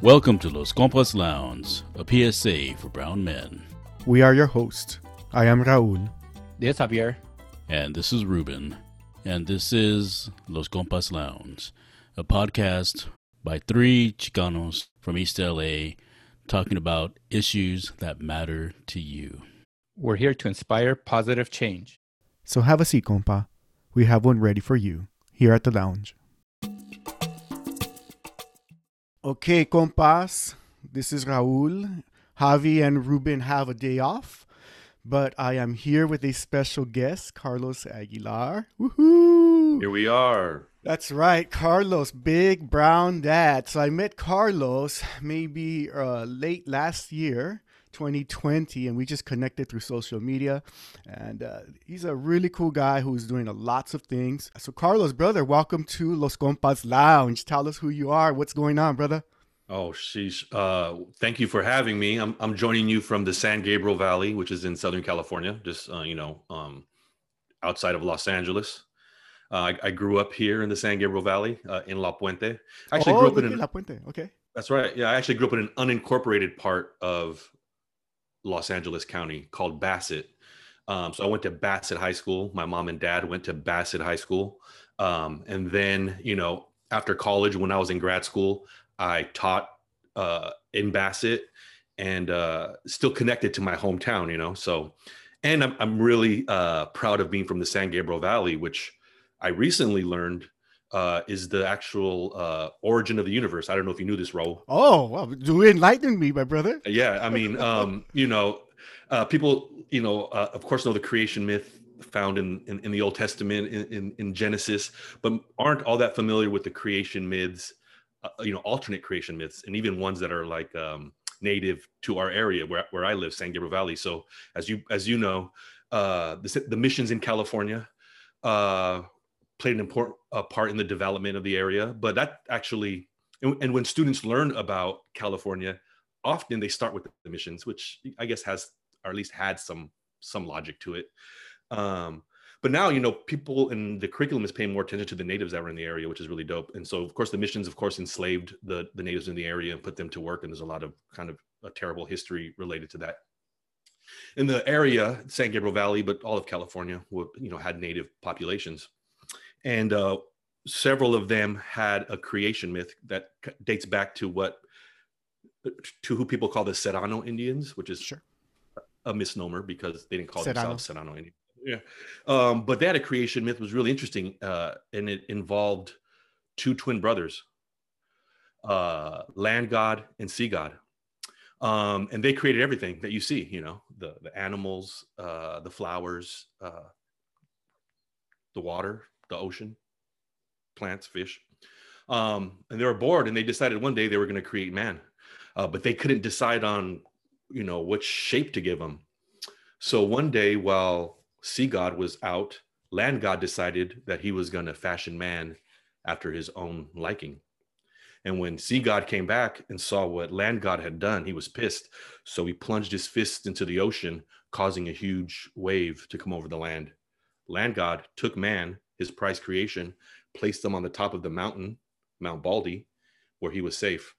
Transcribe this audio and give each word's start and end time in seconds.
Welcome 0.00 0.38
to 0.40 0.48
Los 0.48 0.70
Compas 0.70 1.12
Lounge, 1.12 1.82
a 1.96 2.04
PSA 2.06 2.76
for 2.76 2.88
brown 2.88 3.24
men. 3.24 3.64
We 4.06 4.22
are 4.22 4.32
your 4.32 4.46
hosts. 4.46 5.00
I 5.32 5.46
am 5.46 5.64
Raul. 5.64 6.08
Yes, 6.60 6.78
Javier. 6.78 7.16
And 7.68 7.96
this 7.96 8.12
is 8.12 8.24
Ruben. 8.24 8.76
And 9.24 9.48
this 9.48 9.72
is 9.72 10.30
Los 10.46 10.68
Compas 10.68 11.10
Lounge, 11.10 11.72
a 12.16 12.22
podcast 12.22 13.06
by 13.42 13.58
three 13.58 14.12
Chicanos 14.12 14.86
from 15.00 15.18
East 15.18 15.36
LA 15.40 15.94
talking 16.46 16.76
about 16.76 17.18
issues 17.28 17.90
that 17.98 18.20
matter 18.20 18.74
to 18.86 19.00
you. 19.00 19.42
We're 19.96 20.14
here 20.14 20.32
to 20.32 20.46
inspire 20.46 20.94
positive 20.94 21.50
change. 21.50 21.98
So 22.44 22.60
have 22.60 22.80
a 22.80 22.84
seat, 22.84 23.04
compa. 23.04 23.48
We 23.94 24.04
have 24.04 24.24
one 24.24 24.38
ready 24.38 24.60
for 24.60 24.76
you 24.76 25.08
here 25.32 25.52
at 25.52 25.64
the 25.64 25.72
lounge. 25.72 26.14
Okay, 29.28 29.66
compas. 29.66 30.54
This 30.82 31.12
is 31.12 31.26
Raul. 31.26 32.02
Javi 32.40 32.82
and 32.82 33.04
Ruben 33.04 33.40
have 33.40 33.68
a 33.68 33.74
day 33.74 33.98
off, 33.98 34.46
but 35.04 35.34
I 35.36 35.52
am 35.52 35.74
here 35.74 36.06
with 36.06 36.24
a 36.24 36.32
special 36.32 36.86
guest, 36.86 37.34
Carlos 37.34 37.84
Aguilar. 37.84 38.68
Woohoo! 38.80 39.80
Here 39.80 39.90
we 39.90 40.08
are. 40.08 40.68
That's 40.82 41.12
right, 41.12 41.50
Carlos, 41.50 42.10
big 42.10 42.70
brown 42.70 43.20
dad. 43.20 43.68
So 43.68 43.80
I 43.80 43.90
met 43.90 44.16
Carlos 44.16 45.02
maybe 45.20 45.90
uh, 45.90 46.24
late 46.24 46.66
last 46.66 47.12
year, 47.12 47.60
2020, 47.92 48.88
and 48.88 48.96
we 48.96 49.04
just 49.04 49.24
connected 49.24 49.68
through 49.68 49.80
social 49.80 50.20
media. 50.20 50.62
And 51.06 51.42
uh, 51.42 51.60
he's 51.86 52.04
a 52.04 52.14
really 52.14 52.48
cool 52.48 52.70
guy 52.70 53.00
who's 53.00 53.26
doing 53.26 53.46
lots 53.46 53.94
of 53.94 54.02
things. 54.02 54.50
So, 54.58 54.72
Carlos, 54.72 55.12
brother, 55.12 55.44
welcome 55.44 55.84
to 55.84 56.14
Los 56.14 56.36
Compas 56.36 56.84
Lounge. 56.84 57.44
Tell 57.44 57.68
us 57.68 57.78
who 57.78 57.88
you 57.88 58.10
are. 58.10 58.32
What's 58.32 58.52
going 58.52 58.78
on, 58.78 58.96
brother? 58.96 59.24
Oh, 59.68 59.90
sheesh. 59.90 60.44
Uh, 60.50 61.04
thank 61.16 61.38
you 61.38 61.46
for 61.46 61.62
having 61.62 61.98
me. 61.98 62.16
I'm, 62.18 62.34
I'm 62.40 62.54
joining 62.56 62.88
you 62.88 63.00
from 63.00 63.24
the 63.24 63.34
San 63.34 63.60
Gabriel 63.62 63.96
Valley, 63.96 64.34
which 64.34 64.50
is 64.50 64.64
in 64.64 64.76
Southern 64.76 65.02
California, 65.02 65.60
just, 65.62 65.90
uh, 65.90 66.00
you 66.00 66.14
know, 66.14 66.42
um, 66.48 66.84
outside 67.62 67.94
of 67.94 68.02
Los 68.02 68.28
Angeles. 68.28 68.84
Uh, 69.50 69.54
I, 69.54 69.78
I, 69.84 69.90
grew 69.90 70.18
up 70.18 70.34
here 70.34 70.62
in 70.62 70.68
the 70.68 70.76
San 70.76 70.98
Gabriel 70.98 71.22
Valley 71.22 71.58
uh, 71.66 71.80
in 71.86 71.96
La 71.96 72.12
Puente. 72.12 72.58
I 72.92 72.96
actually 72.96 73.14
oh, 73.14 73.20
grew 73.20 73.28
up 73.28 73.38
in 73.38 73.44
an, 73.46 73.58
La 73.58 73.66
Puente. 73.66 73.98
Okay. 74.08 74.30
That's 74.54 74.70
right. 74.70 74.94
Yeah, 74.96 75.10
I 75.10 75.14
actually 75.14 75.36
grew 75.36 75.46
up 75.46 75.52
in 75.54 75.60
an 75.60 75.70
unincorporated 75.78 76.58
part 76.58 76.96
of 77.00 77.50
Los 78.44 78.70
Angeles 78.70 79.04
County 79.04 79.48
called 79.50 79.80
Bassett. 79.80 80.30
Um, 80.86 81.12
so 81.12 81.24
I 81.24 81.26
went 81.28 81.42
to 81.42 81.50
Bassett 81.50 81.98
High 81.98 82.12
School. 82.12 82.50
My 82.54 82.64
mom 82.64 82.88
and 82.88 82.98
dad 82.98 83.28
went 83.28 83.44
to 83.44 83.52
Bassett 83.52 84.00
High 84.00 84.16
School. 84.16 84.58
Um, 84.98 85.44
and 85.46 85.70
then, 85.70 86.18
you 86.22 86.34
know, 86.34 86.68
after 86.90 87.14
college, 87.14 87.56
when 87.56 87.70
I 87.70 87.76
was 87.76 87.90
in 87.90 87.98
grad 87.98 88.24
school, 88.24 88.66
I 88.98 89.24
taught 89.34 89.68
uh, 90.16 90.50
in 90.72 90.90
Bassett 90.90 91.44
and 91.98 92.30
uh, 92.30 92.74
still 92.86 93.10
connected 93.10 93.52
to 93.54 93.60
my 93.60 93.76
hometown, 93.76 94.30
you 94.30 94.38
know. 94.38 94.54
So, 94.54 94.94
and 95.42 95.62
I'm, 95.62 95.76
I'm 95.78 96.00
really 96.00 96.44
uh, 96.48 96.86
proud 96.86 97.20
of 97.20 97.30
being 97.30 97.44
from 97.44 97.58
the 97.58 97.66
San 97.66 97.90
Gabriel 97.90 98.20
Valley, 98.20 98.56
which 98.56 98.92
I 99.40 99.48
recently 99.48 100.02
learned 100.02 100.46
uh, 100.92 101.22
is 101.28 101.48
the 101.48 101.66
actual 101.66 102.32
uh, 102.34 102.70
origin 102.82 103.18
of 103.18 103.26
the 103.26 103.32
universe. 103.32 103.68
I 103.68 103.76
don't 103.76 103.84
know 103.84 103.90
if 103.90 104.00
you 104.00 104.06
knew 104.06 104.16
this, 104.16 104.30
Raul. 104.30 104.62
Oh, 104.68 105.06
well, 105.08 105.26
do 105.26 105.62
enlighten 105.62 106.18
me, 106.18 106.32
my 106.32 106.44
brother. 106.44 106.80
Yeah, 106.86 107.18
I 107.20 107.28
mean, 107.28 107.60
um, 107.60 108.04
you 108.12 108.26
know, 108.26 108.62
uh, 109.10 109.24
people, 109.24 109.70
you 109.90 110.02
know, 110.02 110.24
uh, 110.26 110.50
of 110.52 110.64
course, 110.64 110.84
know 110.84 110.92
the 110.92 111.00
creation 111.00 111.44
myth 111.44 111.80
found 112.00 112.38
in 112.38 112.60
in, 112.66 112.78
in 112.80 112.90
the 112.90 113.00
Old 113.00 113.14
Testament 113.14 113.68
in, 113.68 113.84
in, 113.92 114.14
in 114.18 114.34
Genesis, 114.34 114.92
but 115.22 115.32
aren't 115.58 115.82
all 115.82 115.98
that 115.98 116.14
familiar 116.14 116.50
with 116.50 116.62
the 116.62 116.70
creation 116.70 117.28
myths, 117.28 117.74
uh, 118.24 118.28
you 118.40 118.52
know, 118.52 118.60
alternate 118.60 119.02
creation 119.02 119.36
myths, 119.36 119.64
and 119.66 119.76
even 119.76 119.98
ones 119.98 120.20
that 120.20 120.32
are 120.32 120.46
like 120.46 120.74
um, 120.74 121.12
native 121.40 121.86
to 122.02 122.18
our 122.18 122.30
area 122.30 122.64
where 122.64 122.84
where 122.90 123.04
I 123.04 123.14
live, 123.14 123.34
San 123.34 123.52
Gabriel 123.52 123.70
Valley. 123.70 123.96
So, 123.96 124.24
as 124.54 124.68
you 124.68 124.82
as 124.90 125.06
you 125.06 125.18
know, 125.18 125.50
uh, 125.92 126.36
the 126.36 126.64
the 126.68 126.76
missions 126.76 127.10
in 127.10 127.20
California 127.20 127.88
played 129.58 129.74
an 129.74 129.80
important 129.80 130.16
uh, 130.32 130.42
part 130.42 130.70
in 130.70 130.76
the 130.76 130.84
development 130.84 131.36
of 131.36 131.44
the 131.44 131.56
area. 131.56 131.86
But 131.86 132.14
that 132.14 132.40
actually, 132.48 133.08
and, 133.42 133.56
and, 133.62 133.74
when 133.74 133.84
students 133.84 134.24
learn 134.24 134.52
about 134.52 135.00
California, 135.14 135.78
often 136.24 136.60
they 136.60 136.68
start 136.68 136.94
with 136.94 137.06
the 137.24 137.30
missions, 137.30 137.66
which 137.66 138.00
I 138.18 138.26
guess 138.26 138.42
has, 138.42 138.70
or 139.04 139.10
at 139.10 139.16
least 139.16 139.32
had 139.32 139.60
some 139.60 139.90
some 140.20 140.46
logic 140.46 140.80
to 140.80 140.94
it. 140.94 141.06
Um, 141.70 142.22
but 142.60 142.72
now, 142.72 142.88
you 142.88 142.98
know, 142.98 143.12
people 143.12 143.70
in 143.70 144.00
the 144.00 144.08
curriculum 144.08 144.44
is 144.44 144.50
paying 144.50 144.72
more 144.72 144.82
attention 144.82 145.06
to 145.08 145.14
the 145.14 145.22
natives 145.22 145.52
that 145.52 145.62
were 145.62 145.68
in 145.68 145.76
the 145.76 145.84
area, 145.84 146.08
which 146.08 146.20
is 146.20 146.28
really 146.28 146.42
dope. 146.42 146.72
And 146.74 146.86
so, 146.86 147.02
of 147.02 147.14
course, 147.14 147.30
the 147.30 147.38
missions, 147.38 147.68
of 147.68 147.76
course, 147.76 147.98
enslaved 147.98 148.54
the 148.62 148.88
the 148.94 149.02
natives 149.02 149.28
in 149.28 149.36
the 149.36 149.44
area 149.44 149.72
and 149.72 149.82
put 149.82 149.96
them 149.96 150.08
to 150.10 150.20
work. 150.20 150.42
And 150.42 150.52
there's 150.52 150.60
a 150.60 150.66
lot 150.66 150.82
of 150.82 150.94
kind 151.14 151.30
of 151.30 151.38
a 151.64 151.70
terrible 151.70 152.04
history 152.04 152.54
related 152.58 152.90
to 152.90 152.98
that. 152.98 153.16
In 154.36 154.46
the 154.46 154.66
area, 154.66 155.22
San 155.26 155.50
Gabriel 155.50 155.74
Valley, 155.74 156.02
but 156.02 156.22
all 156.22 156.38
of 156.38 156.46
California, 156.46 157.00
you 157.10 157.50
know, 157.50 157.58
had 157.58 157.78
native 157.78 158.08
populations 158.22 158.88
and 159.64 159.92
uh, 159.92 160.18
several 160.66 161.14
of 161.14 161.28
them 161.28 161.60
had 161.68 162.06
a 162.08 162.16
creation 162.16 162.72
myth 162.72 162.94
that 163.06 163.30
dates 163.64 163.86
back 163.86 164.14
to 164.16 164.28
what 164.28 164.58
to 166.02 166.16
who 166.16 166.24
people 166.24 166.48
call 166.48 166.64
the 166.64 166.74
Serrano 166.74 167.24
Indians, 167.24 167.76
which 167.76 167.90
is 167.90 168.00
sure. 168.00 168.22
a 169.04 169.12
misnomer 169.12 169.62
because 169.62 170.06
they 170.08 170.16
didn't 170.16 170.30
call 170.30 170.44
Serrano. 170.44 170.60
themselves 170.60 170.84
Serrano 170.84 171.16
Indians. 171.16 171.34
Yeah, 171.64 171.80
um, 172.26 172.64
but 172.64 172.80
that 172.80 172.96
a 172.96 173.00
creation 173.00 173.44
myth 173.44 173.60
was 173.60 173.72
really 173.72 173.90
interesting, 173.90 174.36
uh, 174.40 174.74
and 174.92 175.10
it 175.10 175.24
involved 175.28 175.92
two 176.56 176.74
twin 176.74 177.00
brothers, 177.00 177.44
uh, 178.64 179.22
land 179.34 179.68
god 179.68 180.04
and 180.18 180.30
sea 180.30 180.48
god, 180.48 180.72
um, 181.60 182.08
and 182.12 182.22
they 182.22 182.32
created 182.32 182.62
everything 182.62 183.00
that 183.02 183.10
you 183.10 183.20
see. 183.20 183.44
You 183.50 183.60
know, 183.60 183.82
the 183.98 184.14
the 184.22 184.36
animals, 184.38 185.04
uh, 185.18 185.60
the 185.60 185.70
flowers, 185.70 186.46
uh, 186.62 186.88
the 188.54 188.60
water, 188.60 189.02
the 189.28 189.36
ocean, 189.36 189.76
plants, 190.76 191.06
fish. 191.06 191.40
Um, 192.08 192.52
and 192.70 192.80
they 192.80 192.84
were 192.84 192.94
bored 192.94 193.28
and 193.28 193.36
they 193.36 193.42
decided 193.42 193.80
one 193.82 193.94
day 193.94 194.08
they 194.08 194.16
were 194.16 194.26
going 194.26 194.36
to 194.36 194.42
create 194.42 194.72
man, 194.72 195.00
uh, 195.56 195.66
but 195.66 195.82
they 195.82 195.94
couldn't 195.94 196.22
decide 196.22 196.64
on, 196.64 197.00
you 197.50 197.64
know, 197.64 197.80
which 197.80 198.04
shape 198.04 198.52
to 198.54 198.60
give 198.60 198.80
him. 198.80 199.00
So 199.78 200.02
one 200.02 200.30
day 200.30 200.56
while 200.56 201.18
sea 201.42 201.66
god 201.66 201.96
was 201.96 202.18
out, 202.22 202.60
land 202.90 203.20
god 203.20 203.40
decided 203.40 204.02
that 204.06 204.22
he 204.22 204.32
was 204.32 204.50
going 204.50 204.66
to 204.66 204.74
fashion 204.74 205.18
man 205.18 205.56
after 206.06 206.32
his 206.32 206.48
own 206.56 206.86
liking. 206.94 207.40
And 208.24 208.40
when 208.40 208.58
sea 208.58 208.80
god 208.80 209.06
came 209.06 209.26
back 209.26 209.62
and 209.68 209.80
saw 209.80 210.06
what 210.06 210.32
land 210.32 210.62
god 210.62 210.80
had 210.80 210.98
done, 210.98 211.24
he 211.24 211.32
was 211.32 211.48
pissed. 211.48 211.90
So 212.24 212.46
he 212.46 212.52
plunged 212.52 212.92
his 212.92 213.06
fist 213.06 213.46
into 213.46 213.64
the 213.64 213.80
ocean, 213.80 214.22
causing 214.50 214.88
a 214.88 214.92
huge 214.92 215.50
wave 215.54 216.06
to 216.08 216.18
come 216.18 216.32
over 216.32 216.48
the 216.48 216.56
land. 216.56 216.90
Land 217.48 217.74
god 217.74 218.06
took 218.16 218.36
man 218.36 218.78
his 218.98 219.10
prize 219.10 219.40
creation, 219.40 219.94
placed 220.36 220.62
them 220.62 220.74
on 220.74 220.82
the 220.82 220.88
top 220.88 221.14
of 221.14 221.22
the 221.22 221.30
mountain, 221.30 221.78
Mount 222.20 222.42
Baldy, 222.42 222.86
where 223.40 223.52
he 223.52 223.60
was 223.60 223.76
safe. 223.76 224.14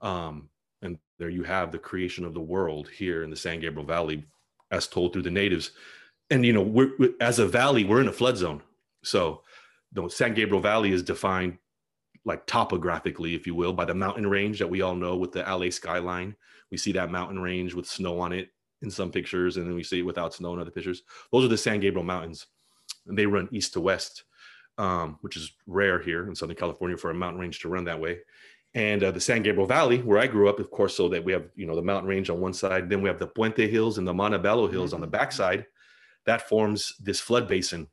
Um, 0.00 0.48
and 0.82 0.98
there 1.18 1.30
you 1.30 1.44
have 1.44 1.72
the 1.72 1.78
creation 1.78 2.24
of 2.24 2.34
the 2.34 2.40
world 2.40 2.88
here 2.88 3.22
in 3.22 3.30
the 3.30 3.36
San 3.36 3.60
Gabriel 3.60 3.86
Valley, 3.86 4.24
as 4.70 4.86
told 4.86 5.12
through 5.12 5.22
the 5.22 5.30
natives. 5.30 5.72
And 6.30 6.44
you 6.44 6.52
know, 6.52 6.62
we're, 6.62 6.92
we're 6.98 7.14
as 7.20 7.38
a 7.38 7.46
valley, 7.46 7.84
we're 7.84 8.00
in 8.00 8.08
a 8.08 8.12
flood 8.12 8.36
zone. 8.36 8.62
So 9.02 9.42
the 9.92 10.08
San 10.08 10.34
Gabriel 10.34 10.62
Valley 10.62 10.92
is 10.92 11.02
defined 11.02 11.58
like 12.24 12.46
topographically, 12.46 13.34
if 13.34 13.46
you 13.46 13.54
will, 13.54 13.72
by 13.72 13.84
the 13.84 13.94
mountain 13.94 14.26
range 14.26 14.58
that 14.58 14.70
we 14.70 14.82
all 14.82 14.94
know 14.94 15.16
with 15.16 15.32
the 15.32 15.42
LA 15.42 15.70
skyline. 15.70 16.36
We 16.70 16.76
see 16.76 16.92
that 16.92 17.10
mountain 17.10 17.38
range 17.38 17.74
with 17.74 17.86
snow 17.86 18.20
on 18.20 18.32
it 18.32 18.50
in 18.80 18.90
some 18.90 19.10
pictures, 19.10 19.56
and 19.56 19.66
then 19.66 19.74
we 19.74 19.82
see 19.82 20.00
it 20.00 20.06
without 20.06 20.34
snow 20.34 20.54
in 20.54 20.60
other 20.60 20.70
pictures. 20.70 21.02
Those 21.32 21.44
are 21.44 21.48
the 21.48 21.58
San 21.58 21.80
Gabriel 21.80 22.04
Mountains 22.04 22.46
and 23.06 23.18
they 23.18 23.26
run 23.26 23.48
east 23.52 23.74
to 23.74 23.80
west, 23.80 24.24
um, 24.78 25.18
which 25.20 25.36
is 25.36 25.52
rare 25.66 26.00
here 26.00 26.26
in 26.26 26.34
Southern 26.34 26.56
California 26.56 26.96
for 26.96 27.10
a 27.10 27.14
mountain 27.14 27.40
range 27.40 27.60
to 27.60 27.68
run 27.68 27.84
that 27.84 28.00
way. 28.00 28.18
And 28.74 29.04
uh, 29.04 29.10
the 29.10 29.20
San 29.20 29.42
Gabriel 29.42 29.66
Valley, 29.66 29.98
where 29.98 30.18
I 30.18 30.26
grew 30.26 30.48
up, 30.48 30.58
of 30.58 30.70
course, 30.70 30.96
so 30.96 31.08
that 31.10 31.24
we 31.24 31.32
have 31.32 31.48
you 31.54 31.66
know 31.66 31.76
the 31.76 31.82
mountain 31.82 32.08
range 32.08 32.30
on 32.30 32.40
one 32.40 32.54
side, 32.54 32.88
then 32.88 33.02
we 33.02 33.08
have 33.08 33.18
the 33.18 33.26
Puente 33.26 33.68
Hills 33.68 33.98
and 33.98 34.06
the 34.06 34.14
Montebello 34.14 34.68
Hills 34.68 34.90
mm-hmm. 34.90 34.94
on 34.96 35.00
the 35.02 35.06
mm-hmm. 35.06 35.12
backside. 35.12 35.66
That 36.24 36.48
forms 36.48 36.94
this 37.00 37.20
flood 37.20 37.48
basin, 37.48 37.88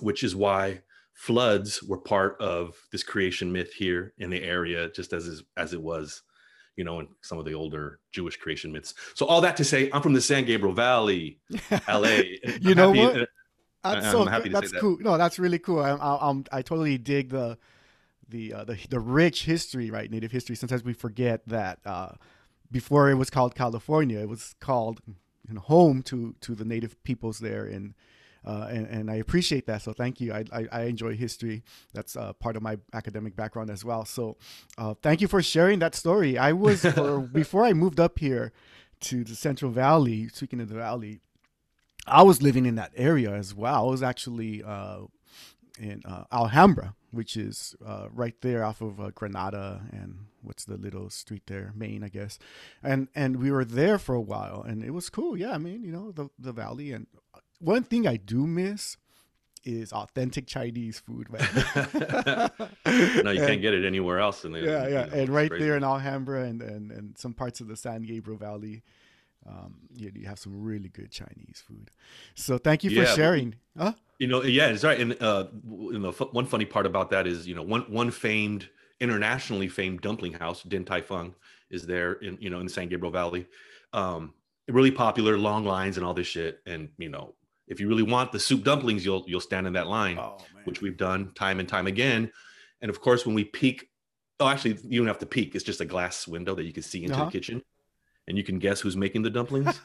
which 0.00 0.22
is 0.22 0.36
why 0.36 0.82
floods 1.14 1.82
were 1.82 1.98
part 1.98 2.40
of 2.40 2.76
this 2.92 3.02
creation 3.02 3.50
myth 3.50 3.72
here 3.72 4.12
in 4.18 4.28
the 4.28 4.42
area, 4.42 4.90
just 4.90 5.12
as 5.12 5.42
as 5.56 5.72
it 5.72 5.80
was, 5.80 6.22
you 6.76 6.84
know, 6.84 7.00
in 7.00 7.08
some 7.22 7.38
of 7.38 7.46
the 7.46 7.54
older 7.54 8.00
Jewish 8.12 8.36
creation 8.36 8.70
myths. 8.70 8.92
So 9.14 9.24
all 9.24 9.40
that 9.40 9.56
to 9.56 9.64
say, 9.64 9.88
I'm 9.92 10.02
from 10.02 10.12
the 10.12 10.20
San 10.20 10.44
Gabriel 10.44 10.74
Valley, 10.74 11.40
LA. 11.88 12.20
you 12.60 12.74
know 12.74 12.90
what? 12.90 13.28
That's 13.82 14.06
I'm 14.06 14.12
so 14.12 14.24
happy 14.24 14.48
that's 14.48 14.72
that. 14.72 14.80
cool. 14.80 14.98
No, 15.00 15.16
that's 15.16 15.38
really 15.38 15.58
cool. 15.58 15.80
I, 15.80 15.90
I, 15.90 16.30
I'm, 16.30 16.44
I 16.52 16.62
totally 16.62 16.98
dig 16.98 17.30
the 17.30 17.58
the, 18.28 18.52
uh, 18.52 18.64
the 18.64 18.78
the 18.90 19.00
rich 19.00 19.44
history, 19.44 19.90
right? 19.90 20.10
Native 20.10 20.32
history. 20.32 20.56
Sometimes 20.56 20.84
we 20.84 20.92
forget 20.92 21.46
that 21.46 21.78
uh, 21.86 22.12
before 22.70 23.10
it 23.10 23.14
was 23.14 23.30
called 23.30 23.54
California, 23.54 24.18
it 24.18 24.28
was 24.28 24.54
called 24.60 25.00
you 25.06 25.54
know, 25.54 25.60
home 25.60 26.02
to 26.04 26.34
to 26.40 26.54
the 26.54 26.64
native 26.64 27.02
peoples 27.04 27.38
there 27.38 27.66
in 27.66 27.94
uh, 28.44 28.66
and, 28.70 28.86
and 28.86 29.10
I 29.10 29.16
appreciate 29.16 29.66
that. 29.66 29.82
So 29.82 29.92
thank 29.92 30.20
you. 30.20 30.32
I, 30.32 30.44
I, 30.52 30.66
I 30.72 30.82
enjoy 30.84 31.16
history. 31.16 31.62
That's 31.92 32.16
uh, 32.16 32.32
part 32.34 32.56
of 32.56 32.62
my 32.62 32.78
academic 32.94 33.36
background 33.36 33.70
as 33.70 33.84
well. 33.84 34.04
So 34.04 34.36
uh, 34.78 34.94
thank 35.02 35.20
you 35.20 35.28
for 35.28 35.42
sharing 35.42 35.80
that 35.80 35.94
story. 35.94 36.38
I 36.38 36.52
was 36.52 36.80
for, 36.94 37.20
before 37.20 37.64
I 37.64 37.72
moved 37.72 38.00
up 38.00 38.18
here 38.18 38.52
to 39.00 39.22
the 39.22 39.34
Central 39.34 39.70
Valley. 39.70 40.28
Speaking 40.28 40.60
of 40.60 40.68
the 40.68 40.76
Valley, 40.76 41.20
I 42.10 42.22
was 42.22 42.42
living 42.42 42.66
in 42.66 42.74
that 42.76 42.92
area 42.96 43.32
as 43.32 43.54
well. 43.54 43.86
I 43.86 43.90
was 43.90 44.02
actually 44.02 44.62
uh, 44.62 45.02
in 45.78 46.02
uh, 46.04 46.24
Alhambra, 46.32 46.94
which 47.10 47.36
is 47.36 47.76
uh, 47.84 48.08
right 48.12 48.34
there 48.40 48.64
off 48.64 48.80
of 48.80 49.00
uh, 49.00 49.10
Granada 49.14 49.82
and 49.92 50.26
what's 50.42 50.64
the 50.64 50.76
little 50.76 51.10
street 51.10 51.42
there, 51.46 51.72
Main, 51.74 52.02
I 52.02 52.08
guess. 52.08 52.38
And 52.82 53.08
and 53.14 53.36
we 53.36 53.50
were 53.50 53.64
there 53.64 53.98
for 53.98 54.14
a 54.14 54.20
while, 54.20 54.62
and 54.66 54.82
it 54.82 54.90
was 54.90 55.10
cool. 55.10 55.36
Yeah, 55.36 55.52
I 55.52 55.58
mean, 55.58 55.84
you 55.84 55.92
know, 55.92 56.12
the 56.12 56.28
the 56.38 56.52
valley. 56.52 56.92
And 56.92 57.06
one 57.60 57.84
thing 57.84 58.06
I 58.06 58.16
do 58.16 58.46
miss 58.46 58.96
is 59.64 59.92
authentic 59.92 60.46
Chinese 60.46 61.00
food, 61.00 61.28
man. 61.30 61.48
no, 62.86 63.30
you 63.30 63.40
and, 63.40 63.48
can't 63.48 63.60
get 63.60 63.74
it 63.74 63.84
anywhere 63.84 64.18
else. 64.18 64.44
In 64.44 64.52
the, 64.52 64.60
yeah, 64.60 64.66
yeah, 64.66 65.04
you 65.04 65.10
know, 65.10 65.16
and 65.16 65.28
right 65.30 65.50
crazy. 65.50 65.64
there 65.64 65.76
in 65.76 65.84
Alhambra 65.84 66.44
and, 66.44 66.62
and 66.62 66.90
and 66.90 67.18
some 67.18 67.34
parts 67.34 67.60
of 67.60 67.68
the 67.68 67.76
San 67.76 68.02
Gabriel 68.02 68.38
Valley. 68.38 68.82
Um, 69.46 69.76
you, 69.94 70.10
you 70.14 70.26
have 70.26 70.38
some 70.38 70.62
really 70.62 70.88
good 70.88 71.10
Chinese 71.10 71.62
food. 71.66 71.90
So 72.34 72.58
thank 72.58 72.84
you 72.84 72.90
for 72.90 73.02
yeah, 73.02 73.14
sharing. 73.14 73.54
Huh? 73.76 73.94
You 74.18 74.26
know, 74.26 74.42
yeah, 74.42 74.68
it's 74.68 74.84
right. 74.84 74.98
And 75.00 75.20
uh, 75.22 75.46
you 75.64 75.98
know, 75.98 76.12
one 76.12 76.46
funny 76.46 76.64
part 76.64 76.86
about 76.86 77.10
that 77.10 77.26
is, 77.26 77.46
you 77.46 77.54
know, 77.54 77.62
one 77.62 77.82
one 77.82 78.10
famed, 78.10 78.68
internationally 79.00 79.68
famed 79.68 80.00
dumpling 80.00 80.32
house, 80.32 80.62
Din 80.62 80.84
Tai 80.84 81.02
Fung, 81.02 81.34
is 81.70 81.86
there 81.86 82.14
in 82.14 82.36
you 82.40 82.50
know 82.50 82.58
in 82.58 82.66
the 82.66 82.72
San 82.72 82.88
Gabriel 82.88 83.12
Valley. 83.12 83.46
Um, 83.92 84.34
really 84.68 84.90
popular, 84.90 85.38
long 85.38 85.64
lines 85.64 85.96
and 85.96 86.04
all 86.04 86.14
this 86.14 86.26
shit. 86.26 86.60
And 86.66 86.88
you 86.98 87.08
know, 87.08 87.34
if 87.66 87.80
you 87.80 87.88
really 87.88 88.02
want 88.02 88.32
the 88.32 88.40
soup 88.40 88.64
dumplings, 88.64 89.04
you'll 89.04 89.24
you'll 89.26 89.40
stand 89.40 89.66
in 89.66 89.72
that 89.74 89.86
line, 89.86 90.18
oh, 90.18 90.38
which 90.64 90.80
we've 90.80 90.96
done 90.96 91.32
time 91.34 91.60
and 91.60 91.68
time 91.68 91.86
again. 91.86 92.30
And 92.80 92.90
of 92.90 93.00
course, 93.00 93.26
when 93.26 93.34
we 93.34 93.44
peek, 93.44 93.88
oh, 94.40 94.48
actually, 94.48 94.78
you 94.84 95.00
don't 95.00 95.08
have 95.08 95.18
to 95.18 95.26
peek. 95.26 95.54
It's 95.54 95.64
just 95.64 95.80
a 95.80 95.84
glass 95.84 96.28
window 96.28 96.54
that 96.54 96.64
you 96.64 96.72
can 96.72 96.82
see 96.82 97.02
into 97.02 97.14
uh-huh. 97.14 97.26
the 97.26 97.30
kitchen, 97.30 97.62
and 98.28 98.36
you 98.36 98.44
can 98.44 98.58
guess 98.58 98.80
who's 98.80 98.96
making 98.96 99.22
the 99.22 99.30
dumplings. 99.30 99.80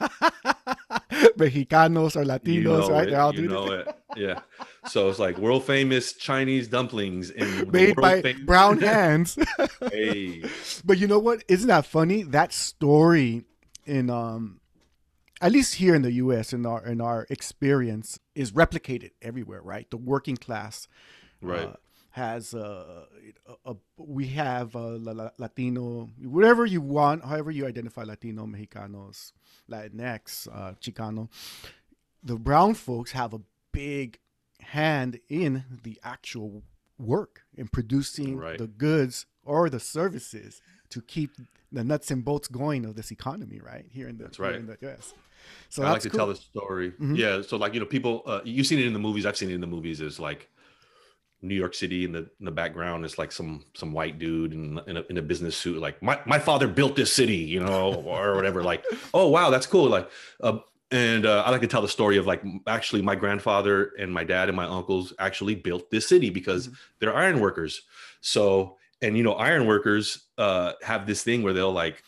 Mexicanos 1.38 2.14
or 2.14 2.24
Latinos, 2.24 2.46
you 2.46 2.62
know 2.62 2.90
right? 2.90 3.08
It, 3.08 3.14
all 3.14 3.34
you 3.34 3.48
know 3.48 3.72
it. 3.72 3.96
Yeah. 4.16 4.40
So 4.86 5.08
it's 5.08 5.18
like 5.18 5.38
world 5.38 5.64
famous 5.64 6.12
Chinese 6.12 6.68
dumplings 6.68 7.30
in 7.30 7.70
made 7.70 7.96
by 7.96 8.20
famous... 8.20 8.42
brown 8.42 8.78
hands. 8.92 9.38
hey. 9.90 10.44
But 10.84 10.98
you 10.98 11.08
know 11.08 11.18
what? 11.18 11.42
Isn't 11.48 11.68
that 11.68 11.86
funny? 11.86 12.22
That 12.22 12.52
story 12.52 13.44
in 13.86 14.10
um 14.10 14.60
at 15.40 15.50
least 15.50 15.76
here 15.76 15.94
in 15.94 16.02
the 16.02 16.12
US 16.12 16.52
in 16.52 16.66
our 16.66 16.84
in 16.84 17.00
our 17.00 17.26
experience 17.30 18.20
is 18.34 18.52
replicated 18.52 19.12
everywhere, 19.22 19.62
right? 19.62 19.90
The 19.90 19.96
working 19.96 20.36
class 20.36 20.86
right. 21.40 21.68
Uh, 21.68 21.76
has 22.14 22.54
uh, 22.54 23.06
a, 23.44 23.72
a, 23.72 23.76
we 23.96 24.28
have 24.28 24.76
a 24.76 25.32
Latino, 25.36 26.08
whatever 26.22 26.64
you 26.64 26.80
want, 26.80 27.24
however 27.24 27.50
you 27.50 27.66
identify 27.66 28.04
Latino, 28.04 28.46
Mexicanos, 28.46 29.32
Latinx, 29.68 30.46
uh, 30.46 30.74
Chicano. 30.80 31.28
The 32.22 32.36
brown 32.36 32.74
folks 32.74 33.10
have 33.10 33.34
a 33.34 33.40
big 33.72 34.20
hand 34.60 35.18
in 35.28 35.64
the 35.82 35.98
actual 36.04 36.62
work 37.00 37.40
in 37.56 37.66
producing 37.66 38.36
right. 38.36 38.58
the 38.58 38.68
goods 38.68 39.26
or 39.42 39.68
the 39.68 39.80
services 39.80 40.62
to 40.90 41.02
keep 41.02 41.32
the 41.72 41.82
nuts 41.82 42.12
and 42.12 42.24
bolts 42.24 42.46
going 42.46 42.84
of 42.84 42.94
this 42.94 43.10
economy, 43.10 43.60
right 43.60 43.86
here 43.90 44.06
in 44.06 44.18
the, 44.18 44.22
that's 44.22 44.38
right. 44.38 44.54
in 44.54 44.68
the 44.68 44.78
US. 44.82 45.14
So 45.68 45.82
I 45.82 45.90
like 45.90 46.02
to 46.02 46.10
cool. 46.10 46.18
tell 46.18 46.26
the 46.28 46.36
story. 46.36 46.92
Mm-hmm. 46.92 47.16
Yeah, 47.16 47.42
so 47.42 47.56
like 47.56 47.74
you 47.74 47.80
know, 47.80 47.86
people 47.86 48.22
uh, 48.24 48.40
you've 48.44 48.68
seen 48.68 48.78
it 48.78 48.86
in 48.86 48.92
the 48.92 49.00
movies. 49.00 49.26
I've 49.26 49.36
seen 49.36 49.50
it 49.50 49.54
in 49.54 49.60
the 49.60 49.66
movies. 49.66 50.00
Is 50.00 50.20
like 50.20 50.48
New 51.44 51.54
York 51.54 51.74
City 51.74 52.04
in 52.04 52.12
the 52.12 52.30
in 52.40 52.46
the 52.46 52.50
background 52.50 53.04
is 53.04 53.18
like 53.18 53.30
some 53.30 53.64
some 53.74 53.92
white 53.92 54.18
dude 54.18 54.52
in 54.52 54.80
in 54.86 54.96
a, 54.96 55.02
in 55.10 55.18
a 55.18 55.22
business 55.22 55.56
suit. 55.56 55.80
Like 55.80 56.02
my 56.02 56.18
my 56.26 56.38
father 56.38 56.66
built 56.66 56.96
this 56.96 57.12
city, 57.12 57.36
you 57.36 57.60
know, 57.60 57.94
or 57.94 58.34
whatever. 58.34 58.62
Like 58.62 58.84
oh 59.14 59.28
wow, 59.28 59.50
that's 59.50 59.66
cool. 59.66 59.88
Like 59.88 60.10
uh, 60.42 60.58
and 60.90 61.26
uh, 61.26 61.42
I 61.44 61.50
like 61.50 61.60
to 61.60 61.66
tell 61.66 61.82
the 61.82 61.88
story 61.88 62.16
of 62.16 62.26
like 62.26 62.42
actually 62.66 63.02
my 63.02 63.14
grandfather 63.14 63.92
and 63.98 64.12
my 64.12 64.24
dad 64.24 64.48
and 64.48 64.56
my 64.56 64.66
uncles 64.66 65.12
actually 65.18 65.54
built 65.54 65.90
this 65.90 66.08
city 66.08 66.30
because 66.30 66.68
mm-hmm. 66.68 66.76
they're 67.00 67.14
iron 67.14 67.40
workers. 67.40 67.82
So 68.20 68.76
and 69.02 69.16
you 69.16 69.22
know 69.22 69.34
iron 69.34 69.66
workers 69.66 70.26
uh, 70.38 70.72
have 70.82 71.06
this 71.06 71.22
thing 71.22 71.42
where 71.42 71.52
they'll 71.52 71.72
like 71.72 72.02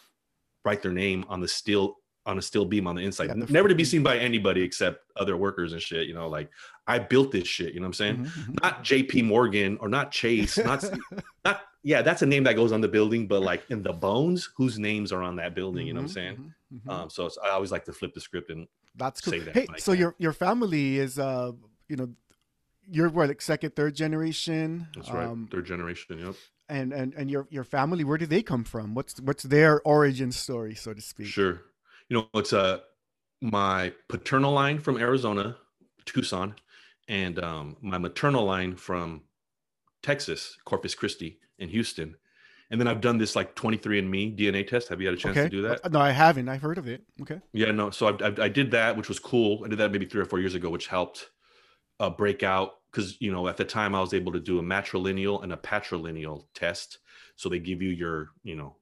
write 0.65 0.83
their 0.83 0.93
name 0.93 1.25
on 1.29 1.41
the 1.41 1.49
steel 1.49 1.97
on 2.27 2.39
a 2.39 2.43
steel 2.43 2.65
beam 2.65 2.87
on 2.87 2.97
the 2.97 3.03
inside, 3.03 3.29
yeah, 3.29 3.45
never 3.49 3.69
to 3.69 3.75
be 3.75 3.85
seen 3.85 4.03
by 4.03 4.19
anybody 4.19 4.61
except 4.63 5.05
other 5.17 5.37
workers 5.37 5.73
and 5.73 5.81
shit. 5.81 6.07
You 6.09 6.15
know, 6.15 6.29
like 6.29 6.51
I 6.87 6.99
built 6.99 7.31
this 7.31 7.47
shit. 7.47 7.73
You 7.73 7.81
know 7.81 7.85
what 7.85 7.89
I'm 7.89 7.93
saying? 7.95 8.17
Mm-hmm. 8.17 8.41
mm-hmm. 8.41 8.55
Not 8.63 8.85
J.P. 8.85 9.23
Morgan 9.23 9.79
or 9.81 9.89
not 9.89 10.11
Chase. 10.11 10.59
Not 10.59 10.85
not 11.45 11.63
yeah, 11.83 12.03
that's 12.03 12.23
a 12.23 12.27
name 12.27 12.43
that 12.45 12.57
goes 12.57 12.73
on 12.73 12.81
the 12.81 12.89
building, 12.89 13.29
but 13.29 13.43
like 13.43 13.63
in 13.71 13.83
the 13.83 13.93
bones, 13.93 14.51
whose 14.57 14.79
names 14.79 15.13
are 15.13 15.23
on 15.23 15.37
that 15.37 15.55
building? 15.55 15.83
Mm-hmm. 15.83 15.87
You 15.87 15.95
know 15.95 16.01
what 16.03 16.17
I'm 16.17 16.17
mm-hmm. 16.17 16.43
saying? 16.43 16.55
Mm-hmm. 16.75 16.91
Um, 16.91 17.11
so 17.11 17.31
I 17.45 17.51
always 17.51 17.71
like 17.71 17.85
to 17.85 17.93
flip 17.93 18.13
the 18.13 18.21
script 18.21 18.51
and 18.51 18.67
that's 18.97 19.21
cool. 19.21 19.39
That 19.39 19.55
hey, 19.55 19.67
so 19.79 19.93
your 19.93 20.15
your 20.19 20.33
family 20.33 20.99
is 20.99 21.19
uh, 21.19 21.53
you 21.89 21.97
know, 21.97 22.09
you're 22.89 23.09
what 23.09 23.29
like 23.29 23.43
second, 23.43 23.77
third 23.77 23.95
generation. 23.95 24.89
That's 24.95 25.11
right, 25.11 25.27
um, 25.27 25.49
third 25.51 25.67
generation. 25.67 26.19
Yep. 26.19 26.35
And 26.69 26.93
and 26.93 27.15
and 27.15 27.31
your 27.31 27.47
your 27.51 27.65
family, 27.65 28.03
where 28.05 28.19
do 28.19 28.27
they 28.27 28.43
come 28.43 28.65
from? 28.65 28.95
What's 28.95 29.21
what's 29.21 29.45
their 29.45 29.81
origin 29.83 30.33
story, 30.33 30.75
so 30.75 30.93
to 30.95 31.01
speak? 31.01 31.27
Sure 31.27 31.63
you 32.09 32.17
know, 32.17 32.29
it's 32.35 32.53
uh, 32.53 32.79
my 33.41 33.93
paternal 34.09 34.53
line 34.53 34.79
from 34.79 34.97
Arizona, 34.99 35.57
Tucson, 36.05 36.55
and 37.09 37.39
um, 37.43 37.77
my 37.81 37.99
maternal 37.99 38.45
line 38.45 38.77
from 38.77 39.23
Texas, 40.03 40.57
Corpus 40.65 40.95
Christi 40.95 41.39
in 41.59 41.69
Houston. 41.69 42.17
And 42.71 42.81
then 42.81 42.89
I've 42.89 43.01
done 43.01 43.19
this 43.19 43.37
like 43.37 43.55
23andMe 43.55 44.37
DNA 44.37 44.67
test. 44.67 44.89
Have 44.89 45.01
you 45.01 45.07
had 45.07 45.15
a 45.15 45.19
chance 45.19 45.37
okay. 45.37 45.45
to 45.45 45.51
do 45.51 45.63
that? 45.63 45.93
No, 45.93 46.01
I 46.01 46.11
haven't. 46.11 46.49
I've 46.49 46.63
heard 46.63 46.79
of 46.79 46.89
it. 46.89 47.05
Okay. 47.23 47.41
Yeah, 47.53 47.71
no. 47.71 47.91
So 47.91 48.09
I, 48.09 48.27
I, 48.27 48.45
I 48.45 48.49
did 48.49 48.73
that, 48.73 48.97
which 48.97 49.09
was 49.09 49.21
cool. 49.21 49.63
I 49.65 49.69
did 49.69 49.79
that 49.79 49.93
maybe 49.93 50.07
three 50.07 50.21
or 50.21 50.25
four 50.25 50.41
years 50.41 50.55
ago, 50.55 50.69
which 50.69 50.89
helped 50.89 51.31
uh, 52.01 52.11
break 52.11 52.43
out 52.43 52.73
because 52.91 53.21
you 53.21 53.31
know 53.31 53.47
at 53.49 53.57
the 53.57 53.65
time 53.65 53.95
I 53.95 54.01
was 54.01 54.15
able 54.15 54.33
to 54.33 54.41
do 54.41 54.59
a 54.59 54.63
matrilineal 54.63 55.43
and 55.43 55.53
a 55.53 55.57
patrilineal 55.57 56.47
test. 56.55 56.99
So 57.37 57.49
they 57.49 57.59
give 57.59 57.83
you 57.83 57.91
your 57.91 58.31
you 58.43 58.57
know 58.57 58.77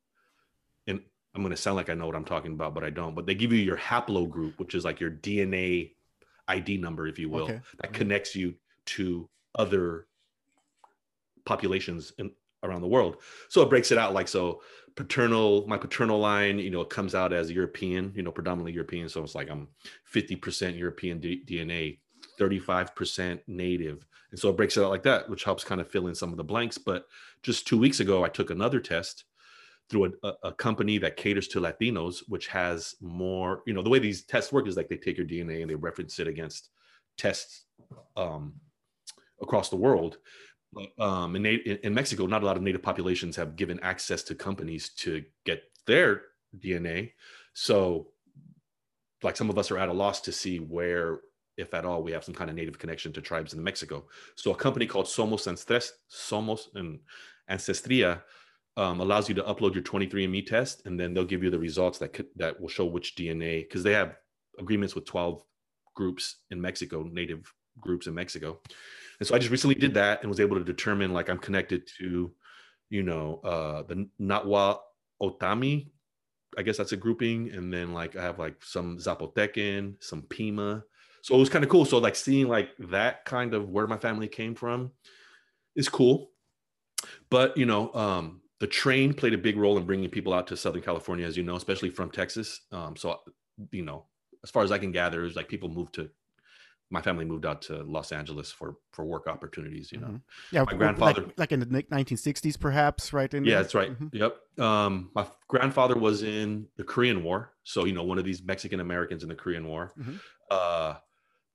I'm 1.34 1.42
going 1.42 1.50
to 1.50 1.60
sound 1.60 1.76
like 1.76 1.90
I 1.90 1.94
know 1.94 2.06
what 2.06 2.14
I'm 2.14 2.24
talking 2.24 2.52
about, 2.52 2.74
but 2.74 2.84
I 2.84 2.90
don't. 2.90 3.14
But 3.14 3.26
they 3.26 3.34
give 3.34 3.52
you 3.52 3.58
your 3.58 3.76
haplogroup, 3.76 4.58
which 4.58 4.74
is 4.74 4.84
like 4.84 5.00
your 5.00 5.10
DNA 5.10 5.92
ID 6.46 6.76
number, 6.76 7.06
if 7.06 7.18
you 7.18 7.28
will, 7.28 7.44
okay. 7.44 7.60
that 7.80 7.92
connects 7.92 8.36
you 8.36 8.54
to 8.86 9.28
other 9.54 10.06
populations 11.44 12.12
in, 12.18 12.30
around 12.62 12.82
the 12.82 12.88
world. 12.88 13.16
So 13.48 13.62
it 13.62 13.70
breaks 13.70 13.90
it 13.90 13.98
out 13.98 14.14
like 14.14 14.28
so. 14.28 14.62
Paternal, 14.96 15.66
my 15.66 15.76
paternal 15.76 16.20
line, 16.20 16.60
you 16.60 16.70
know, 16.70 16.80
it 16.80 16.88
comes 16.88 17.16
out 17.16 17.32
as 17.32 17.50
European, 17.50 18.12
you 18.14 18.22
know, 18.22 18.30
predominantly 18.30 18.72
European. 18.72 19.08
So 19.08 19.24
it's 19.24 19.34
like 19.34 19.50
I'm 19.50 19.66
50% 20.12 20.78
European 20.78 21.18
D- 21.18 21.42
DNA, 21.44 21.98
35% 22.38 23.40
native. 23.48 24.06
And 24.30 24.38
so 24.38 24.50
it 24.50 24.56
breaks 24.56 24.76
it 24.76 24.84
out 24.84 24.90
like 24.90 25.02
that, 25.02 25.28
which 25.28 25.42
helps 25.42 25.64
kind 25.64 25.80
of 25.80 25.90
fill 25.90 26.06
in 26.06 26.14
some 26.14 26.30
of 26.30 26.36
the 26.36 26.44
blanks. 26.44 26.78
But 26.78 27.06
just 27.42 27.66
two 27.66 27.78
weeks 27.78 27.98
ago, 27.98 28.24
I 28.24 28.28
took 28.28 28.50
another 28.50 28.78
test 28.78 29.24
through 29.90 30.14
a, 30.22 30.32
a, 30.44 30.52
company 30.52 30.98
that 30.98 31.16
caters 31.16 31.48
to 31.48 31.60
Latinos, 31.60 32.22
which 32.28 32.46
has 32.46 32.94
more, 33.00 33.62
you 33.66 33.74
know, 33.74 33.82
the 33.82 33.90
way 33.90 33.98
these 33.98 34.24
tests 34.24 34.52
work 34.52 34.66
is 34.66 34.76
like 34.76 34.88
they 34.88 34.96
take 34.96 35.16
your 35.16 35.26
DNA 35.26 35.60
and 35.60 35.70
they 35.70 35.74
reference 35.74 36.18
it 36.18 36.26
against 36.26 36.70
tests 37.18 37.64
um, 38.16 38.54
across 39.42 39.68
the 39.68 39.76
world. 39.76 40.18
Um, 40.98 41.36
in, 41.36 41.46
in 41.46 41.94
Mexico, 41.94 42.26
not 42.26 42.42
a 42.42 42.46
lot 42.46 42.56
of 42.56 42.62
native 42.62 42.82
populations 42.82 43.36
have 43.36 43.56
given 43.56 43.78
access 43.80 44.22
to 44.24 44.34
companies 44.34 44.88
to 44.94 45.22
get 45.44 45.62
their 45.86 46.22
DNA. 46.58 47.12
So, 47.52 48.08
like 49.22 49.36
some 49.36 49.50
of 49.50 49.58
us 49.58 49.70
are 49.70 49.78
at 49.78 49.88
a 49.88 49.92
loss 49.92 50.20
to 50.22 50.32
see 50.32 50.58
where, 50.58 51.20
if 51.56 51.72
at 51.74 51.84
all, 51.84 52.02
we 52.02 52.12
have 52.12 52.24
some 52.24 52.34
kind 52.34 52.50
of 52.50 52.56
native 52.56 52.78
connection 52.78 53.12
to 53.12 53.20
tribes 53.20 53.54
in 53.54 53.62
Mexico. 53.62 54.06
So, 54.34 54.50
a 54.50 54.56
company 54.56 54.86
called 54.86 55.06
Somos 55.06 55.46
Ancestres, 55.46 55.92
Somos 56.10 56.74
and 56.74 56.98
Ancestria 57.48 58.22
um, 58.76 59.00
allows 59.00 59.28
you 59.28 59.34
to 59.36 59.42
upload 59.42 59.74
your 59.74 59.82
23andMe 59.82 60.46
test, 60.46 60.82
and 60.86 60.98
then 60.98 61.14
they'll 61.14 61.24
give 61.24 61.42
you 61.42 61.50
the 61.50 61.58
results 61.58 61.98
that 61.98 62.12
could, 62.12 62.26
that 62.36 62.60
will 62.60 62.68
show 62.68 62.84
which 62.84 63.14
DNA 63.16 63.62
because 63.62 63.82
they 63.82 63.92
have 63.92 64.16
agreements 64.58 64.94
with 64.94 65.04
12 65.04 65.42
groups 65.94 66.36
in 66.50 66.60
Mexico, 66.60 67.08
native 67.10 67.52
groups 67.80 68.06
in 68.06 68.14
Mexico. 68.14 68.60
And 69.18 69.26
so 69.26 69.34
I 69.34 69.38
just 69.38 69.50
recently 69.50 69.76
did 69.76 69.94
that 69.94 70.20
and 70.20 70.28
was 70.28 70.40
able 70.40 70.58
to 70.58 70.64
determine 70.64 71.12
like 71.12 71.28
I'm 71.28 71.38
connected 71.38 71.88
to, 71.98 72.32
you 72.90 73.02
know, 73.02 73.40
uh, 73.44 73.82
the 73.82 74.08
Nahua 74.20 74.78
Otomí. 75.22 75.90
I 76.56 76.62
guess 76.62 76.76
that's 76.76 76.92
a 76.92 76.96
grouping, 76.96 77.50
and 77.50 77.72
then 77.72 77.92
like 77.92 78.14
I 78.14 78.22
have 78.22 78.38
like 78.38 78.62
some 78.62 78.98
Zapotecan, 78.98 79.96
some 80.02 80.22
Pima. 80.22 80.84
So 81.22 81.34
it 81.34 81.38
was 81.38 81.48
kind 81.48 81.64
of 81.64 81.70
cool. 81.70 81.84
So 81.84 81.98
like 81.98 82.14
seeing 82.14 82.48
like 82.48 82.70
that 82.78 83.24
kind 83.24 83.54
of 83.54 83.70
where 83.70 83.86
my 83.86 83.96
family 83.96 84.28
came 84.28 84.54
from 84.54 84.92
is 85.74 85.88
cool. 85.88 86.30
But 87.28 87.56
you 87.56 87.66
know, 87.66 87.92
um, 87.94 88.40
the 88.64 88.68
train 88.68 89.12
played 89.12 89.34
a 89.34 89.36
big 89.36 89.58
role 89.58 89.76
in 89.76 89.84
bringing 89.84 90.08
people 90.08 90.32
out 90.32 90.46
to 90.46 90.56
Southern 90.56 90.80
California, 90.80 91.26
as 91.26 91.36
you 91.36 91.42
know, 91.42 91.54
especially 91.54 91.90
from 91.90 92.10
Texas. 92.10 92.62
Um, 92.72 92.96
so, 92.96 93.20
you 93.72 93.84
know, 93.84 94.06
as 94.42 94.50
far 94.50 94.62
as 94.62 94.72
I 94.72 94.78
can 94.78 94.90
gather, 94.90 95.22
is 95.22 95.36
like 95.36 95.48
people 95.48 95.68
moved 95.68 95.92
to 95.96 96.08
my 96.88 97.02
family 97.02 97.26
moved 97.26 97.44
out 97.44 97.60
to 97.60 97.82
Los 97.82 98.10
Angeles 98.10 98.50
for 98.50 98.76
for 98.90 99.04
work 99.04 99.26
opportunities. 99.26 99.92
You 99.92 99.98
know, 99.98 100.06
mm-hmm. 100.06 100.16
yeah, 100.50 100.64
my 100.64 100.72
grandfather, 100.72 101.24
like, 101.24 101.38
like, 101.38 101.52
in 101.52 101.60
the 101.60 101.66
1960s, 101.66 102.58
perhaps, 102.58 103.12
right? 103.12 103.34
In 103.34 103.44
yeah, 103.44 103.56
that's 103.56 103.74
right. 103.74 103.92
Mm-hmm. 103.92 104.16
Yep. 104.16 104.36
Um, 104.58 105.10
my 105.14 105.26
grandfather 105.46 105.96
was 105.96 106.22
in 106.22 106.66
the 106.78 106.84
Korean 106.84 107.22
War, 107.22 107.52
so 107.64 107.84
you 107.84 107.92
know, 107.92 108.04
one 108.04 108.16
of 108.16 108.24
these 108.24 108.42
Mexican 108.42 108.80
Americans 108.80 109.22
in 109.22 109.28
the 109.28 109.34
Korean 109.34 109.66
War. 109.66 109.92
Mm-hmm. 110.00 110.14
Uh, 110.50 110.94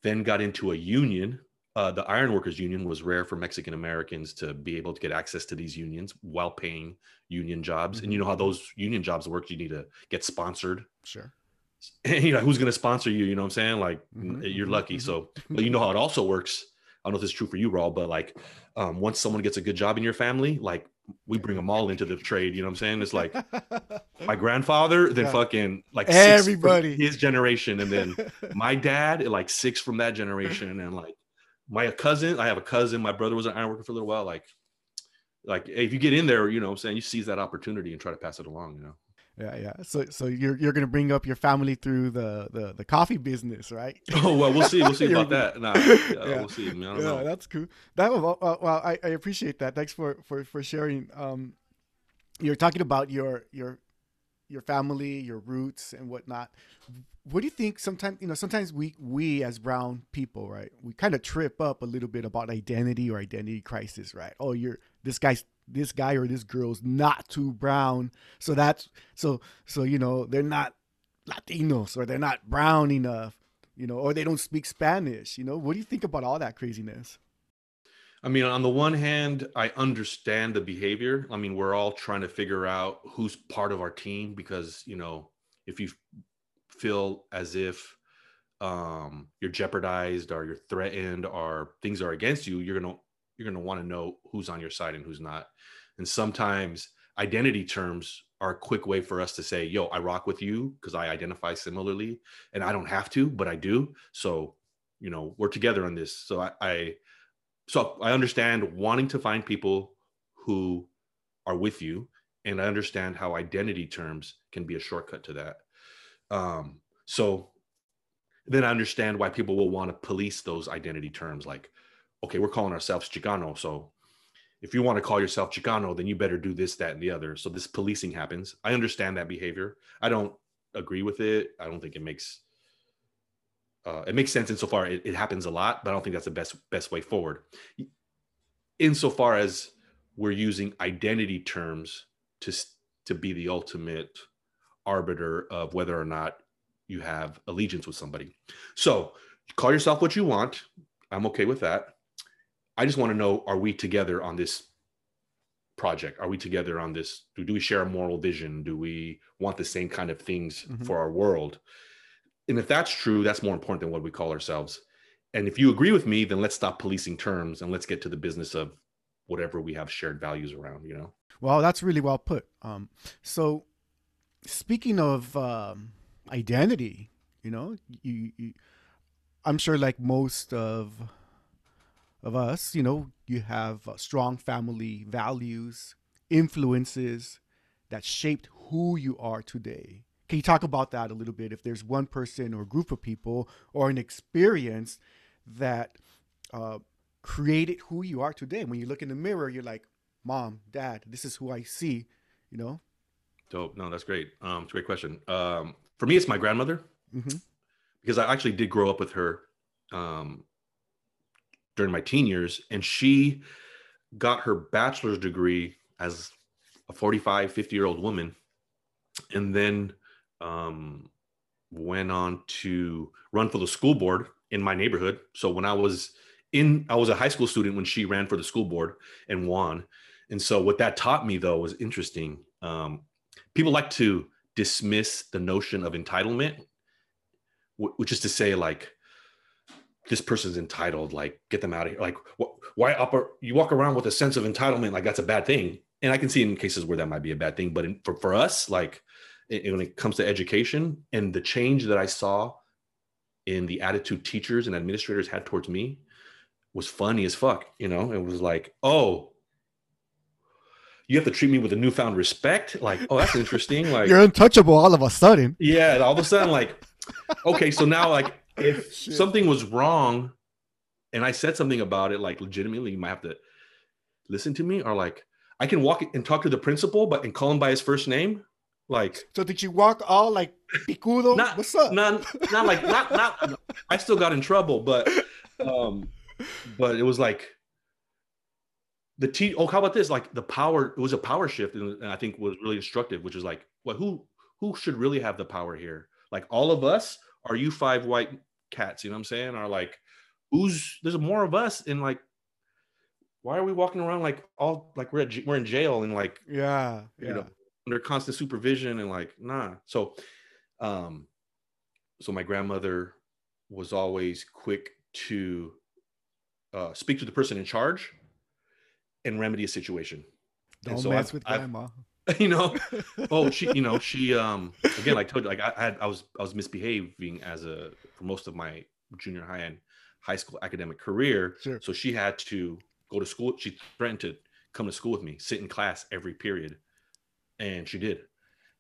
then 0.04 0.22
got 0.22 0.42
into 0.42 0.74
a 0.74 0.76
union. 0.76 1.40
Uh, 1.80 1.92
the 1.92 2.04
Ironworkers 2.04 2.60
Union 2.60 2.84
was 2.84 3.04
rare 3.04 3.24
for 3.24 3.38
Mexican 3.38 3.74
Americans 3.74 4.34
to 4.34 4.54
be 4.54 4.76
able 4.76 4.94
to 4.94 5.00
get 5.00 5.14
access 5.14 5.46
to 5.46 5.56
these 5.56 5.78
unions 5.78 6.14
while 6.20 6.52
paying 6.52 6.98
union 7.30 7.64
jobs. 7.64 8.02
And 8.02 8.12
you 8.12 8.20
mm-hmm. 8.20 8.26
know 8.26 8.32
how 8.32 8.36
those 8.36 8.68
union 8.76 9.02
jobs 9.02 9.30
work. 9.30 9.50
You 9.50 9.56
need 9.56 9.70
to 9.70 9.86
get 10.10 10.26
sponsored. 10.26 10.84
Sure 11.06 11.32
and 12.04 12.22
you 12.22 12.34
know 12.34 12.40
who's 12.40 12.58
going 12.58 12.66
to 12.66 12.74
sponsor 12.74 13.10
you 13.10 13.24
you 13.24 13.36
know 13.36 13.42
what 13.42 13.46
i'm 13.46 13.52
saying 13.52 13.80
like 13.80 14.02
mm-hmm. 14.14 14.42
you're 14.42 14.66
mm-hmm, 14.66 14.74
lucky 14.74 14.98
mm-hmm. 14.98 15.06
so 15.06 15.30
but 15.50 15.64
you 15.64 15.70
know 15.70 15.80
how 15.80 15.90
it 15.90 15.96
also 15.96 16.24
works 16.24 16.66
i 17.06 17.08
don't 17.08 17.14
know 17.14 17.18
if 17.18 17.24
it's 17.24 17.32
true 17.32 17.48
for 17.48 17.56
you 17.56 17.72
Raul, 17.72 17.96
but 17.96 18.10
like 18.10 18.36
um, 18.76 19.00
once 19.00 19.18
someone 19.18 19.42
gets 19.42 19.56
a 19.56 19.62
good 19.62 19.78
job 19.78 19.98
in 19.98 20.04
your 20.04 20.12
family 20.12 20.60
like 20.62 20.86
we 21.26 21.38
bring 21.38 21.56
them 21.56 21.70
all 21.70 21.90
into 21.90 22.04
the 22.04 22.18
trade 22.18 22.54
you 22.54 22.62
know 22.62 22.68
what 22.68 22.72
i'm 22.72 22.76
saying 22.76 23.02
it's 23.02 23.14
like 23.14 23.34
my 24.26 24.36
grandfather 24.44 25.14
then 25.14 25.24
yeah. 25.24 25.32
fucking 25.32 25.84
like 25.94 26.10
everybody 26.10 26.98
his 26.98 27.16
generation 27.16 27.80
and 27.80 27.90
then 27.90 28.14
my 28.54 28.76
dad 28.76 29.26
like 29.26 29.50
six 29.50 29.80
from 29.80 29.96
that 29.98 30.12
generation 30.12 30.70
and 30.70 30.78
then 30.78 30.92
like 30.92 31.16
my 31.70 31.90
cousin 31.92 32.40
i 32.40 32.48
have 32.48 32.58
a 32.58 32.62
cousin 32.62 33.02
my 33.02 33.12
brother 33.12 33.36
was 33.36 33.46
an 33.46 33.54
iron 33.54 33.70
worker 33.70 33.84
for 33.84 33.92
a 33.92 33.96
little 33.96 34.08
while 34.08 34.26
like 34.26 34.44
like 35.46 35.70
if 35.70 35.94
you 35.94 36.00
get 36.00 36.14
in 36.14 36.26
there 36.26 36.50
you 36.50 36.60
know 36.60 36.68
what 36.68 36.74
i'm 36.74 36.78
saying 36.78 36.96
you 36.96 37.02
seize 37.02 37.26
that 37.26 37.40
opportunity 37.40 37.92
and 37.92 38.02
try 38.02 38.12
to 38.12 38.18
pass 38.18 38.40
it 38.40 38.48
along 38.48 38.76
you 38.76 38.82
know 38.82 38.96
yeah, 39.40 39.56
yeah. 39.56 39.74
So, 39.84 40.06
so 40.10 40.26
you're 40.26 40.58
you're 40.58 40.74
gonna 40.74 40.86
bring 40.86 41.14
up 41.14 41.26
your 41.26 41.38
family 41.38 41.76
through 41.76 42.10
the 42.10 42.50
the, 42.52 42.74
the 42.74 42.84
coffee 42.84 43.18
business, 43.18 43.72
right? 43.72 43.98
Oh 44.22 44.36
well, 44.36 44.52
we'll 44.52 44.68
see. 44.68 44.82
We'll 44.82 44.94
see 44.94 45.12
about 45.12 45.30
that. 45.30 45.62
Nah, 45.62 45.78
yeah, 45.78 45.96
yeah, 46.28 46.40
we'll 46.40 46.50
see. 46.50 46.70
I 46.70 46.74
mean, 46.74 46.84
I 46.84 46.98
yeah, 46.98 47.04
know. 47.04 47.24
that's 47.24 47.48
cool. 47.48 47.68
That 47.96 48.12
well, 48.12 48.38
well, 48.42 48.82
I, 48.84 49.00
I 49.02 49.10
appreciate 49.10 49.60
that. 49.60 49.76
Thanks 49.76 49.94
for 49.94 50.18
for 50.26 50.44
for 50.44 50.62
sharing. 50.62 51.10
Um, 51.16 51.54
you're 52.42 52.58
talking 52.58 52.82
about 52.82 53.10
your 53.10 53.44
your 53.54 53.80
your 54.50 54.62
family, 54.62 55.22
your 55.22 55.40
roots, 55.40 55.94
and 55.94 56.10
whatnot. 56.10 56.52
What 57.24 57.42
do 57.42 57.46
you 57.46 57.52
think? 57.52 57.80
Sometimes 57.80 58.18
you 58.22 58.28
know, 58.28 58.34
sometimes 58.34 58.74
we 58.74 58.96
we 59.00 59.44
as 59.44 59.60
brown 59.60 60.04
people, 60.12 60.50
right? 60.50 60.72
We 60.82 60.94
kind 60.94 61.14
of 61.14 61.22
trip 61.22 61.62
up 61.62 61.82
a 61.82 61.86
little 61.86 62.10
bit 62.10 62.26
about 62.26 62.50
identity 62.50 63.10
or 63.10 63.20
identity 63.20 63.62
crisis, 63.62 64.14
right? 64.16 64.34
Oh, 64.40 64.54
you're 64.54 64.80
this 65.04 65.20
guy's 65.20 65.44
this 65.68 65.92
guy 65.92 66.14
or 66.14 66.28
this 66.28 66.44
girl's 66.44 66.82
not 66.84 67.28
too 67.30 67.52
brown. 67.52 68.12
So 68.40 68.54
that's 68.54 68.90
so 69.16 69.42
so 69.66 69.84
you 69.84 70.00
know 70.00 70.26
they're 70.26 70.44
not 70.44 70.76
Latinos 71.30 71.96
or 71.96 72.06
they're 72.06 72.18
not 72.18 72.50
brown 72.50 72.92
enough, 72.92 73.38
you 73.76 73.88
know, 73.88 73.98
or 73.98 74.14
they 74.14 74.24
don't 74.24 74.40
speak 74.40 74.66
Spanish. 74.66 75.38
You 75.38 75.44
know, 75.44 75.58
what 75.58 75.74
do 75.74 75.80
you 75.80 75.86
think 75.86 76.04
about 76.04 76.24
all 76.24 76.40
that 76.40 76.56
craziness? 76.56 77.20
I 78.22 78.28
mean, 78.28 78.44
on 78.44 78.64
the 78.64 78.70
one 78.70 78.94
hand, 78.94 79.48
I 79.56 79.72
understand 79.78 80.54
the 80.54 80.62
behavior. 80.62 81.26
I 81.32 81.38
mean, 81.38 81.56
we're 81.56 81.74
all 81.74 81.94
trying 81.94 82.22
to 82.22 82.28
figure 82.28 82.68
out 82.68 83.00
who's 83.12 83.36
part 83.36 83.72
of 83.72 83.80
our 83.80 83.92
team 83.92 84.34
because 84.34 84.84
you 84.86 84.96
know 84.96 85.30
if 85.66 85.80
you 85.80 85.90
feel 86.80 87.26
as 87.32 87.56
if 87.56 87.96
um, 88.62 89.28
you're 89.42 89.52
jeopardized 89.52 90.32
or 90.32 90.46
you're 90.46 90.58
threatened 90.70 91.26
or 91.26 91.72
things 91.82 92.02
are 92.02 92.12
against 92.12 92.48
you, 92.48 92.60
you're 92.60 92.80
gonna 92.80 92.96
you're 93.38 93.52
to 93.52 93.60
want 93.60 93.80
to 93.80 93.88
know 93.88 94.18
who's 94.32 94.50
on 94.50 94.60
your 94.60 94.70
side 94.70 94.96
and 94.96 95.06
who's 95.06 95.22
not. 95.22 95.48
And 95.98 96.08
sometimes 96.08 96.90
identity 97.18 97.64
terms 97.64 98.24
are 98.42 98.52
a 98.52 98.58
quick 98.58 98.86
way 98.86 99.02
for 99.02 99.22
us 99.22 99.36
to 99.36 99.44
say, 99.44 99.66
yo, 99.66 99.86
I 99.86 100.00
rock 100.00 100.28
with 100.28 100.42
you 100.42 100.76
because 100.80 100.96
I 100.96 101.10
identify 101.10 101.54
similarly 101.54 102.20
and 102.54 102.64
I 102.64 102.72
don't 102.72 102.88
have 102.88 103.10
to, 103.12 103.28
but 103.28 103.48
I 103.48 103.56
do. 103.56 103.94
So, 104.12 104.56
you 105.00 105.10
know, 105.10 105.36
we're 105.38 105.50
together 105.50 105.86
on 105.86 105.96
this. 105.96 106.16
So 106.18 106.42
I, 106.42 106.52
I 106.62 106.96
so 107.68 107.98
I 108.02 108.12
understand 108.12 108.74
wanting 108.74 109.08
to 109.10 109.20
find 109.20 109.46
people 109.46 109.94
who 110.36 110.88
are 111.46 111.56
with 111.56 111.82
you. 111.82 112.08
And 112.46 112.62
I 112.62 112.66
understand 112.66 113.18
how 113.18 113.36
identity 113.36 113.86
terms 113.86 114.36
can 114.52 114.64
be 114.64 114.76
a 114.76 114.80
shortcut 114.80 115.24
to 115.26 115.34
that. 115.34 115.58
Um, 116.32 116.80
so 117.06 117.50
then 118.48 118.64
I 118.64 118.70
understand 118.70 119.18
why 119.18 119.30
people 119.30 119.56
will 119.56 119.70
want 119.70 119.90
to 119.90 120.08
police 120.08 120.42
those 120.42 120.68
identity 120.68 121.10
terms 121.10 121.46
like 121.46 121.70
okay, 122.24 122.40
we're 122.40 122.50
calling 122.50 122.74
ourselves 122.74 123.10
Chicano. 123.10 123.58
So 123.58 123.92
if 124.62 124.74
you 124.74 124.84
want 124.84 124.98
to 124.98 125.02
call 125.02 125.22
yourself 125.22 125.52
Chicano, 125.52 125.96
then 125.96 126.08
you 126.08 126.16
better 126.16 126.38
do 126.38 126.54
this, 126.54 126.76
that, 126.76 126.92
and 126.92 127.02
the 127.02 127.12
other. 127.12 127.36
So 127.36 127.50
this 127.50 127.68
policing 127.68 128.12
happens. 128.12 128.56
I 128.64 128.74
understand 128.74 129.18
that 129.18 129.30
behavior. 129.30 129.78
I 130.02 130.10
don't 130.10 130.34
agree 130.76 131.02
with 131.02 131.20
it. 131.22 131.52
I 131.60 131.66
don't 131.66 131.82
think 131.82 131.96
it 131.96 132.02
makes 132.02 132.42
uh, 133.86 134.04
it 134.06 134.14
makes 134.14 134.32
sense 134.32 134.50
insofar 134.50 134.88
it, 134.88 135.02
it 135.06 135.16
happens 135.16 135.46
a 135.46 135.52
lot, 135.52 135.84
but 135.84 135.92
I 135.92 135.94
don't 135.94 136.04
think 136.04 136.14
that's 136.14 136.26
the 136.26 136.32
best 136.32 136.56
best 136.70 136.92
way 136.92 137.02
forward. 137.02 137.44
Insofar 138.78 139.38
as 139.38 139.72
we're 140.18 140.32
using 140.32 140.74
identity 140.82 141.40
terms 141.40 142.06
to 142.42 142.54
to 143.06 143.16
be 143.16 143.34
the 143.34 143.50
ultimate 143.50 144.20
arbiter 144.90 145.48
of 145.52 145.74
whether 145.74 146.00
or 146.00 146.06
not 146.06 146.38
you 146.88 147.00
have 147.02 147.40
allegiance 147.48 147.86
with 147.86 147.96
somebody. 147.96 148.36
So 148.76 149.14
call 149.56 149.72
yourself 149.72 150.02
what 150.02 150.16
you 150.16 150.26
want. 150.26 150.64
I'm 151.12 151.26
okay 151.28 151.46
with 151.46 151.60
that. 151.62 151.96
I 152.78 152.86
just 152.86 152.98
want 152.98 153.12
to 153.12 153.18
know 153.18 153.44
are 153.46 153.58
we 153.58 153.74
together 153.74 154.24
on 154.24 154.36
this 154.36 154.64
project? 155.78 156.20
Are 156.20 156.28
we 156.28 156.38
together 156.38 156.80
on 156.80 156.94
this? 156.94 157.26
Do, 157.36 157.44
do 157.44 157.54
we 157.54 157.60
share 157.60 157.82
a 157.82 157.90
moral 157.90 158.18
vision? 158.18 158.64
Do 158.64 158.76
we 158.78 159.20
want 159.40 159.58
the 159.58 159.66
same 159.66 159.90
kind 159.90 160.10
of 160.10 160.20
things 160.20 160.66
mm-hmm. 160.68 160.84
for 160.84 160.98
our 160.98 161.12
world? 161.12 161.60
And 162.48 162.58
if 162.58 162.68
that's 162.68 162.92
true, 162.92 163.24
that's 163.24 163.44
more 163.44 163.54
important 163.54 163.82
than 163.82 163.92
what 163.92 164.04
we 164.04 164.12
call 164.12 164.32
ourselves. 164.32 164.82
And 165.34 165.48
if 165.48 165.60
you 165.60 165.70
agree 165.70 165.92
with 165.92 166.08
me, 166.08 166.26
then 166.26 166.42
let's 166.42 166.56
stop 166.56 166.80
policing 166.80 167.18
terms 167.18 167.62
and 167.62 167.72
let's 167.72 167.86
get 167.86 168.02
to 168.02 168.10
the 168.10 168.18
business 168.18 168.56
of 168.56 168.72
whatever 169.28 169.62
we 169.62 169.76
have 169.76 169.92
shared 169.92 170.20
values 170.20 170.54
around, 170.54 170.86
you 170.86 170.96
know? 170.96 171.14
Well, 171.42 171.62
that's 171.62 171.84
really 171.84 172.02
well 172.02 172.18
put. 172.18 172.46
Um, 172.64 172.90
so, 173.22 173.66
speaking 174.46 175.00
of 175.00 175.36
um, 175.36 175.92
identity, 176.32 177.12
you 177.44 177.52
know, 177.52 177.76
you, 178.02 178.32
you, 178.38 178.54
I'm 179.46 179.58
sure 179.58 179.78
like 179.78 180.00
most 180.00 180.54
of 180.54 180.94
of 182.22 182.36
us, 182.36 182.76
you 182.76 182.84
know, 182.84 183.12
you 183.28 183.42
have 183.42 183.88
uh, 183.88 183.96
strong 183.96 184.36
family 184.36 185.06
values, 185.08 185.96
influences 186.30 187.40
that 187.90 188.04
shaped 188.04 188.50
who 188.70 188.98
you 188.98 189.18
are 189.20 189.42
today. 189.42 190.04
Can 190.28 190.36
you 190.36 190.44
talk 190.44 190.64
about 190.64 190.92
that 190.92 191.12
a 191.12 191.14
little 191.14 191.34
bit? 191.34 191.54
If 191.54 191.64
there's 191.64 191.84
one 191.84 192.06
person 192.08 192.54
or 192.54 192.66
group 192.66 192.92
of 192.92 193.02
people 193.02 193.50
or 193.74 193.90
an 193.90 193.98
experience 193.98 195.00
that 195.48 195.96
uh, 196.54 196.80
created 197.22 197.80
who 197.88 198.04
you 198.04 198.22
are 198.22 198.34
today. 198.34 198.64
When 198.66 198.80
you 198.80 198.86
look 198.86 199.02
in 199.02 199.10
the 199.10 199.16
mirror, 199.16 199.50
you're 199.50 199.64
like, 199.64 199.84
"Mom, 200.24 200.62
Dad, 200.72 201.04
this 201.08 201.26
is 201.26 201.38
who 201.38 201.52
I 201.52 201.64
see." 201.64 202.06
You 202.50 202.58
know. 202.58 202.82
Dope. 203.50 203.78
No, 203.78 203.90
that's 203.90 204.04
great. 204.04 204.32
Um, 204.42 204.64
it's 204.64 204.72
a 204.72 204.74
great 204.74 204.86
question. 204.86 205.20
Um, 205.28 205.76
for 205.98 206.06
me, 206.06 206.16
it's 206.16 206.28
my 206.28 206.38
grandmother 206.38 206.84
mm-hmm. 207.16 207.38
because 208.02 208.18
I 208.18 208.32
actually 208.32 208.52
did 208.54 208.70
grow 208.70 208.90
up 208.90 209.00
with 209.00 209.12
her. 209.14 209.42
Um, 209.92 210.44
during 211.80 211.94
my 211.94 212.02
teen 212.02 212.28
years 212.28 212.60
and 212.72 212.84
she 212.84 213.40
got 214.18 214.42
her 214.42 214.54
bachelor's 214.54 215.18
degree 215.18 215.78
as 216.02 216.30
a 216.90 216.94
45 216.94 217.54
50 217.54 217.74
year 217.74 217.86
old 217.86 218.02
woman 218.02 218.36
and 219.34 219.56
then 219.56 219.94
um, 220.42 221.10
went 221.72 222.12
on 222.12 222.42
to 222.48 223.10
run 223.32 223.48
for 223.48 223.60
the 223.60 223.68
school 223.68 223.96
board 223.96 224.28
in 224.52 224.62
my 224.62 224.76
neighborhood 224.76 225.20
so 225.32 225.50
when 225.50 225.64
i 225.64 225.72
was 225.72 226.12
in 226.52 226.86
i 226.90 226.96
was 226.96 227.08
a 227.08 227.16
high 227.16 227.30
school 227.30 227.48
student 227.48 227.78
when 227.78 227.86
she 227.86 228.04
ran 228.04 228.28
for 228.28 228.36
the 228.36 228.44
school 228.44 228.66
board 228.66 228.96
and 229.30 229.48
won 229.48 229.86
and 230.32 230.42
so 230.42 230.62
what 230.62 230.80
that 230.80 230.98
taught 230.98 231.26
me 231.26 231.38
though 231.38 231.60
was 231.60 231.76
interesting 231.76 232.40
um, 232.62 233.00
people 233.56 233.72
like 233.72 233.90
to 233.90 234.28
dismiss 234.56 235.26
the 235.32 235.40
notion 235.40 235.84
of 235.84 235.94
entitlement 235.94 236.56
which 237.78 238.12
is 238.12 238.20
to 238.20 238.30
say 238.30 238.56
like 238.56 238.92
this 240.10 240.22
person's 240.22 240.58
entitled 240.58 241.14
like 241.14 241.40
get 241.50 241.62
them 241.62 241.74
out 241.74 241.86
of 241.86 241.94
here. 241.94 242.02
Like 242.02 242.18
wh- 242.42 242.58
why 242.76 242.94
upper 242.94 243.32
you 243.42 243.56
walk 243.56 243.72
around 243.72 243.96
with 243.96 244.06
a 244.06 244.12
sense 244.12 244.36
of 244.36 244.44
entitlement 244.44 244.92
like 244.92 245.04
that's 245.04 245.20
a 245.20 245.24
bad 245.24 245.46
thing. 245.46 245.80
And 246.02 246.12
i 246.12 246.18
can 246.18 246.30
see 246.30 246.44
in 246.44 246.56
cases 246.56 246.86
where 246.86 246.98
that 246.98 247.08
might 247.08 247.24
be 247.24 247.32
a 247.32 247.36
bad 247.36 247.58
thing 247.58 247.74
but 247.74 247.86
in, 247.86 248.00
for, 248.04 248.16
for 248.16 248.34
us 248.34 248.70
like 248.70 249.02
it, 249.50 249.72
when 249.72 249.82
it 249.82 249.98
comes 249.98 250.16
to 250.18 250.28
education 250.28 251.06
and 251.12 251.34
the 251.34 251.42
change 251.42 251.86
that 251.86 251.98
i 251.98 252.06
saw 252.06 252.54
in 253.46 253.66
the 253.66 253.82
attitude 253.82 254.24
teachers 254.24 254.68
and 254.68 254.76
administrators 254.76 255.28
had 255.28 255.46
towards 255.46 255.68
me 255.68 256.00
was 256.74 256.88
funny 256.88 257.26
as 257.26 257.36
fuck 257.36 257.66
you 257.80 257.88
know? 257.88 258.14
It 258.14 258.24
was 258.24 258.42
like 258.42 258.74
oh 258.82 259.34
you 261.10 261.18
have 261.18 261.26
to 261.26 261.32
treat 261.32 261.52
me 261.52 261.58
with 261.58 261.74
a 261.74 261.76
newfound 261.76 262.16
respect 262.16 262.82
like 262.82 263.02
oh 263.10 263.18
that's 263.18 263.36
interesting 263.36 263.92
like 263.98 264.08
you're 264.08 264.22
untouchable 264.22 264.74
all 264.74 264.94
of 264.94 265.02
a 265.02 265.10
sudden 265.10 265.58
yeah 265.60 265.98
all 265.98 266.14
of 266.14 266.20
a 266.20 266.24
sudden 266.24 266.50
like 266.50 266.82
okay 267.46 267.72
so 267.72 267.84
now 267.84 268.10
like 268.10 268.34
if 268.58 268.94
Shit. 268.94 269.16
something 269.16 269.48
was 269.48 269.66
wrong 269.66 270.32
and 271.14 271.26
I 271.26 271.32
said 271.32 271.58
something 271.58 271.82
about 271.82 272.12
it, 272.12 272.20
like 272.20 272.42
legitimately, 272.42 272.92
you 272.92 272.98
might 272.98 273.10
have 273.10 273.22
to 273.22 273.36
listen 274.30 274.54
to 274.56 274.64
me, 274.64 274.82
or 274.82 274.94
like 274.94 275.24
I 275.60 275.68
can 275.68 275.82
walk 275.82 276.04
and 276.14 276.26
talk 276.26 276.44
to 276.44 276.50
the 276.50 276.58
principal, 276.58 277.08
but 277.08 277.24
and 277.24 277.34
call 277.34 277.52
him 277.52 277.60
by 277.60 277.70
his 277.70 277.82
first 277.82 278.08
name. 278.08 278.44
Like, 278.88 279.24
so 279.36 279.44
did 279.44 279.62
you 279.62 279.70
walk 279.70 280.02
all 280.08 280.32
like 280.32 280.54
picudo? 280.88 281.38
not, 281.38 281.58
What's 281.58 281.76
up? 281.76 281.92
Not, 281.92 282.26
not 282.52 282.66
like, 282.66 282.82
not, 282.84 283.12
not. 283.12 283.60
I 283.90 283.98
still 283.98 284.16
got 284.16 284.34
in 284.34 284.42
trouble, 284.42 284.80
but, 284.80 285.08
um, 285.60 286.10
but 286.78 286.96
it 286.96 287.04
was 287.04 287.20
like 287.20 287.50
the 289.20 289.28
T. 289.28 289.54
Oh, 289.56 289.68
how 289.68 289.80
about 289.80 289.94
this? 289.94 290.10
Like 290.10 290.34
the 290.34 290.42
power. 290.42 290.94
It 290.98 291.02
was 291.02 291.14
a 291.14 291.18
power 291.18 291.48
shift, 291.48 291.76
and, 291.76 292.06
I 292.06 292.16
think 292.16 292.38
was 292.40 292.56
really 292.64 292.78
instructive. 292.78 293.24
Which 293.24 293.36
is 293.36 293.44
like, 293.44 293.66
what? 293.84 293.98
Who? 293.98 294.26
Who 294.62 294.76
should 294.76 294.96
really 294.96 295.20
have 295.20 295.38
the 295.38 295.46
power 295.46 295.76
here? 295.76 296.10
Like 296.32 296.46
all 296.50 296.72
of 296.72 296.84
us? 296.84 297.18
Are 297.46 297.56
you 297.56 297.72
five 297.72 298.06
white 298.06 298.32
cats? 298.72 299.04
You 299.04 299.10
know 299.10 299.16
what 299.16 299.20
I'm 299.20 299.26
saying? 299.26 299.56
Are 299.56 299.68
like, 299.68 299.98
who's? 300.52 301.00
There's 301.04 301.18
more 301.18 301.44
of 301.44 301.54
us, 301.54 301.86
and 301.86 302.02
like 302.02 302.20
why 303.42 303.58
are 303.58 303.64
we 303.64 303.74
walking 303.74 304.02
around 304.02 304.22
like 304.22 304.44
all 304.58 304.92
like 304.96 305.14
we're 305.14 305.22
at, 305.22 305.46
we're 305.46 305.56
in 305.56 305.66
jail 305.66 306.04
and 306.04 306.14
like 306.14 306.40
yeah, 306.48 307.02
yeah. 307.20 307.28
you 307.28 307.34
know 307.34 307.46
under 307.88 308.00
constant 308.00 308.36
supervision 308.36 309.00
and 309.00 309.10
like 309.10 309.32
nah 309.40 309.76
so 309.86 310.14
um 310.80 311.26
so 312.22 312.32
my 312.32 312.44
grandmother 312.44 313.14
was 313.70 313.94
always 313.94 314.44
quick 314.44 314.90
to 315.14 315.72
uh 316.74 316.94
speak 316.94 317.20
to 317.20 317.26
the 317.26 317.32
person 317.32 317.58
in 317.58 317.64
charge 317.64 318.12
and 319.26 319.40
remedy 319.40 319.64
a 319.64 319.68
situation. 319.68 320.24
Don't 320.84 320.98
so 321.00 321.10
mess 321.10 321.28
I've- 321.30 321.34
with 321.36 321.44
I've- 321.46 321.58
grandma. 321.60 321.88
You 322.38 322.48
know? 322.50 322.76
Oh 323.32 323.50
she 323.50 323.72
you 323.74 323.82
know 323.82 323.98
she 323.98 324.36
um 324.36 324.72
again 325.00 325.16
like 325.16 325.28
I 325.28 325.30
told 325.32 325.44
you 325.46 325.50
like 325.50 325.60
I 325.60 325.74
had 325.76 325.98
I 326.00 326.06
was 326.06 326.26
I 326.40 326.44
was 326.44 326.54
misbehaving 326.54 327.42
as 327.42 327.66
a 327.66 327.90
for 328.16 328.24
most 328.24 328.48
of 328.48 328.56
my 328.56 328.86
junior 329.18 329.44
high 329.44 329.60
and 329.60 329.78
high 330.20 330.36
school 330.36 330.60
academic 330.62 331.00
career. 331.00 331.56
Sure. 331.64 331.80
so 331.82 331.92
she 331.92 332.14
had 332.14 332.38
to 332.40 332.78
go 333.10 333.20
to 333.20 333.26
school. 333.26 333.54
She 333.58 333.78
threatened 333.98 334.20
to 334.20 334.36
come 334.74 334.86
to 334.86 334.92
school 334.92 335.12
with 335.14 335.24
me 335.24 335.38
sit 335.40 335.60
in 335.60 335.68
class 335.68 336.06
every 336.12 336.36
period. 336.36 336.78
And 337.60 337.88
she 337.90 337.98
did. 337.98 338.20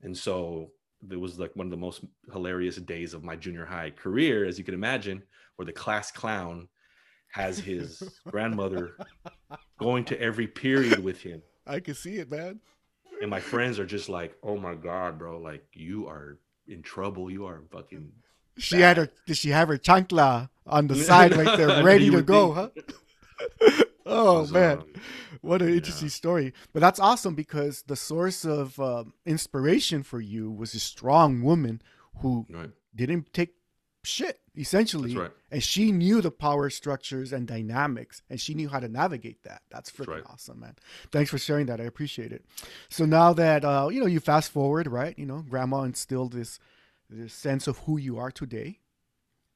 And 0.04 0.16
so 0.16 0.72
it 1.10 1.20
was 1.20 1.40
like 1.40 1.56
one 1.56 1.66
of 1.66 1.72
the 1.72 1.78
most 1.78 2.04
hilarious 2.32 2.76
days 2.76 3.16
of 3.16 3.24
my 3.24 3.36
junior 3.36 3.66
high 3.66 3.90
career 3.90 4.46
as 4.46 4.60
you 4.60 4.64
can 4.64 4.76
imagine 4.76 5.24
where 5.56 5.66
the 5.66 5.74
class 5.74 6.12
clown 6.12 6.68
has 7.32 7.60
his 7.60 8.20
grandmother 8.28 8.96
going 9.80 10.04
to 10.06 10.20
every 10.20 10.48
period 10.48 11.04
with 11.04 11.22
him 11.22 11.42
I 11.70 11.80
can 11.80 11.94
see 11.94 12.16
it, 12.16 12.32
man. 12.32 12.60
and 13.22 13.30
my 13.30 13.40
friends 13.40 13.78
are 13.78 13.86
just 13.86 14.10
like, 14.10 14.36
"Oh 14.42 14.58
my 14.58 14.74
god, 14.74 15.20
bro! 15.20 15.40
Like 15.40 15.64
you 15.74 16.08
are 16.08 16.40
in 16.68 16.82
trouble. 16.82 17.30
You 17.30 17.46
are 17.46 17.62
fucking." 17.72 18.12
She 18.58 18.82
had 18.82 18.98
her. 18.98 19.10
Did 19.28 19.38
she 19.38 19.50
have 19.50 19.68
her 19.68 19.78
chancla 19.78 20.50
on 20.66 20.88
the 20.88 20.96
side 21.10 21.38
right 21.38 21.56
there, 21.58 21.84
ready 21.84 22.10
to 22.10 22.24
go? 22.24 22.70
think. 22.74 22.92
Huh? 23.62 23.84
oh 24.08 24.48
man, 24.48 24.80
um, 24.80 24.94
what 25.42 25.62
an 25.62 25.70
yeah. 25.70 25.76
interesting 25.76 26.10
story. 26.10 26.54
But 26.74 26.80
that's 26.80 27.00
awesome 27.00 27.36
because 27.36 27.84
the 27.84 27.96
source 27.96 28.46
of 28.46 28.80
um, 28.80 29.14
inspiration 29.28 30.02
for 30.02 30.20
you 30.20 30.50
was 30.50 30.74
a 30.74 30.80
strong 30.80 31.44
woman 31.44 31.84
who 32.22 32.48
right. 32.50 32.72
didn't 32.96 33.32
take 33.32 33.54
shit 34.10 34.40
essentially, 34.58 35.16
right. 35.16 35.32
and 35.52 35.64
she 35.64 35.92
knew 35.92 36.22
the 36.22 36.32
power 36.32 36.70
structures 36.70 37.32
and 37.32 37.48
dynamics, 37.48 38.22
and 38.30 38.42
she 38.42 38.54
knew 38.54 38.70
how 38.70 38.80
to 38.80 38.90
navigate 38.90 39.44
that. 39.44 39.62
That's 39.70 39.92
freaking 39.92 40.08
right. 40.16 40.24
awesome, 40.26 40.60
man. 40.60 40.76
Thanks 41.12 41.30
for 41.30 41.38
sharing 41.38 41.68
that. 41.68 41.80
I 41.80 41.86
appreciate 41.86 42.32
it. 42.32 42.46
So 42.90 43.06
now 43.06 43.34
that 43.34 43.64
uh, 43.64 43.90
you 43.92 44.00
know, 44.00 44.08
you 44.08 44.20
fast 44.20 44.52
forward, 44.52 44.88
right? 44.88 45.18
You 45.18 45.26
know, 45.26 45.44
grandma 45.48 45.84
instilled 45.84 46.34
this 46.34 46.60
this 47.10 47.34
sense 47.34 47.68
of 47.68 47.80
who 47.80 47.98
you 47.98 48.18
are 48.18 48.32
today, 48.32 48.80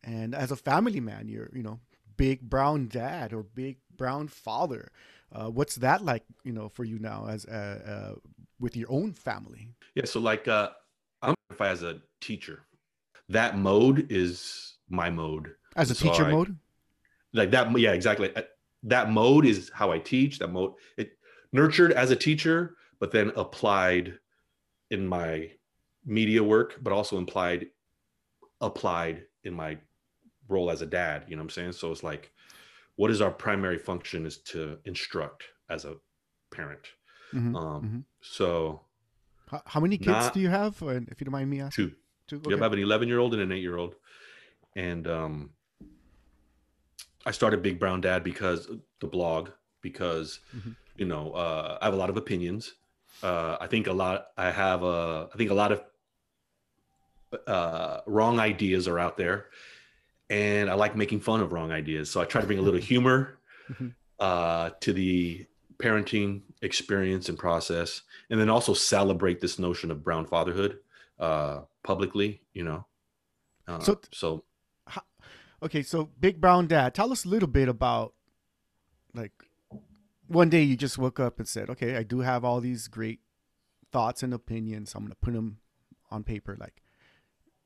and 0.03 0.33
as 0.33 0.51
a 0.51 0.55
family 0.55 0.99
man, 0.99 1.27
you're 1.27 1.49
you 1.53 1.63
know 1.63 1.79
big 2.17 2.41
brown 2.49 2.87
dad 2.87 3.33
or 3.33 3.43
big 3.43 3.77
brown 3.95 4.27
father. 4.27 4.91
Uh, 5.31 5.49
what's 5.49 5.75
that 5.75 6.05
like, 6.05 6.23
you 6.43 6.53
know, 6.53 6.69
for 6.69 6.83
you 6.83 6.99
now 6.99 7.25
as 7.27 7.45
uh, 7.45 8.13
uh, 8.13 8.15
with 8.59 8.77
your 8.77 8.91
own 8.91 9.13
family? 9.13 9.69
Yeah. 9.95 10.05
So 10.05 10.19
like, 10.19 10.47
uh, 10.47 10.69
I'm 11.21 11.35
if 11.49 11.59
I 11.59 11.69
as 11.69 11.83
a 11.83 12.01
teacher, 12.21 12.61
that 13.29 13.57
mode 13.57 14.07
is 14.11 14.75
my 14.89 15.09
mode. 15.09 15.55
As 15.75 15.89
a 15.91 15.95
So 15.95 16.09
teacher 16.11 16.25
I- 16.25 16.31
mode, 16.31 16.57
Like 17.35 17.49
that. 17.51 17.75
Yeah. 17.79 17.93
Exactly. 17.93 18.35
Uh, 18.35 18.43
That 18.83 19.09
mode 19.09 19.45
is 19.45 19.71
how 19.73 19.91
I 19.91 19.99
teach. 19.99 20.39
That 20.39 20.49
mode 20.51 20.73
it 20.97 21.17
nurtured 21.51 21.93
as 21.93 22.11
a 22.11 22.15
teacher, 22.15 22.75
but 22.99 23.11
then 23.11 23.31
applied 23.35 24.19
in 24.91 25.07
my 25.07 25.51
media 26.05 26.43
work, 26.43 26.77
but 26.81 26.91
also 26.93 27.17
implied 27.17 27.67
applied 28.61 29.25
in 29.45 29.53
my 29.53 29.77
role 30.47 30.69
as 30.69 30.81
a 30.81 30.85
dad. 30.85 31.25
You 31.27 31.35
know 31.35 31.41
what 31.41 31.45
I'm 31.45 31.49
saying? 31.49 31.71
So 31.73 31.91
it's 31.91 32.03
like, 32.03 32.31
what 32.95 33.09
is 33.09 33.21
our 33.21 33.31
primary 33.31 33.77
function 33.77 34.25
is 34.25 34.37
to 34.51 34.77
instruct 34.85 35.43
as 35.69 35.85
a 35.85 35.95
parent. 36.51 36.85
Mhm, 37.33 37.55
Um, 37.55 37.81
mhm. 37.83 38.03
So 38.21 38.81
How, 39.49 39.61
how 39.65 39.79
many 39.79 39.97
kids 39.97 40.29
do 40.31 40.39
you 40.39 40.49
have? 40.49 40.75
If 40.81 41.19
you 41.19 41.25
don't 41.25 41.31
mind 41.31 41.49
me 41.49 41.61
asking. 41.61 41.89
two. 41.89 41.95
Two. 42.41 42.49
Yep, 42.49 42.59
I 42.59 42.63
have 42.63 42.73
an 42.73 42.79
11 42.79 43.07
year 43.07 43.19
old 43.19 43.33
and 43.33 43.41
an 43.41 43.51
eight 43.51 43.61
year 43.61 43.77
old. 43.77 43.95
And 44.75 45.07
um, 45.07 45.49
I 47.25 47.31
started 47.31 47.61
Big 47.61 47.79
Brown 47.79 48.01
Dad 48.01 48.23
because 48.23 48.69
the 48.99 49.07
blog, 49.07 49.49
because, 49.81 50.39
Mhm. 50.55 50.75
you 50.97 51.05
know, 51.05 51.31
uh, 51.33 51.77
I 51.81 51.85
have 51.85 51.93
a 51.93 51.97
lot 51.97 52.09
of 52.09 52.17
opinions. 52.17 52.73
Uh, 53.21 53.57
I 53.61 53.67
think 53.67 53.87
a 53.87 53.93
lot, 53.93 54.27
I 54.37 54.49
have, 54.51 54.83
a, 54.83 55.29
I 55.33 55.37
think 55.37 55.51
a 55.51 55.53
lot 55.53 55.71
of 55.71 55.83
uh, 57.47 58.01
wrong 58.05 58.39
ideas 58.39 58.87
are 58.87 58.99
out 58.99 59.17
there. 59.17 59.49
And 60.29 60.69
I 60.69 60.73
like 60.75 60.95
making 60.95 61.19
fun 61.21 61.41
of 61.41 61.51
wrong 61.51 61.71
ideas. 61.71 62.09
So 62.11 62.21
I 62.21 62.25
try 62.25 62.41
to 62.41 62.47
bring 62.47 62.59
a 62.59 62.61
little 62.61 62.79
humor 62.79 63.39
Mhm. 63.71 63.93
uh, 64.19 64.69
to 64.81 64.93
the 64.93 65.45
parenting 65.79 66.41
experience 66.61 67.29
and 67.29 67.37
process. 67.37 68.03
And 68.29 68.39
then 68.39 68.49
also 68.49 68.73
celebrate 68.73 69.41
this 69.41 69.57
notion 69.59 69.89
of 69.91 70.03
brown 70.03 70.25
fatherhood 70.25 70.79
uh 71.23 71.61
publicly 71.83 72.41
you 72.53 72.63
know 72.63 72.85
uh, 73.67 73.79
So- 73.79 74.01
so 74.11 74.43
Okay, 75.65 75.81
so 75.81 76.09
Big 76.19 76.41
Brown 76.41 76.67
Dad, 76.67 76.93
tell 76.93 77.13
us 77.13 77.23
a 77.23 77.29
little 77.29 77.47
bit 77.47 77.69
about 77.69 78.13
like 79.15 79.31
one 80.27 80.49
day 80.49 80.61
you 80.61 80.75
just 80.75 80.97
woke 80.97 81.21
up 81.21 81.39
and 81.39 81.47
said, 81.47 81.69
"Okay, 81.69 81.95
I 81.95 82.03
do 82.03 82.19
have 82.19 82.43
all 82.43 82.59
these 82.59 82.89
great 82.89 83.21
thoughts 83.89 84.21
and 84.23 84.33
opinions. 84.33 84.93
I'm 84.93 85.03
going 85.03 85.11
to 85.11 85.15
put 85.15 85.33
them 85.33 85.59
on 86.11 86.25
paper." 86.25 86.57
Like 86.59 86.83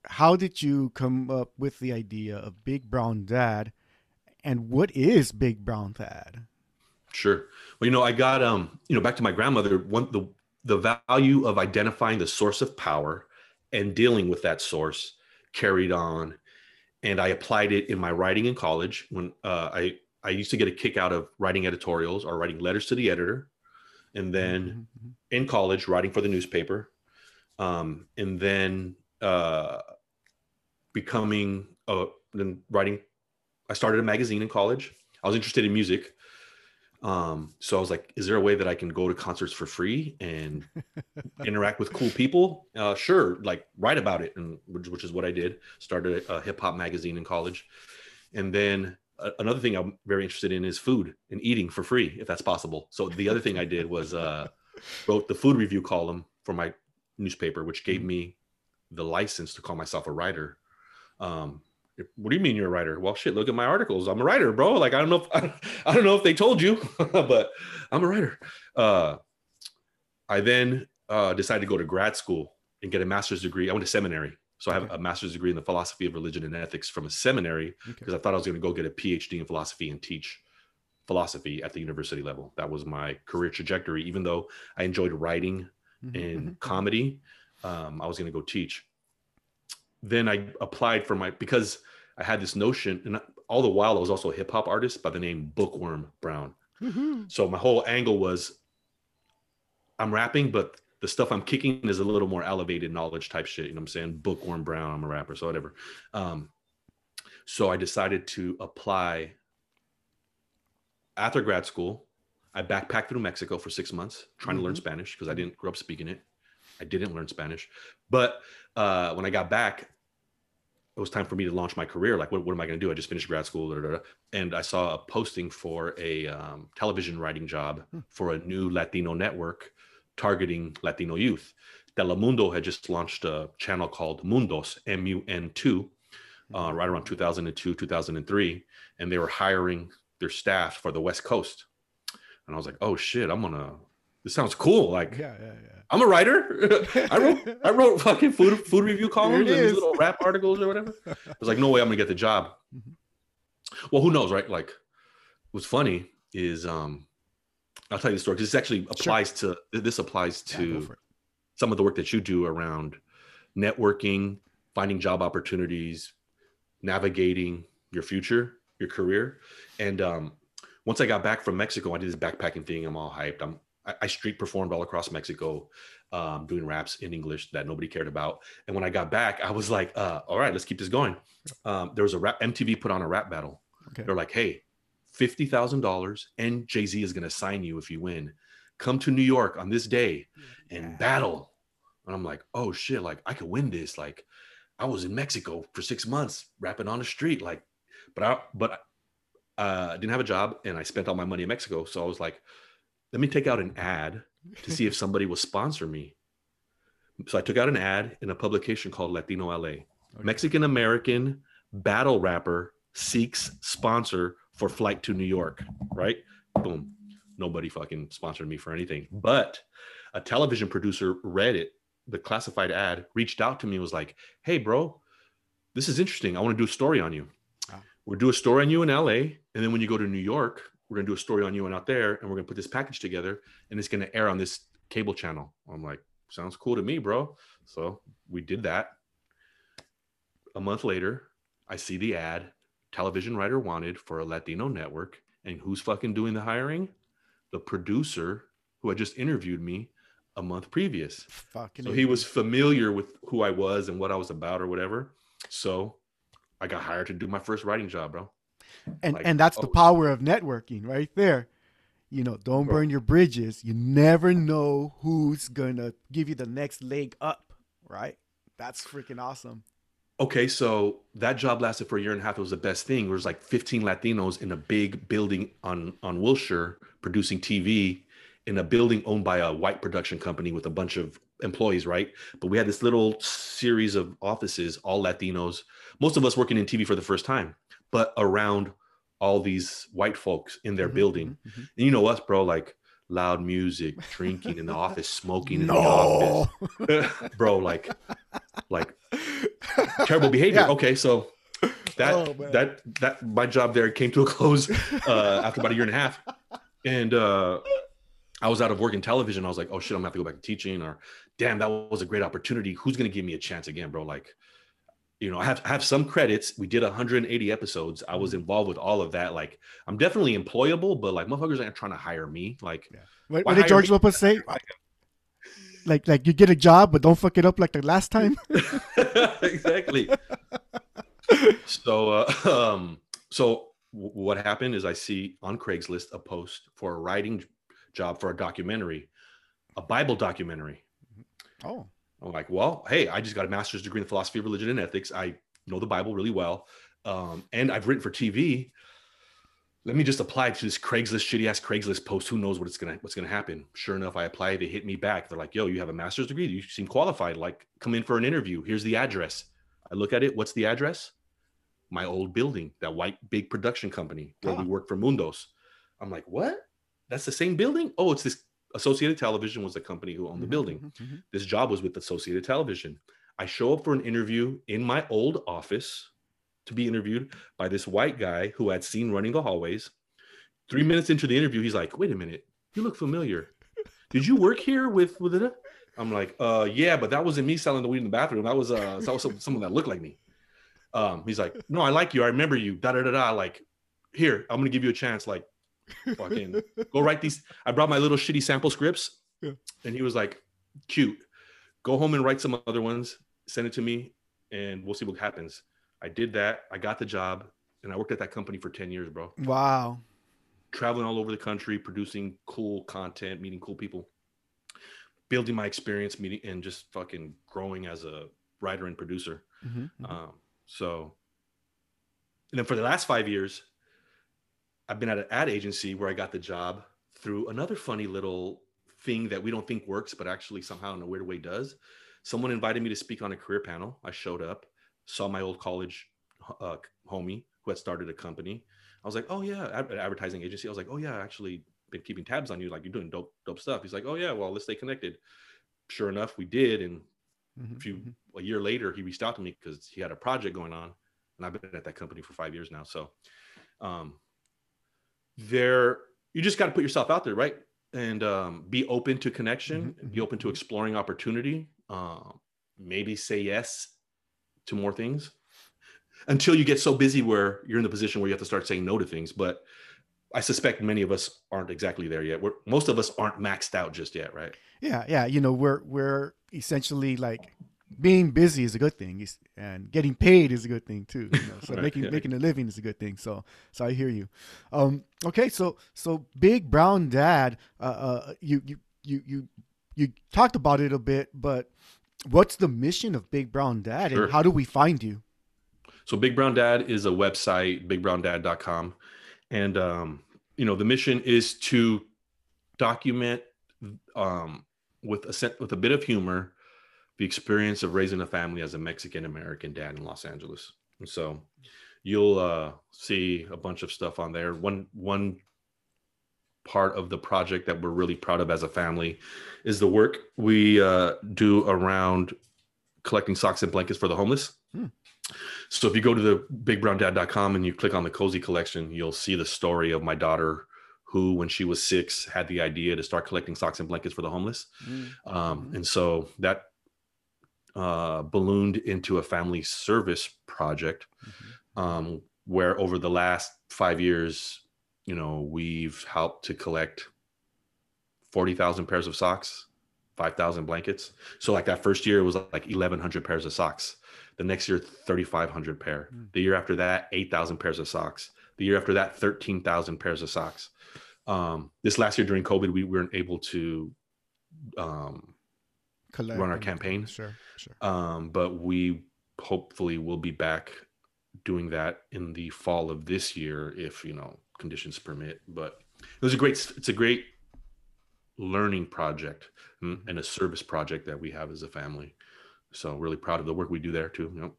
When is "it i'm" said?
385.36-386.12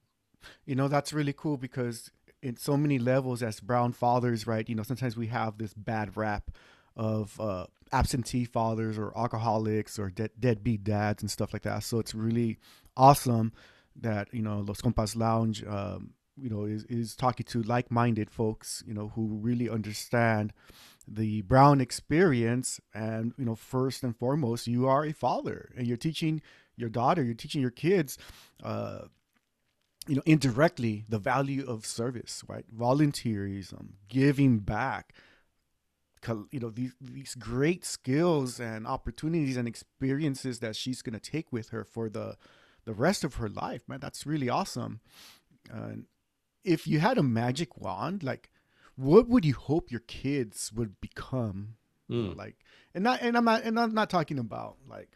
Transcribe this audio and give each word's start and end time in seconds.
You 0.67 0.75
know 0.77 0.89
that's 0.89 1.13
really 1.13 1.35
cool 1.37 1.57
because 1.57 2.11
in 2.43 2.57
so 2.57 2.77
many 2.77 2.99
levels 2.99 3.43
as 3.43 3.61
brown 3.61 3.93
fathers, 3.93 4.47
right? 4.47 4.69
You 4.69 4.75
know 4.75 4.83
sometimes 4.83 5.17
we 5.17 5.29
have 5.29 5.59
this 5.59 5.75
bad 5.75 6.17
rap 6.17 6.51
of 6.97 7.39
uh, 7.41 7.67
absentee 7.93 8.45
fathers 8.45 8.99
or 8.99 9.17
alcoholics 9.17 9.99
or 9.99 10.11
de- 10.11 10.31
deadbeat 10.39 10.85
dads 10.85 11.23
and 11.23 11.31
stuff 11.31 11.53
like 11.53 11.63
that. 11.63 11.83
So 11.83 11.99
it's 11.99 12.15
really 12.15 12.59
awesome 12.97 13.53
that 13.97 14.29
you 14.33 14.43
know 14.43 14.61
Los 14.61 14.81
Compas 14.81 15.17
Lounge, 15.17 15.65
um, 15.65 16.11
you 16.41 16.49
know, 16.49 16.65
is 16.65 16.85
is 16.85 17.17
talking 17.17 17.47
to 17.47 17.63
like-minded 17.63 18.31
folks, 18.31 18.83
you 18.87 18.95
know, 18.95 19.09
who 19.09 19.39
really 19.41 19.69
understand 19.69 20.53
the 21.07 21.43
brown 21.43 21.81
experience. 21.81 22.81
And 22.95 23.33
you 23.39 23.45
know, 23.45 23.55
first 23.55 24.03
and 24.03 24.17
foremost, 24.17 24.67
you 24.67 24.87
are 24.87 25.05
a 25.05 25.13
father, 25.13 25.71
and 25.77 25.87
you're 25.87 25.97
teaching 25.97 26.43
your 26.77 26.89
daughter, 26.89 27.23
you're 27.23 27.35
teaching 27.35 27.61
your 27.61 27.71
kids. 27.71 28.19
Uh, 28.63 29.03
you 30.07 30.15
know, 30.15 30.23
indirectly, 30.25 31.05
the 31.07 31.19
value 31.19 31.67
of 31.67 31.85
service, 31.85 32.43
right? 32.49 32.65
Volunteerism, 32.75 33.91
giving 34.09 34.59
back, 34.61 35.13
you 36.51 36.61
know 36.61 36.71
these 36.71 36.95
these 37.01 37.35
great 37.35 37.85
skills 37.85 38.61
and 38.61 38.87
opportunities 38.87 39.57
and 39.57 39.69
experiences 39.69 40.61
that 40.61 40.77
she's 40.77 41.03
going 41.03 41.19
to 41.19 41.31
take 41.31 41.53
with 41.53 41.71
her 41.71 41.85
for 41.85 42.09
the 42.09 42.37
the 42.85 42.95
rest 42.95 43.25
of 43.25 43.37
her 43.37 43.49
life 43.49 43.83
man 43.89 44.01
that's 44.01 44.27
really 44.27 44.49
awesome 44.49 45.01
uh, 45.73 45.93
if 46.65 46.87
you 46.87 47.01
had 47.01 47.19
a 47.19 47.23
magic 47.23 47.79
wand 47.79 48.23
like 48.23 48.51
what 48.97 49.29
would 49.29 49.45
you 49.45 49.55
hope 49.55 49.91
your 49.91 50.01
kids 50.01 50.73
would 50.73 51.01
become 51.01 51.75
mm. 52.11 52.37
like 52.37 52.57
and 52.95 53.05
not 53.05 53.21
and 53.23 53.37
i'm 53.37 53.45
not 53.45 53.63
and 53.63 53.79
i'm 53.79 53.95
not 53.95 54.11
talking 54.11 54.39
about 54.39 54.77
like 54.89 55.11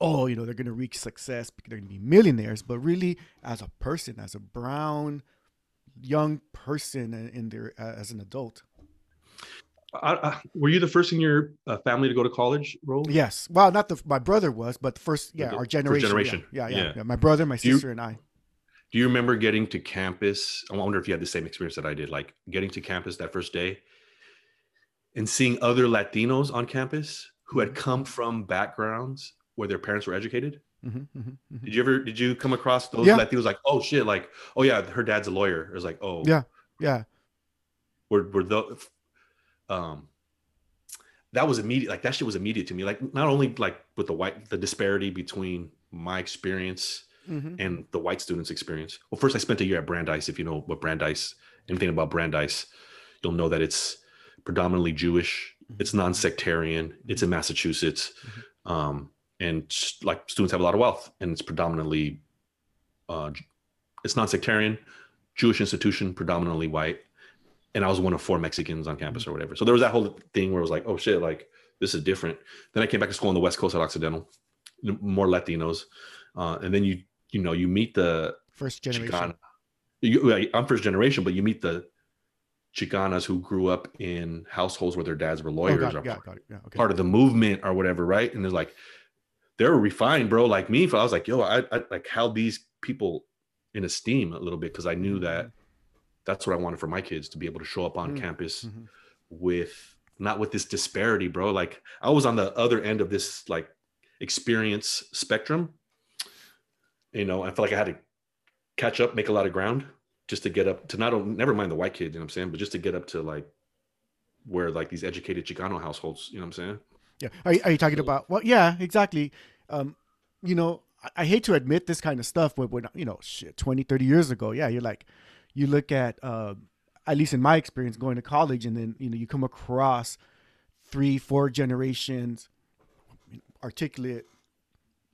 oh 0.00 0.26
you 0.26 0.34
know 0.34 0.44
they're 0.44 0.54
going 0.54 0.66
to 0.66 0.72
reach 0.72 0.98
success 0.98 1.50
because 1.50 1.70
they're 1.70 1.78
going 1.78 1.88
to 1.88 1.94
be 1.94 2.00
millionaires 2.00 2.62
but 2.62 2.78
really 2.78 3.18
as 3.42 3.60
a 3.60 3.70
person 3.78 4.18
as 4.18 4.34
a 4.34 4.40
brown 4.40 5.22
young 6.02 6.40
person 6.52 7.12
in, 7.14 7.28
in 7.30 7.48
their 7.50 7.72
uh, 7.78 7.94
as 7.96 8.10
an 8.10 8.20
adult 8.20 8.62
I, 9.94 10.14
I, 10.14 10.40
were 10.54 10.68
you 10.68 10.78
the 10.78 10.88
first 10.88 11.12
in 11.12 11.20
your 11.20 11.52
uh, 11.66 11.78
family 11.78 12.08
to 12.08 12.14
go 12.14 12.22
to 12.22 12.30
college, 12.30 12.78
Raul? 12.86 13.06
Yes. 13.08 13.48
Well, 13.50 13.72
not 13.72 13.88
the 13.88 14.00
my 14.04 14.18
brother 14.18 14.52
was, 14.52 14.76
but 14.76 14.94
the 14.94 15.00
first, 15.00 15.32
yeah, 15.34 15.50
the, 15.50 15.56
our 15.56 15.66
generation. 15.66 16.08
generation. 16.08 16.44
Yeah. 16.52 16.68
Yeah, 16.68 16.76
yeah, 16.76 16.84
yeah, 16.84 16.92
yeah. 16.96 17.02
My 17.02 17.16
brother, 17.16 17.46
my 17.46 17.56
sister, 17.56 17.88
you, 17.88 17.90
and 17.90 18.00
I. 18.00 18.18
Do 18.92 18.98
you 18.98 19.06
remember 19.06 19.36
getting 19.36 19.66
to 19.68 19.78
campus? 19.78 20.64
I 20.70 20.76
wonder 20.76 20.98
if 20.98 21.08
you 21.08 21.14
had 21.14 21.20
the 21.20 21.26
same 21.26 21.46
experience 21.46 21.76
that 21.76 21.86
I 21.86 21.94
did, 21.94 22.10
like 22.10 22.34
getting 22.50 22.70
to 22.70 22.80
campus 22.80 23.16
that 23.16 23.32
first 23.32 23.52
day 23.52 23.78
and 25.14 25.28
seeing 25.28 25.58
other 25.62 25.84
Latinos 25.84 26.52
on 26.52 26.66
campus 26.66 27.30
who 27.44 27.58
had 27.58 27.70
mm-hmm. 27.70 27.78
come 27.78 28.04
from 28.04 28.44
backgrounds 28.44 29.34
where 29.56 29.68
their 29.68 29.78
parents 29.78 30.06
were 30.06 30.14
educated. 30.14 30.60
Mm-hmm, 30.84 30.98
mm-hmm, 30.98 31.30
mm-hmm. 31.30 31.64
Did 31.64 31.74
you 31.74 31.82
ever 31.82 31.98
did 31.98 32.18
you 32.18 32.34
come 32.34 32.52
across 32.52 32.88
those 32.88 33.06
yeah. 33.06 33.18
Latinos 33.18 33.44
like, 33.44 33.58
oh 33.66 33.80
shit, 33.80 34.06
like, 34.06 34.30
oh 34.56 34.62
yeah, 34.62 34.82
her 34.82 35.02
dad's 35.02 35.28
a 35.28 35.30
lawyer. 35.30 35.64
It 35.64 35.74
was 35.74 35.84
like, 35.84 35.98
oh 36.02 36.22
yeah, 36.26 36.42
yeah. 36.80 37.04
Were 38.08 38.28
were 38.30 38.44
the 38.44 38.78
um 39.70 40.08
that 41.32 41.46
was 41.46 41.58
immediate 41.58 41.88
like 41.88 42.02
that 42.02 42.14
shit 42.14 42.26
was 42.26 42.36
immediate 42.36 42.66
to 42.66 42.74
me. 42.74 42.84
Like 42.84 43.14
not 43.14 43.28
only 43.28 43.54
like 43.56 43.82
with 43.96 44.08
the 44.08 44.12
white 44.12 44.48
the 44.50 44.58
disparity 44.58 45.10
between 45.10 45.70
my 45.90 46.18
experience 46.18 47.04
mm-hmm. 47.28 47.54
and 47.58 47.84
the 47.92 47.98
white 47.98 48.20
students 48.20 48.50
experience. 48.50 48.98
Well 49.10 49.18
first 49.18 49.34
i 49.36 49.38
spent 49.38 49.60
a 49.60 49.64
year 49.64 49.78
at 49.78 49.86
brandeis 49.86 50.28
if 50.28 50.38
you 50.38 50.44
know 50.44 50.60
what 50.66 50.80
brandeis 50.80 51.34
anything 51.68 51.88
about 51.88 52.10
brandeis 52.10 52.66
you'll 53.22 53.32
know 53.32 53.48
that 53.48 53.62
it's 53.62 53.98
predominantly 54.44 54.92
jewish. 54.92 55.54
Mm-hmm. 55.64 55.80
it's 55.80 55.94
non-sectarian. 55.94 56.94
It's 57.06 57.22
in 57.22 57.30
massachusetts. 57.30 58.12
Mm-hmm. 58.26 58.72
um, 58.72 59.10
and 59.40 59.74
like 60.02 60.28
students 60.28 60.52
have 60.52 60.60
a 60.60 60.64
lot 60.64 60.74
of 60.74 60.80
wealth, 60.80 61.10
and 61.20 61.32
it's 61.32 61.42
predominantly, 61.42 62.20
uh, 63.08 63.30
it's 64.04 64.14
non-sectarian, 64.14 64.78
Jewish 65.34 65.60
institution, 65.60 66.12
predominantly 66.12 66.66
white, 66.66 67.00
and 67.74 67.84
I 67.84 67.88
was 67.88 68.00
one 68.00 68.12
of 68.12 68.22
four 68.22 68.38
Mexicans 68.38 68.86
on 68.88 68.96
campus 68.96 69.26
or 69.26 69.32
whatever. 69.32 69.56
So 69.56 69.64
there 69.64 69.72
was 69.74 69.82
that 69.82 69.92
whole 69.92 70.18
thing 70.34 70.52
where 70.52 70.60
it 70.60 70.62
was 70.62 70.70
like, 70.70 70.84
oh 70.86 70.96
shit, 70.96 71.20
like 71.20 71.48
this 71.80 71.94
is 71.94 72.02
different. 72.02 72.38
Then 72.74 72.82
I 72.82 72.86
came 72.86 73.00
back 73.00 73.08
to 73.08 73.14
school 73.14 73.28
on 73.28 73.34
the 73.34 73.40
West 73.40 73.58
Coast 73.58 73.74
at 73.74 73.80
Occidental, 73.80 74.28
more 74.82 75.26
Latinos, 75.26 75.84
uh, 76.36 76.58
and 76.62 76.74
then 76.74 76.84
you 76.84 77.02
you 77.30 77.42
know 77.42 77.52
you 77.52 77.68
meet 77.68 77.94
the 77.94 78.36
first 78.52 78.82
generation. 78.82 79.34
You, 80.00 80.48
I'm 80.54 80.66
first 80.66 80.82
generation, 80.82 81.24
but 81.24 81.34
you 81.34 81.42
meet 81.42 81.60
the 81.60 81.86
Chicanas 82.74 83.24
who 83.24 83.40
grew 83.40 83.66
up 83.66 83.88
in 83.98 84.46
households 84.48 84.96
where 84.96 85.04
their 85.04 85.16
dads 85.16 85.42
were 85.42 85.50
lawyers 85.50 85.94
oh, 85.94 85.98
or 85.98 86.04
yeah, 86.04 86.16
part, 86.16 86.42
yeah, 86.48 86.56
okay. 86.66 86.76
part, 86.76 86.90
of 86.90 86.96
the 86.96 87.04
movement 87.04 87.60
or 87.64 87.74
whatever, 87.74 88.06
right? 88.06 88.32
And 88.32 88.44
they're 88.44 88.50
like, 88.50 88.74
they're 89.58 89.74
refined, 89.74 90.30
bro. 90.30 90.46
Like 90.46 90.70
me, 90.70 90.88
I 90.90 91.02
was 91.02 91.12
like, 91.12 91.28
yo, 91.28 91.40
I, 91.42 91.64
I 91.72 91.82
like 91.90 92.06
held 92.06 92.34
these 92.34 92.66
people 92.80 93.24
in 93.74 93.84
esteem 93.84 94.32
a 94.32 94.38
little 94.38 94.58
bit 94.58 94.72
because 94.72 94.86
I 94.86 94.94
knew 94.94 95.18
that 95.20 95.46
mm-hmm. 95.46 95.59
That's 96.26 96.46
what 96.46 96.54
I 96.54 96.56
wanted 96.56 96.80
for 96.80 96.86
my 96.86 97.00
kids 97.00 97.28
to 97.30 97.38
be 97.38 97.46
able 97.46 97.60
to 97.60 97.66
show 97.66 97.84
up 97.84 97.96
on 97.96 98.10
mm-hmm. 98.10 98.24
campus 98.24 98.64
mm-hmm. 98.64 98.84
with 99.30 99.96
not 100.18 100.38
with 100.38 100.52
this 100.52 100.64
disparity, 100.64 101.28
bro. 101.28 101.50
Like 101.50 101.82
I 102.02 102.10
was 102.10 102.26
on 102.26 102.36
the 102.36 102.56
other 102.56 102.82
end 102.82 103.00
of 103.00 103.10
this 103.10 103.48
like 103.48 103.68
experience 104.20 105.04
spectrum. 105.12 105.74
You 107.12 107.24
know, 107.24 107.42
I 107.42 107.46
felt 107.46 107.70
like 107.70 107.72
I 107.72 107.78
had 107.78 107.86
to 107.86 107.96
catch 108.76 109.00
up, 109.00 109.14
make 109.14 109.28
a 109.28 109.32
lot 109.32 109.46
of 109.46 109.52
ground 109.52 109.84
just 110.28 110.44
to 110.44 110.50
get 110.50 110.68
up 110.68 110.86
to 110.88 110.96
not 110.96 111.26
never 111.26 111.54
mind 111.54 111.72
the 111.72 111.76
white 111.76 111.94
kids, 111.94 112.14
you 112.14 112.20
know 112.20 112.24
what 112.24 112.26
I'm 112.26 112.30
saying, 112.30 112.50
but 112.50 112.60
just 112.60 112.72
to 112.72 112.78
get 112.78 112.94
up 112.94 113.06
to 113.08 113.20
like 113.20 113.48
where 114.46 114.70
like 114.70 114.88
these 114.88 115.04
educated 115.04 115.44
Chicano 115.44 115.80
households, 115.82 116.28
you 116.30 116.38
know 116.38 116.46
what 116.46 116.58
I'm 116.58 116.64
saying? 116.64 116.78
Yeah. 117.20 117.28
Are, 117.44 117.54
are 117.64 117.70
you 117.72 117.78
talking 117.78 117.98
about, 117.98 118.30
well, 118.30 118.40
yeah, 118.44 118.76
exactly. 118.78 119.32
Um, 119.68 119.96
you 120.42 120.54
know, 120.54 120.82
I, 121.02 121.22
I, 121.22 121.24
hate 121.26 121.44
to 121.44 121.54
admit 121.54 121.86
this 121.86 122.00
kind 122.00 122.18
of 122.18 122.26
stuff, 122.26 122.54
but 122.54 122.70
when, 122.70 122.88
you 122.94 123.04
know, 123.04 123.18
shit, 123.20 123.56
20, 123.56 123.82
30 123.82 124.04
years 124.04 124.30
ago, 124.30 124.52
yeah, 124.52 124.68
you're 124.68 124.80
like, 124.80 125.04
you 125.54 125.66
look 125.66 125.92
at, 125.92 126.18
uh, 126.22 126.54
at 127.06 127.16
least 127.16 127.32
in 127.32 127.40
my 127.40 127.56
experience 127.56 127.96
going 127.96 128.16
to 128.16 128.22
college 128.22 128.66
and 128.66 128.76
then, 128.76 128.94
you 128.98 129.10
know, 129.10 129.16
you 129.16 129.26
come 129.26 129.44
across 129.44 130.18
three, 130.84 131.18
four 131.18 131.50
generations 131.50 132.48
articulate 133.62 134.24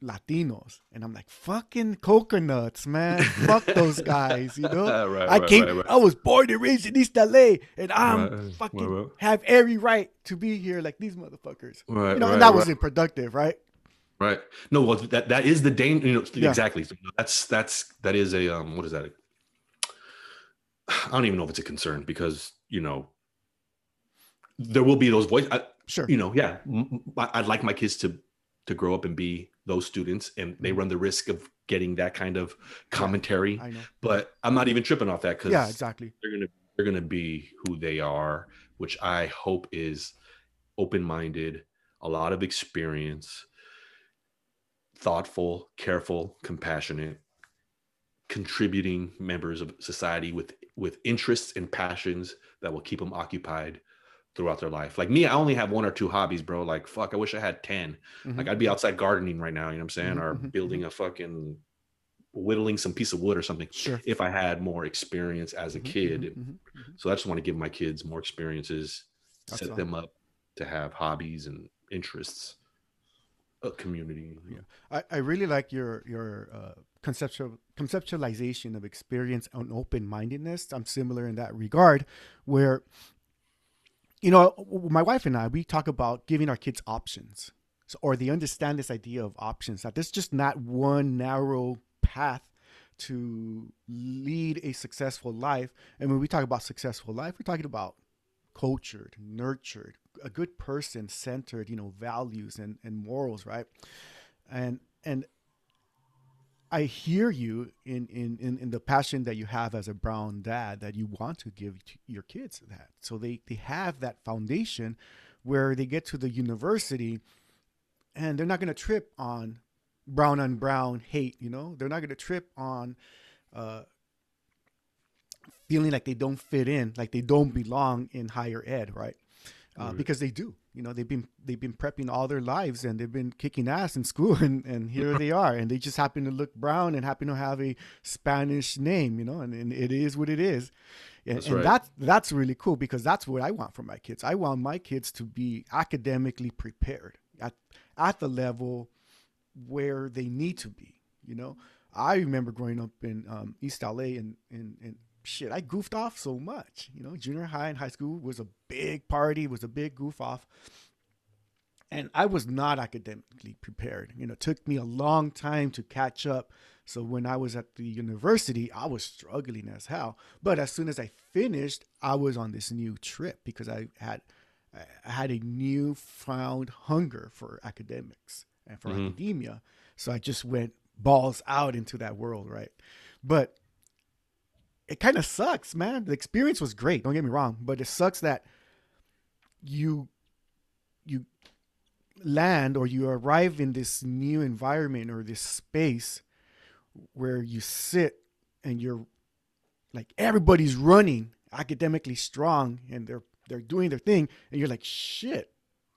Latinos, 0.02 0.80
and 0.92 1.02
I'm 1.02 1.14
like 1.14 1.28
fucking 1.28 1.96
coconuts, 1.96 2.86
man. 2.86 3.22
Fuck 3.22 3.64
those 3.74 4.00
guys, 4.02 4.56
you 4.58 4.68
know. 4.68 5.08
right, 5.08 5.28
I 5.28 5.40
came, 5.40 5.64
right, 5.64 5.76
right. 5.76 5.86
I 5.88 5.96
was 5.96 6.14
born 6.14 6.50
and 6.50 6.60
raised 6.60 6.86
in 6.86 6.96
East 6.96 7.16
LA, 7.16 7.56
and 7.78 7.90
I'm 7.92 8.50
fucking 8.52 9.10
have 9.18 9.42
every 9.44 9.78
right 9.78 10.10
to 10.24 10.36
be 10.36 10.58
here 10.58 10.82
like 10.82 10.98
these 10.98 11.16
motherfuckers. 11.16 11.82
Right, 11.88 12.12
you 12.12 12.18
know, 12.18 12.32
and 12.32 12.42
that 12.42 12.54
wasn't 12.54 12.80
productive, 12.80 13.34
right? 13.34 13.56
Right. 14.18 14.40
No, 14.70 14.82
well, 14.82 14.96
that 14.96 15.28
that 15.30 15.46
is 15.46 15.62
the 15.62 15.70
danger. 15.70 16.06
You 16.06 16.14
know, 16.14 16.24
yeah. 16.34 16.50
exactly. 16.50 16.86
That's 17.16 17.46
that's 17.46 17.92
that 18.02 18.14
is 18.14 18.34
a 18.34 18.54
um. 18.54 18.76
What 18.76 18.86
is 18.86 18.92
that? 18.92 19.12
I 20.88 21.10
don't 21.10 21.26
even 21.26 21.38
know 21.38 21.44
if 21.44 21.50
it's 21.50 21.58
a 21.58 21.62
concern 21.64 22.04
because 22.04 22.52
you 22.68 22.80
know 22.80 23.08
there 24.58 24.82
will 24.82 24.96
be 24.96 25.10
those 25.10 25.26
voices. 25.26 25.50
Sure. 25.88 26.06
You 26.08 26.16
know, 26.16 26.34
yeah. 26.34 26.56
I'd 27.16 27.46
like 27.46 27.62
my 27.62 27.72
kids 27.72 27.96
to 27.98 28.18
to 28.66 28.74
grow 28.74 28.94
up 28.94 29.04
and 29.04 29.16
be 29.16 29.50
those 29.66 29.86
students 29.86 30.32
and 30.36 30.56
they 30.60 30.70
mm-hmm. 30.70 30.78
run 30.78 30.88
the 30.88 30.96
risk 30.96 31.28
of 31.28 31.48
getting 31.66 31.96
that 31.96 32.14
kind 32.14 32.36
of 32.36 32.54
commentary 32.90 33.54
yeah, 33.54 33.80
but 34.00 34.32
i'm 34.42 34.54
not 34.54 34.68
even 34.68 34.82
tripping 34.82 35.08
off 35.08 35.22
that 35.22 35.38
because 35.38 35.52
yeah 35.52 35.68
exactly 35.68 36.12
they're 36.22 36.32
gonna 36.32 36.46
they're 36.76 36.86
gonna 36.86 37.00
be 37.00 37.50
who 37.64 37.76
they 37.76 38.00
are 38.00 38.48
which 38.76 38.96
i 39.02 39.26
hope 39.26 39.66
is 39.72 40.14
open-minded 40.78 41.62
a 42.02 42.08
lot 42.08 42.32
of 42.32 42.42
experience 42.42 43.46
thoughtful 44.98 45.70
careful 45.76 46.36
compassionate 46.42 47.20
contributing 48.28 49.12
members 49.18 49.60
of 49.60 49.74
society 49.78 50.32
with 50.32 50.54
with 50.76 50.98
interests 51.04 51.54
and 51.56 51.70
passions 51.70 52.36
that 52.62 52.72
will 52.72 52.80
keep 52.80 53.00
them 53.00 53.12
occupied 53.12 53.80
throughout 54.34 54.60
their 54.60 54.70
life. 54.70 54.98
Like 54.98 55.10
me, 55.10 55.24
I 55.24 55.34
only 55.34 55.54
have 55.54 55.70
one 55.70 55.86
or 55.86 55.90
two 55.90 56.08
hobbies, 56.08 56.42
bro. 56.42 56.62
Like 56.62 56.86
fuck, 56.86 57.14
I 57.14 57.16
wish 57.16 57.34
I 57.34 57.40
had 57.40 57.62
10. 57.62 57.96
Mm-hmm. 58.24 58.38
Like 58.38 58.48
I'd 58.48 58.58
be 58.58 58.68
outside 58.68 58.96
gardening 58.96 59.40
right 59.40 59.54
now, 59.54 59.70
you 59.70 59.72
know 59.72 59.78
what 59.78 59.82
I'm 59.84 59.90
saying? 59.90 60.10
Mm-hmm. 60.14 60.22
Or 60.22 60.34
mm-hmm, 60.34 60.48
building 60.48 60.80
mm-hmm. 60.80 60.88
a 60.88 60.90
fucking 60.90 61.56
whittling 62.34 62.76
some 62.76 62.92
piece 62.92 63.14
of 63.14 63.20
wood 63.20 63.38
or 63.38 63.42
something. 63.42 63.68
Sure. 63.70 64.00
If 64.04 64.20
I 64.20 64.28
had 64.28 64.62
more 64.62 64.84
experience 64.84 65.54
as 65.54 65.74
a 65.74 65.80
mm-hmm, 65.80 65.92
kid. 65.92 66.22
Mm-hmm, 66.38 66.80
so 66.96 67.10
I 67.10 67.14
just 67.14 67.26
want 67.26 67.38
to 67.38 67.42
give 67.42 67.56
my 67.56 67.70
kids 67.70 68.04
more 68.04 68.18
experiences, 68.18 69.04
That's 69.48 69.62
set 69.62 69.74
them 69.74 69.94
up 69.94 70.12
to 70.56 70.64
have 70.64 70.92
hobbies 70.92 71.46
and 71.46 71.68
interests. 71.90 72.56
A 73.66 73.70
community. 73.72 74.36
Yeah. 74.48 74.58
I, 74.90 75.02
I 75.10 75.16
really 75.18 75.46
like 75.46 75.72
your 75.72 76.02
your 76.06 76.48
uh, 76.52 76.80
conceptual 77.02 77.58
conceptualization 77.76 78.76
of 78.76 78.84
experience 78.84 79.48
and 79.52 79.72
open 79.72 80.06
mindedness. 80.06 80.72
I'm 80.72 80.86
similar 80.86 81.26
in 81.26 81.34
that 81.36 81.54
regard, 81.54 82.06
where 82.44 82.82
you 84.22 84.30
know, 84.30 84.54
my 84.88 85.02
wife 85.02 85.26
and 85.26 85.36
I, 85.36 85.46
we 85.48 85.62
talk 85.62 85.88
about 85.88 86.26
giving 86.26 86.48
our 86.48 86.56
kids 86.56 86.82
options, 86.86 87.52
so, 87.86 87.98
or 88.02 88.16
they 88.16 88.30
understand 88.30 88.78
this 88.78 88.90
idea 88.90 89.24
of 89.24 89.34
options. 89.38 89.82
That 89.82 89.94
there's 89.94 90.10
just 90.10 90.32
not 90.32 90.56
one 90.58 91.16
narrow 91.16 91.78
path 92.02 92.42
to 92.98 93.72
lead 93.88 94.60
a 94.62 94.72
successful 94.72 95.32
life. 95.32 95.74
And 96.00 96.10
when 96.10 96.18
we 96.18 96.28
talk 96.28 96.42
about 96.42 96.62
successful 96.62 97.14
life, 97.14 97.34
we're 97.34 97.44
talking 97.44 97.66
about 97.66 97.96
cultured, 98.54 99.16
nurtured, 99.18 99.96
a 100.22 100.30
good 100.30 100.58
person 100.58 101.08
centered, 101.08 101.68
you 101.68 101.76
know, 101.76 101.92
values 101.98 102.56
and, 102.56 102.78
and 102.84 102.96
morals, 102.96 103.46
right? 103.46 103.66
And 104.50 104.80
and 105.04 105.24
I 106.70 106.82
hear 106.82 107.30
you 107.30 107.70
in, 107.84 108.08
in, 108.08 108.38
in, 108.40 108.58
in, 108.58 108.70
the 108.70 108.80
passion 108.80 109.22
that 109.24 109.36
you 109.36 109.46
have 109.46 109.74
as 109.74 109.86
a 109.86 109.94
brown 109.94 110.42
dad 110.42 110.80
that 110.80 110.96
you 110.96 111.08
want 111.18 111.38
to 111.38 111.50
give 111.50 111.84
to 111.84 111.92
your 112.08 112.22
kids 112.22 112.60
that. 112.68 112.88
So 113.00 113.18
they, 113.18 113.40
they 113.46 113.54
have 113.54 114.00
that 114.00 114.24
foundation 114.24 114.96
where 115.44 115.76
they 115.76 115.86
get 115.86 116.06
to 116.06 116.18
the 116.18 116.28
university 116.28 117.20
and 118.16 118.36
they're 118.36 118.46
not 118.46 118.58
going 118.58 118.68
to 118.68 118.74
trip 118.74 119.12
on 119.16 119.60
brown 120.08 120.40
on 120.40 120.56
brown 120.56 121.02
hate, 121.08 121.36
you 121.38 121.50
know? 121.50 121.76
They're 121.78 121.88
not 121.88 122.00
going 122.00 122.10
to 122.10 122.16
trip 122.16 122.50
on 122.56 122.96
uh, 123.54 123.82
feeling 125.68 125.92
like 125.92 126.04
they 126.04 126.14
don't 126.14 126.38
fit 126.38 126.66
in, 126.66 126.94
like 126.96 127.12
they 127.12 127.20
don't 127.20 127.50
belong 127.50 128.08
in 128.12 128.28
higher 128.28 128.62
ed, 128.66 128.94
right? 128.96 129.16
Uh, 129.78 129.84
right. 129.86 129.96
Because 129.96 130.20
they 130.20 130.30
do 130.30 130.54
you 130.76 130.82
know 130.82 130.92
they've 130.92 131.08
been 131.08 131.26
they've 131.44 131.58
been 131.58 131.72
prepping 131.72 132.10
all 132.10 132.28
their 132.28 132.40
lives 132.40 132.84
and 132.84 133.00
they've 133.00 133.10
been 133.10 133.32
kicking 133.32 133.66
ass 133.66 133.96
in 133.96 134.04
school 134.04 134.34
and, 134.40 134.64
and 134.66 134.90
here 134.90 135.18
they 135.18 135.32
are 135.32 135.54
and 135.54 135.70
they 135.70 135.78
just 135.78 135.96
happen 135.96 136.24
to 136.24 136.30
look 136.30 136.54
brown 136.54 136.94
and 136.94 137.04
happen 137.04 137.26
to 137.26 137.34
have 137.34 137.60
a 137.60 137.74
spanish 138.02 138.78
name 138.78 139.18
you 139.18 139.24
know 139.24 139.40
and, 139.40 139.54
and 139.54 139.72
it 139.72 139.90
is 139.90 140.16
what 140.16 140.28
it 140.28 140.38
is 140.38 140.70
and, 141.24 141.38
that's, 141.38 141.46
and 141.46 141.56
right. 141.56 141.64
that's 141.64 141.90
that's 141.98 142.32
really 142.32 142.54
cool 142.54 142.76
because 142.76 143.02
that's 143.02 143.26
what 143.26 143.42
i 143.42 143.50
want 143.50 143.74
for 143.74 143.82
my 143.82 143.96
kids 143.96 144.22
i 144.22 144.34
want 144.34 144.60
my 144.60 144.78
kids 144.78 145.10
to 145.10 145.24
be 145.24 145.64
academically 145.72 146.50
prepared 146.50 147.18
at 147.40 147.54
at 147.96 148.20
the 148.20 148.28
level 148.28 148.90
where 149.66 150.10
they 150.10 150.28
need 150.28 150.58
to 150.58 150.68
be 150.68 150.94
you 151.26 151.34
know 151.34 151.56
i 151.94 152.16
remember 152.16 152.52
growing 152.52 152.78
up 152.78 152.90
in 153.02 153.24
um, 153.30 153.54
east 153.62 153.82
la 153.82 153.98
and 153.98 154.36
in, 154.50 154.76
in, 154.82 154.96
shit, 155.26 155.52
I 155.52 155.60
goofed 155.60 155.94
off 155.94 156.18
so 156.18 156.38
much. 156.38 156.90
You 156.94 157.02
know, 157.02 157.16
junior 157.16 157.44
high 157.44 157.68
and 157.68 157.78
high 157.78 157.88
school 157.88 158.18
was 158.18 158.40
a 158.40 158.46
big 158.68 159.08
party, 159.08 159.46
was 159.46 159.64
a 159.64 159.68
big 159.68 159.94
goof 159.94 160.20
off. 160.20 160.46
And 161.90 162.10
I 162.14 162.26
was 162.26 162.46
not 162.46 162.78
academically 162.78 163.54
prepared. 163.60 164.12
You 164.16 164.26
know, 164.26 164.32
it 164.32 164.40
took 164.40 164.66
me 164.66 164.76
a 164.76 164.84
long 164.84 165.30
time 165.30 165.70
to 165.72 165.82
catch 165.82 166.26
up. 166.26 166.52
So 166.84 167.02
when 167.02 167.26
I 167.26 167.36
was 167.36 167.54
at 167.54 167.76
the 167.76 167.84
university, 167.84 168.72
I 168.72 168.86
was 168.86 169.04
struggling 169.04 169.68
as 169.74 169.86
hell. 169.86 170.18
But 170.42 170.58
as 170.58 170.72
soon 170.72 170.88
as 170.88 170.98
I 170.98 171.10
finished, 171.32 171.84
I 172.02 172.16
was 172.16 172.36
on 172.36 172.52
this 172.52 172.72
new 172.72 172.96
trip 172.98 173.40
because 173.44 173.68
I 173.68 173.88
had 173.98 174.22
I 175.04 175.10
had 175.10 175.30
a 175.30 175.40
newfound 175.42 176.70
hunger 176.70 177.30
for 177.32 177.60
academics 177.64 178.44
and 178.66 178.78
for 178.80 178.90
mm-hmm. 178.90 179.06
academia. 179.06 179.62
So 179.96 180.12
I 180.12 180.18
just 180.18 180.44
went 180.44 180.74
balls 180.98 181.42
out 181.46 181.74
into 181.74 181.96
that 181.98 182.16
world, 182.16 182.50
right? 182.50 182.70
But 183.22 183.56
it 184.88 185.00
kind 185.00 185.16
of 185.16 185.26
sucks, 185.26 185.74
man. 185.74 186.04
The 186.04 186.12
experience 186.12 186.60
was 186.60 186.74
great. 186.74 187.02
Don't 187.04 187.14
get 187.14 187.24
me 187.24 187.30
wrong, 187.30 187.56
but 187.60 187.80
it 187.80 187.86
sucks 187.86 188.20
that 188.20 188.44
you 189.62 190.08
you 191.04 191.24
land 192.24 192.76
or 192.76 192.86
you 192.86 193.08
arrive 193.08 193.60
in 193.60 193.72
this 193.72 194.02
new 194.02 194.40
environment 194.40 195.10
or 195.10 195.22
this 195.22 195.40
space 195.40 196.22
where 197.12 197.42
you 197.42 197.60
sit 197.60 198.20
and 198.64 198.80
you're 198.80 199.06
like 199.92 200.12
everybody's 200.16 200.76
running 200.76 201.32
academically 201.52 202.14
strong 202.14 202.80
and 202.90 203.06
they're 203.06 203.22
they're 203.48 203.60
doing 203.60 203.90
their 203.90 203.98
thing 203.98 204.28
and 204.50 204.58
you're 204.58 204.68
like 204.68 204.82
shit 204.82 205.52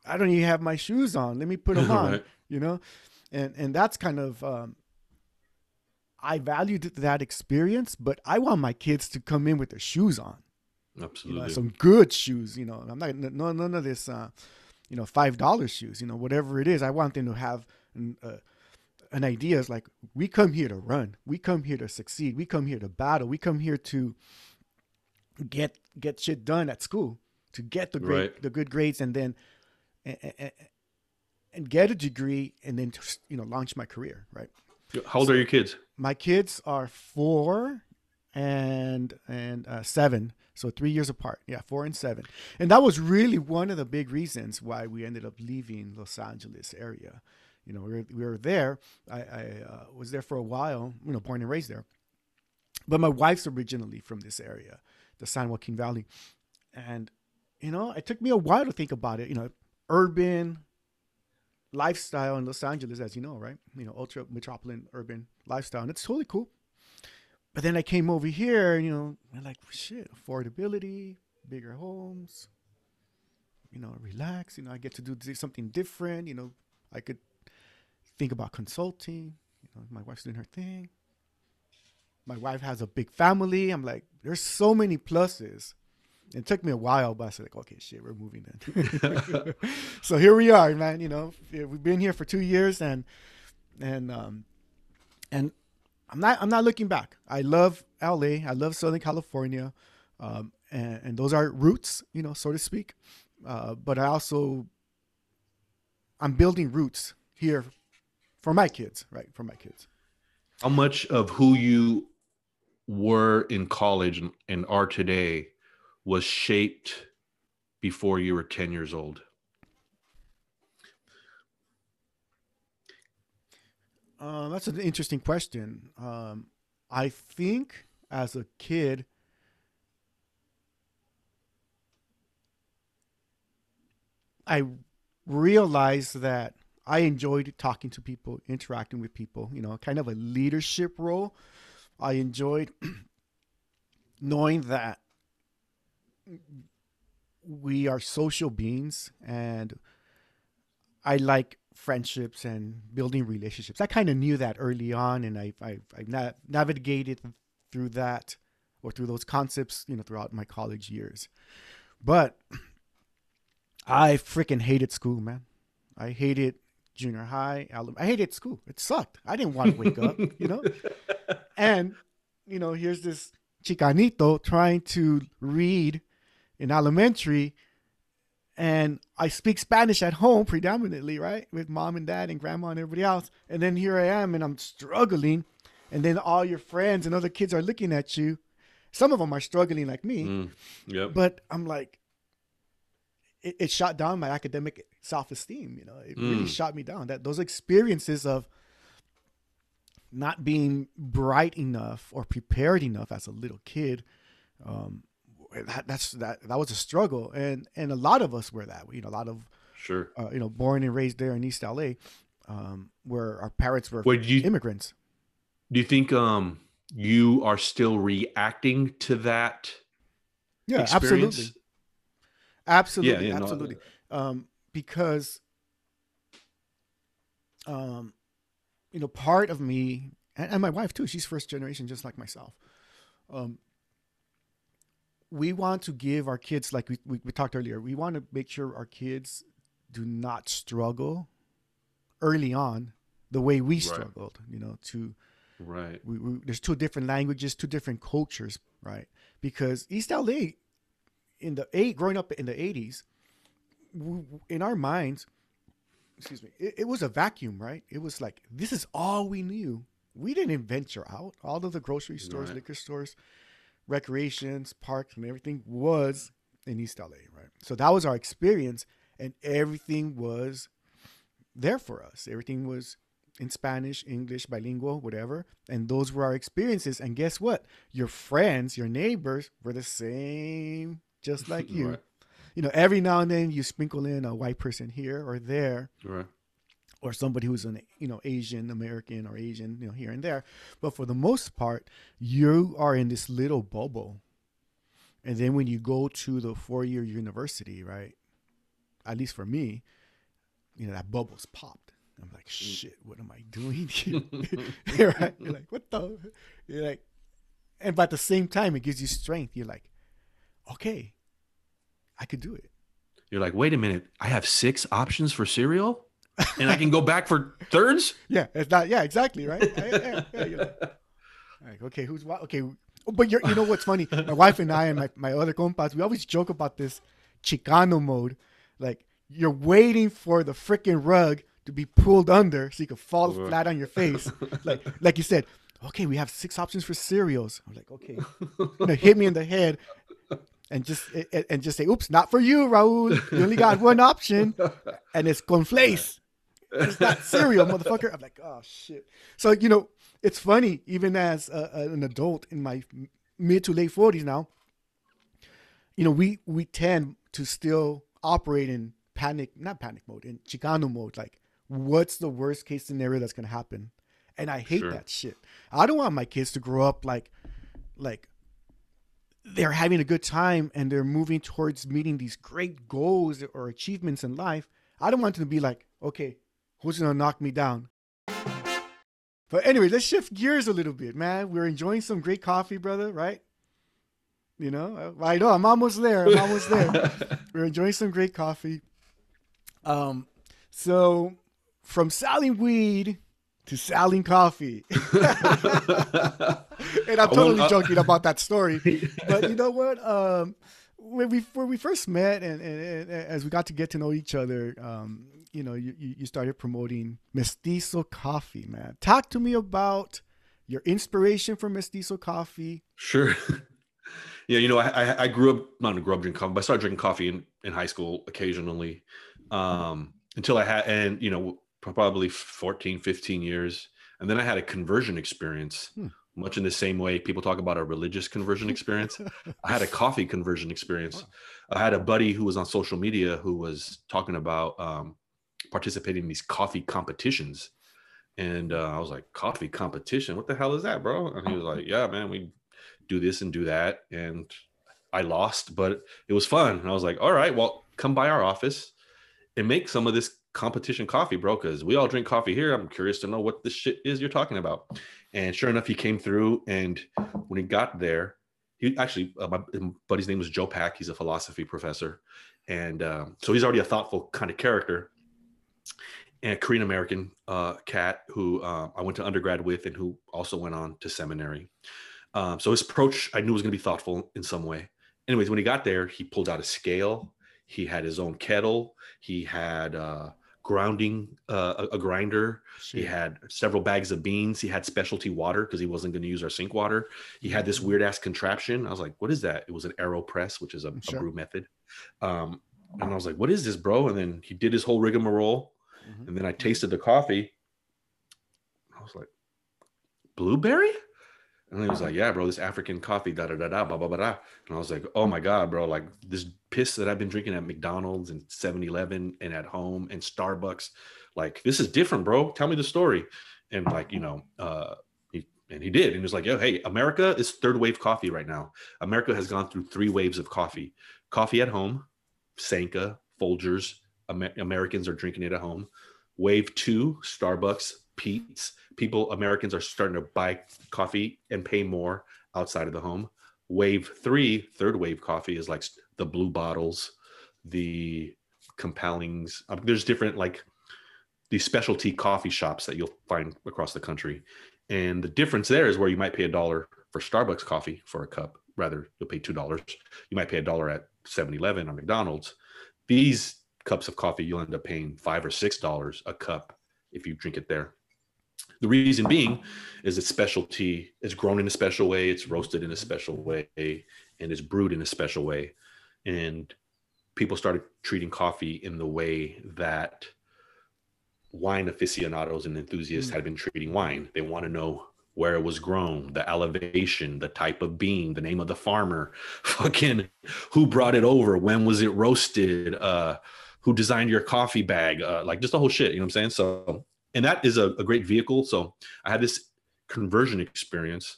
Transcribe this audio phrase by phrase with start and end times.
[0.05, 2.25] i don't even have my shoes on let me put them on right.
[2.49, 2.79] you know
[3.31, 4.75] and and that's kind of um,
[6.21, 10.19] I valued that experience, but I want my kids to come in with their shoes
[10.19, 10.37] on.
[11.01, 11.41] Absolutely.
[11.41, 12.57] You know, some good shoes.
[12.57, 14.09] You know, I'm not no none of this.
[14.09, 14.29] Uh,
[14.89, 16.01] you know, five dollar shoes.
[16.01, 17.65] You know, whatever it is, I want them to have
[18.23, 18.37] uh,
[19.11, 22.45] an idea is like we come here to run we come here to succeed we
[22.45, 24.15] come here to battle we come here to
[25.49, 27.17] get get shit done at school
[27.53, 28.41] to get the great right.
[28.41, 29.35] the good grades and then
[30.05, 30.51] and,
[31.53, 32.93] and, get a degree and then
[33.29, 34.49] you know launch my career right
[35.05, 37.83] how old so are your kids my kids are four
[38.33, 42.23] and and uh, seven so three years apart yeah four and seven
[42.59, 46.17] and that was really one of the big reasons why we ended up leaving los
[46.19, 47.21] angeles area
[47.69, 48.79] you know, we were, we were there.
[49.09, 51.85] I, I uh, was there for a while, you know, born and raised there.
[52.87, 54.79] But my wife's originally from this area,
[55.19, 56.05] the San Joaquin Valley.
[56.73, 57.11] And,
[57.59, 59.29] you know, it took me a while to think about it.
[59.29, 59.49] You know,
[59.87, 60.59] urban
[61.71, 63.57] lifestyle in Los Angeles, as you know, right?
[63.77, 65.81] You know, ultra metropolitan urban lifestyle.
[65.81, 66.49] And it's totally cool.
[67.53, 71.17] But then I came over here, you know, and like, shit, affordability,
[71.47, 72.47] bigger homes,
[73.71, 74.57] you know, relax.
[74.57, 76.27] You know, I get to do something different.
[76.27, 76.51] You know,
[76.93, 77.17] I could
[78.17, 79.33] think about consulting.
[79.61, 80.89] You know, my wife's doing her thing.
[82.25, 83.71] My wife has a big family.
[83.71, 85.73] I'm like, there's so many pluses.
[86.33, 89.55] It took me a while, but I said, like, okay, shit, we're moving then.
[90.01, 90.99] so here we are, man.
[90.99, 93.03] You know, we've been here for two years, and
[93.79, 94.45] and um,
[95.31, 95.51] and
[96.09, 97.17] I'm not I'm not looking back.
[97.27, 98.45] I love LA.
[98.47, 99.73] I love Southern California,
[100.19, 102.93] um, and, and those are roots, you know, so to speak.
[103.45, 104.67] Uh, but I also
[106.19, 107.65] I'm building roots here
[108.41, 109.29] for my kids, right?
[109.33, 109.87] For my kids.
[110.61, 112.09] How much of who you
[112.87, 115.47] were in college and are today
[116.05, 117.07] was shaped
[117.81, 119.21] before you were 10 years old?
[124.19, 125.89] Uh, that's an interesting question.
[125.97, 126.47] Um,
[126.91, 129.05] I think as a kid,
[134.45, 134.63] I
[135.25, 140.13] realized that I enjoyed talking to people, interacting with people, you know, kind of a
[140.13, 141.35] leadership role.
[141.99, 142.71] I enjoyed
[144.21, 144.99] knowing that
[147.43, 149.79] we are social beings and
[151.03, 153.79] I like friendships and building relationships.
[153.79, 157.21] I kind of knew that early on and I, I, I na- navigated
[157.71, 158.35] through that
[158.83, 161.29] or through those concepts, you know, throughout my college years.
[162.03, 162.37] But
[163.87, 165.41] I freaking hated school, man.
[165.97, 166.55] I hated
[166.95, 167.67] junior high,
[167.97, 168.61] I hated school.
[168.67, 169.19] It sucked.
[169.25, 170.63] I didn't want to wake up, you know?
[171.57, 171.95] And,
[172.47, 173.33] you know, here's this
[173.65, 175.99] chicanito trying to read
[176.59, 177.55] in elementary
[178.59, 181.47] and I speak Spanish at home predominantly, right?
[181.53, 183.31] With mom and dad and grandma and everybody else.
[183.47, 185.45] And then here I am and I'm struggling.
[185.93, 188.37] And then all your friends and other kids are looking at you.
[188.91, 190.25] Some of them are struggling like me.
[190.25, 190.49] Mm,
[190.87, 191.11] yep.
[191.13, 191.99] But I'm like,
[193.41, 196.29] it, it shot down my academic self-esteem you know it mm.
[196.29, 198.45] really shot me down that those experiences of
[200.11, 204.03] not being bright enough or prepared enough as a little kid
[204.65, 205.03] um,
[205.51, 207.31] that, that's that that was a struggle.
[207.31, 209.41] And and a lot of us were that you know a lot of
[209.75, 210.11] sure.
[210.17, 211.91] uh, you know born and raised there in east la
[212.47, 214.93] um, where our parents were you, immigrants.
[215.71, 216.59] Do you think um
[216.93, 219.71] you are still reacting to that
[220.67, 221.39] yeah experience?
[221.39, 221.61] absolutely.
[222.67, 223.77] Absolutely yeah, absolutely.
[224.11, 225.41] no, um because
[227.65, 228.13] um
[228.91, 232.17] you know part of me and, and, my wife too she's first generation just like
[232.17, 232.53] myself.
[233.31, 233.59] Um
[235.31, 238.23] we want to give our kids like we, we, we talked earlier we want to
[238.31, 239.43] make sure our kids
[239.91, 241.27] do not struggle
[242.21, 242.93] early on
[243.31, 243.83] the way we right.
[243.83, 245.13] struggled you know to
[245.59, 249.07] right we, we, there's two different languages two different cultures right
[249.41, 250.23] because east la
[251.39, 253.03] in the eight growing up in the 80s
[254.49, 255.25] in our minds,
[256.17, 257.83] excuse me, it, it, was a vacuum, right?
[257.89, 259.85] It was like this is all we knew.
[260.15, 261.35] We didn't venture out.
[261.43, 262.55] All of the grocery stores, right.
[262.55, 263.15] liquor stores,
[263.89, 266.31] recreations, parks, and everything was
[266.65, 267.49] in East LA, right?
[267.61, 268.85] So that was our experience,
[269.19, 270.69] and everything was
[271.55, 272.27] there for us.
[272.29, 272.95] Everything was
[273.39, 275.45] in Spanish, English, bilingual, whatever.
[275.69, 276.99] And those were our experiences.
[276.99, 277.65] And guess what?
[277.91, 281.89] Your friends, your neighbors were the same, just like you.
[281.89, 281.99] Right
[282.55, 285.89] you know, every now and then you sprinkle in a white person here or there.
[286.03, 286.25] Right.
[287.01, 290.43] Or somebody who's an you know Asian American or Asian you know here and there,
[290.81, 291.87] but for the most part,
[292.19, 294.21] you are in this little bubble,
[295.23, 298.15] and then when you go to the four year university, right?
[299.05, 299.83] At least for me,
[300.75, 301.93] you know that bubble's popped.
[302.21, 302.49] I'm like, mm.
[302.49, 304.21] shit, what am I doing here?
[305.19, 305.33] right?
[305.39, 306.17] You're like, what the?
[306.67, 307.01] You're like,
[307.81, 309.55] and but at the same time, it gives you strength.
[309.55, 309.89] You're like,
[310.71, 311.13] okay,
[312.17, 312.69] I could do it.
[313.31, 316.05] You're like, wait a minute, I have six options for cereal.
[316.59, 318.13] And I can go back for thirds.
[318.29, 318.87] Yeah, it's not.
[318.87, 319.47] Yeah, exactly.
[319.47, 319.71] Right.
[319.77, 320.65] yeah, yeah, yeah,
[321.65, 322.41] like, okay, who's what?
[322.43, 322.63] Okay,
[323.11, 324.07] but you know what's funny?
[324.11, 327.01] My wife and I and my, my other compas, we always joke about this
[327.43, 328.37] Chicano mode.
[328.79, 333.31] Like you're waiting for the freaking rug to be pulled under so you can fall
[333.31, 334.31] flat on your face.
[334.63, 335.45] like like you said,
[335.85, 337.61] okay, we have six options for cereals.
[337.67, 338.17] I'm like, okay,
[338.79, 339.77] you hit me in the head
[340.71, 341.03] and just
[341.49, 343.11] and just say, "Oops, not for you, Raul.
[343.31, 344.53] You only got one option,
[345.13, 346.18] and it's cornflakes.
[346.71, 349.07] It's not cereal, motherfucker." I'm like, "Oh shit."
[349.37, 349.89] So you know,
[350.21, 350.81] it's funny.
[350.85, 352.83] Even as a, an adult in my
[353.37, 354.47] mid to late forties now,
[355.95, 360.91] you know, we we tend to still operate in panic, not panic mode, in Chicano
[360.91, 361.17] mode.
[361.17, 363.91] Like, what's the worst case scenario that's gonna happen?
[364.37, 364.91] And I hate sure.
[364.91, 365.37] that shit.
[365.71, 367.29] I don't want my kids to grow up like,
[367.97, 368.29] like
[369.43, 374.23] they're having a good time and they're moving towards meeting these great goals or achievements
[374.23, 374.69] in life.
[375.01, 376.37] I don't want them to be like, okay,
[376.81, 377.89] who's gonna knock me down?
[379.49, 381.49] But anyway, let's shift gears a little bit, man.
[381.49, 383.41] We're enjoying some great coffee, brother, right?
[384.59, 386.27] You know, I know I'm almost there.
[386.27, 387.11] I'm almost there.
[387.53, 388.81] We're enjoying some great coffee.
[389.85, 390.27] Um,
[390.69, 391.33] so
[391.81, 393.17] from selling weed
[393.67, 394.83] to selling coffee.
[395.13, 395.21] and
[397.19, 398.81] I'm totally uh, joking about that story.
[399.27, 400.05] But you know what?
[400.05, 400.55] Um,
[400.97, 403.97] when we when we first met and, and, and, as we got to get to
[403.97, 408.97] know each other, um, you know, you, you started promoting Mestizo Coffee, man.
[409.01, 410.21] Talk to me about
[410.67, 412.83] your inspiration for Mestizo Coffee.
[412.95, 413.35] Sure.
[414.47, 416.81] yeah, you know, I, I grew up not grew up drinking coffee, but I started
[416.81, 419.03] drinking coffee in, in high school occasionally.
[419.51, 423.87] Um, until I had and you know probably 14, 15 years.
[424.19, 426.07] And then I had a conversion experience, hmm.
[426.35, 429.19] much in the same way people talk about a religious conversion experience.
[429.63, 431.23] I had a coffee conversion experience.
[431.71, 435.15] I had a buddy who was on social media who was talking about um,
[435.71, 437.69] participating in these coffee competitions.
[438.37, 440.35] And uh, I was like, coffee competition?
[440.35, 441.27] What the hell is that, bro?
[441.27, 442.49] And he was like, yeah, man, we
[443.07, 444.01] do this and do that.
[444.11, 444.49] And
[445.11, 446.79] I lost, but it was fun.
[446.79, 448.93] And I was like, all right, well, come by our office
[449.57, 452.73] and make some of this competition coffee, bro, because we all drink coffee here.
[452.73, 454.99] I'm curious to know what this shit is you're talking about.
[455.33, 456.63] And sure enough, he came through.
[456.67, 456.99] And
[457.47, 458.35] when he got there,
[458.77, 459.59] he actually, uh, my
[460.07, 460.97] buddy's name was Joe Pack.
[460.97, 462.21] He's a philosophy professor.
[462.67, 465.11] And um, so he's already a thoughtful kind of character.
[466.41, 470.17] And a Korean American uh, cat who uh, I went to undergrad with and who
[470.31, 471.69] also went on to seminary.
[472.33, 474.89] Um, so his approach I knew was going to be thoughtful in some way.
[475.27, 477.33] Anyways, when he got there, he pulled out a scale.
[477.65, 478.95] He had his own kettle.
[479.19, 480.29] He had uh,
[480.63, 482.61] grounding uh, a, a, grinder.
[482.91, 484.59] He had several bags of beans.
[484.59, 487.09] He had specialty water because he wasn't going to use our sink water.
[487.41, 487.87] He had this mm-hmm.
[487.87, 488.87] weird ass contraption.
[488.87, 491.17] I was like, "What is that?" It was an AeroPress, which is a, sure.
[491.17, 491.67] a brew method.
[492.21, 492.61] Um,
[492.99, 495.73] and I was like, "What is this, bro?" And then he did his whole rigmarole,
[496.09, 496.27] mm-hmm.
[496.27, 497.53] and then I tasted the coffee.
[498.97, 499.27] I was like,
[500.35, 500.91] "Blueberry."
[501.71, 504.07] And he was like, "Yeah, bro, this African coffee, da da da da, blah blah
[504.07, 504.37] blah."
[504.67, 505.85] And I was like, "Oh my god, bro!
[505.85, 510.21] Like this piss that I've been drinking at McDonald's and 7-Eleven and at home and
[510.21, 510.89] Starbucks,
[511.35, 512.51] like this is different, bro.
[512.51, 513.25] Tell me the story."
[513.71, 514.95] And like you know, uh,
[515.31, 518.31] he and he did, and he was like, "Yo, hey, America is third wave coffee
[518.31, 518.71] right now.
[519.01, 520.93] America has gone through three waves of coffee.
[521.29, 522.05] Coffee at home,
[522.57, 523.95] Sanka, Folgers.
[524.29, 525.87] Amer- Americans are drinking it at home.
[526.37, 530.59] Wave two, Starbucks, Peet's." people Americans are starting to buy
[530.91, 533.29] coffee and pay more outside of the home.
[533.69, 535.83] Wave three, third wave coffee is like
[536.17, 537.13] the blue bottles,
[537.63, 538.35] the
[538.77, 539.63] compellings.
[539.69, 540.63] Um, there's different like
[541.49, 544.43] these specialty coffee shops that you'll find across the country.
[544.89, 548.23] And the difference there is where you might pay a dollar for Starbucks coffee for
[548.23, 548.57] a cup.
[548.75, 549.81] Rather, you'll pay two dollars.
[550.29, 552.55] You might pay a dollar at 7-Eleven or McDonald's.
[553.07, 553.55] These
[553.89, 556.77] cups of coffee, you'll end up paying five or six dollars a cup
[557.11, 557.95] if you drink it there.
[558.81, 559.63] The reason being
[560.03, 563.67] is its specialty is grown in a special way, it's roasted in a special way,
[563.77, 565.73] and it's brewed in a special way.
[566.25, 566.71] And
[567.35, 570.25] people started treating coffee in the way that
[571.51, 573.33] wine aficionados and enthusiasts mm.
[573.33, 574.29] had been treating wine.
[574.35, 578.41] They want to know where it was grown, the elevation, the type of bean, the
[578.41, 579.31] name of the farmer,
[579.63, 580.29] fucking
[580.73, 583.37] who brought it over, when was it roasted, uh,
[583.81, 586.11] who designed your coffee bag, uh, like just the whole shit.
[586.11, 586.49] You know what I'm saying?
[586.51, 588.63] So and that is a, a great vehicle.
[588.63, 589.69] So I had this
[590.07, 591.37] conversion experience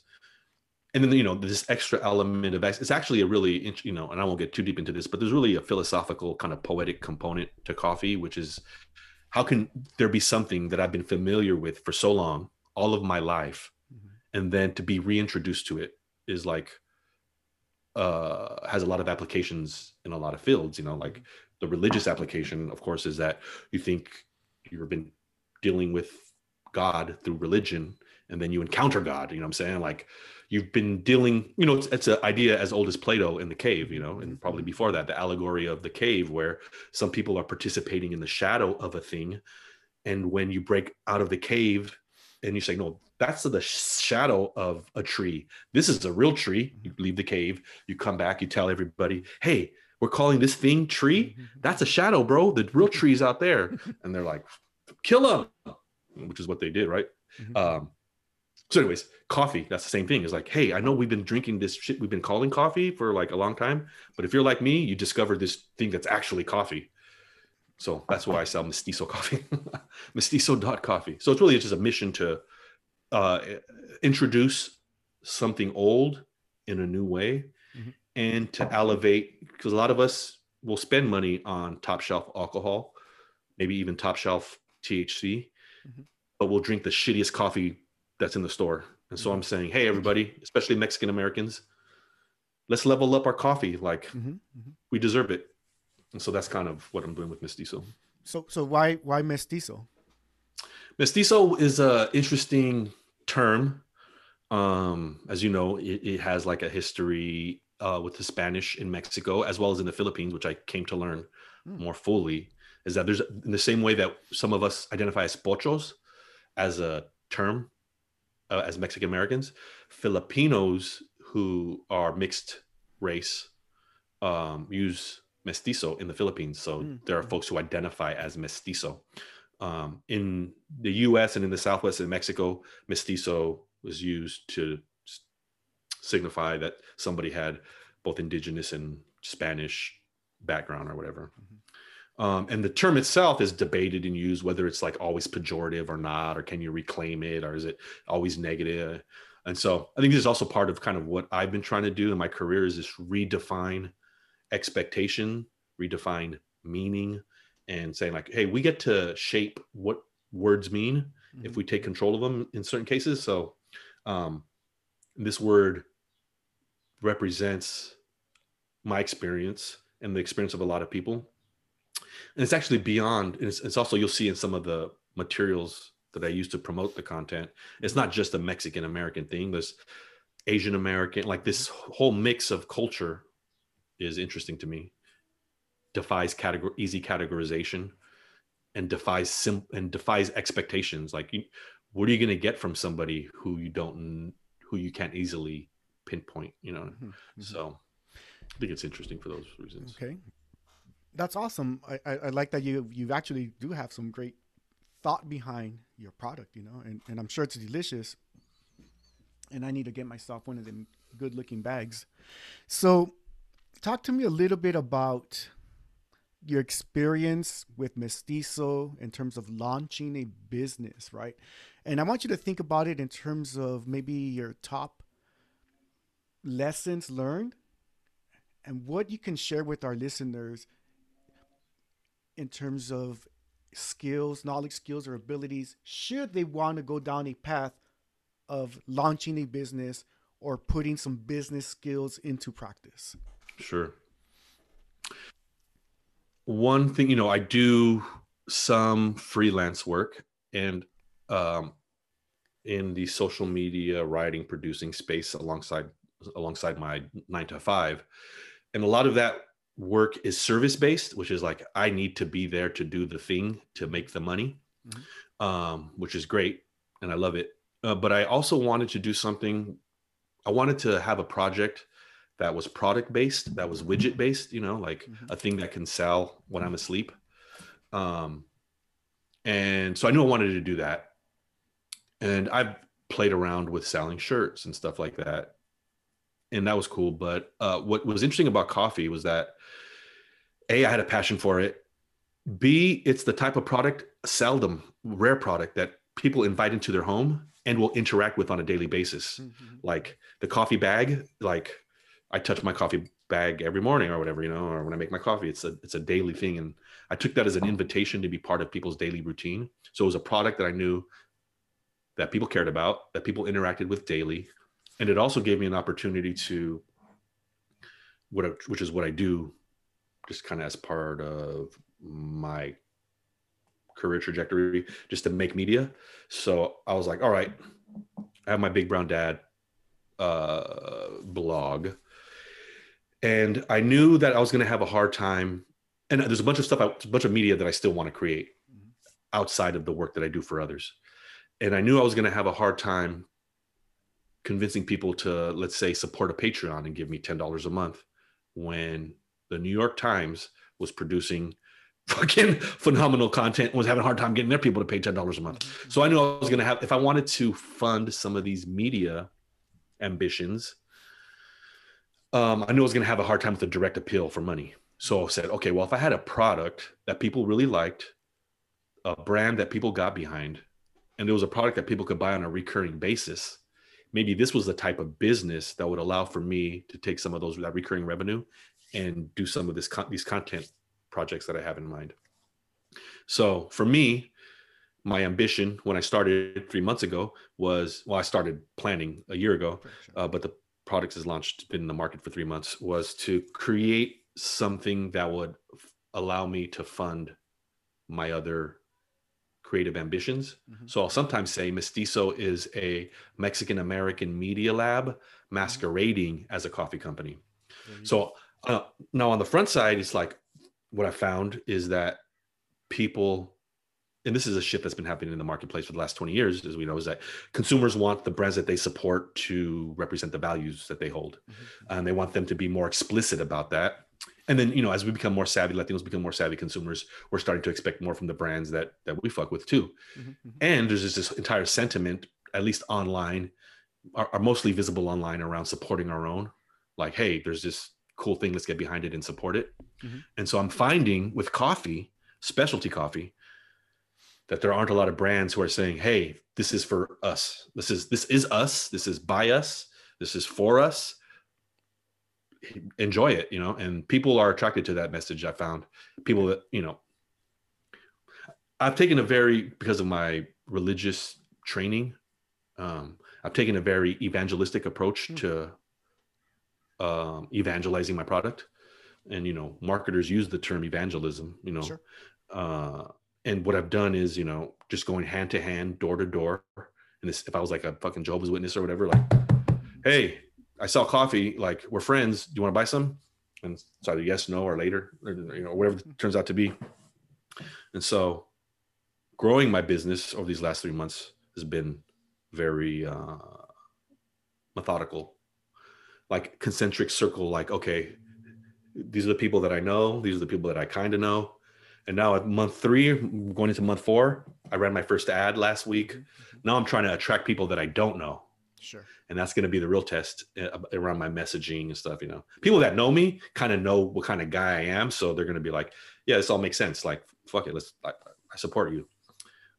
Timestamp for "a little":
214.24-214.57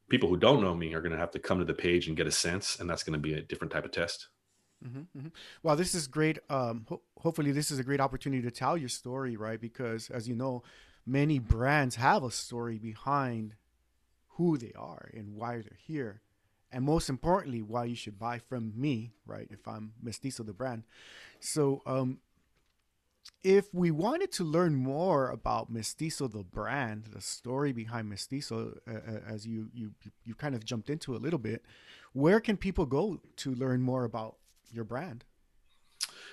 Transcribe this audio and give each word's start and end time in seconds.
people 0.08 0.28
who 0.28 0.36
don't 0.36 0.62
know 0.62 0.74
me 0.74 0.94
are 0.94 1.00
going 1.00 1.12
to 1.12 1.18
have 1.18 1.30
to 1.32 1.38
come 1.38 1.58
to 1.58 1.64
the 1.64 1.74
page 1.74 2.08
and 2.08 2.16
get 2.16 2.26
a 2.26 2.32
sense 2.32 2.80
and 2.80 2.88
that's 2.88 3.02
going 3.02 3.14
to 3.14 3.18
be 3.18 3.34
a 3.34 3.42
different 3.42 3.72
type 3.72 3.84
of 3.84 3.92
test 3.92 4.28
Mm-hmm, 4.84 5.18
mm-hmm. 5.18 5.28
Well, 5.62 5.76
this 5.76 5.94
is 5.94 6.06
great. 6.06 6.38
Um, 6.50 6.86
ho- 6.88 7.02
hopefully, 7.18 7.52
this 7.52 7.70
is 7.70 7.78
a 7.78 7.84
great 7.84 8.00
opportunity 8.00 8.42
to 8.42 8.50
tell 8.50 8.76
your 8.76 8.88
story, 8.88 9.36
right? 9.36 9.60
Because, 9.60 10.10
as 10.10 10.28
you 10.28 10.34
know, 10.34 10.62
many 11.06 11.38
brands 11.38 11.96
have 11.96 12.24
a 12.24 12.30
story 12.30 12.78
behind 12.78 13.54
who 14.36 14.56
they 14.56 14.72
are 14.76 15.10
and 15.14 15.34
why 15.34 15.56
they're 15.56 15.78
here, 15.78 16.22
and 16.72 16.84
most 16.84 17.08
importantly, 17.08 17.62
why 17.62 17.84
you 17.84 17.94
should 17.94 18.18
buy 18.18 18.38
from 18.38 18.72
me, 18.74 19.12
right? 19.26 19.46
If 19.50 19.68
I'm 19.68 19.92
Mestizo 20.02 20.42
the 20.42 20.52
brand. 20.52 20.84
So, 21.40 21.82
um, 21.86 22.18
if 23.44 23.72
we 23.72 23.90
wanted 23.90 24.32
to 24.32 24.44
learn 24.44 24.74
more 24.74 25.28
about 25.28 25.70
Mestizo 25.70 26.26
the 26.28 26.42
brand, 26.42 27.04
the 27.12 27.20
story 27.20 27.72
behind 27.72 28.08
Mestizo, 28.08 28.78
uh, 28.88 29.18
as 29.26 29.46
you 29.46 29.68
you 29.72 29.92
you 30.24 30.34
kind 30.34 30.54
of 30.54 30.64
jumped 30.64 30.90
into 30.90 31.14
a 31.14 31.18
little 31.18 31.38
bit, 31.38 31.64
where 32.12 32.40
can 32.40 32.56
people 32.56 32.86
go 32.86 33.20
to 33.36 33.54
learn 33.54 33.82
more 33.82 34.04
about 34.04 34.36
your 34.72 34.84
brand? 34.84 35.24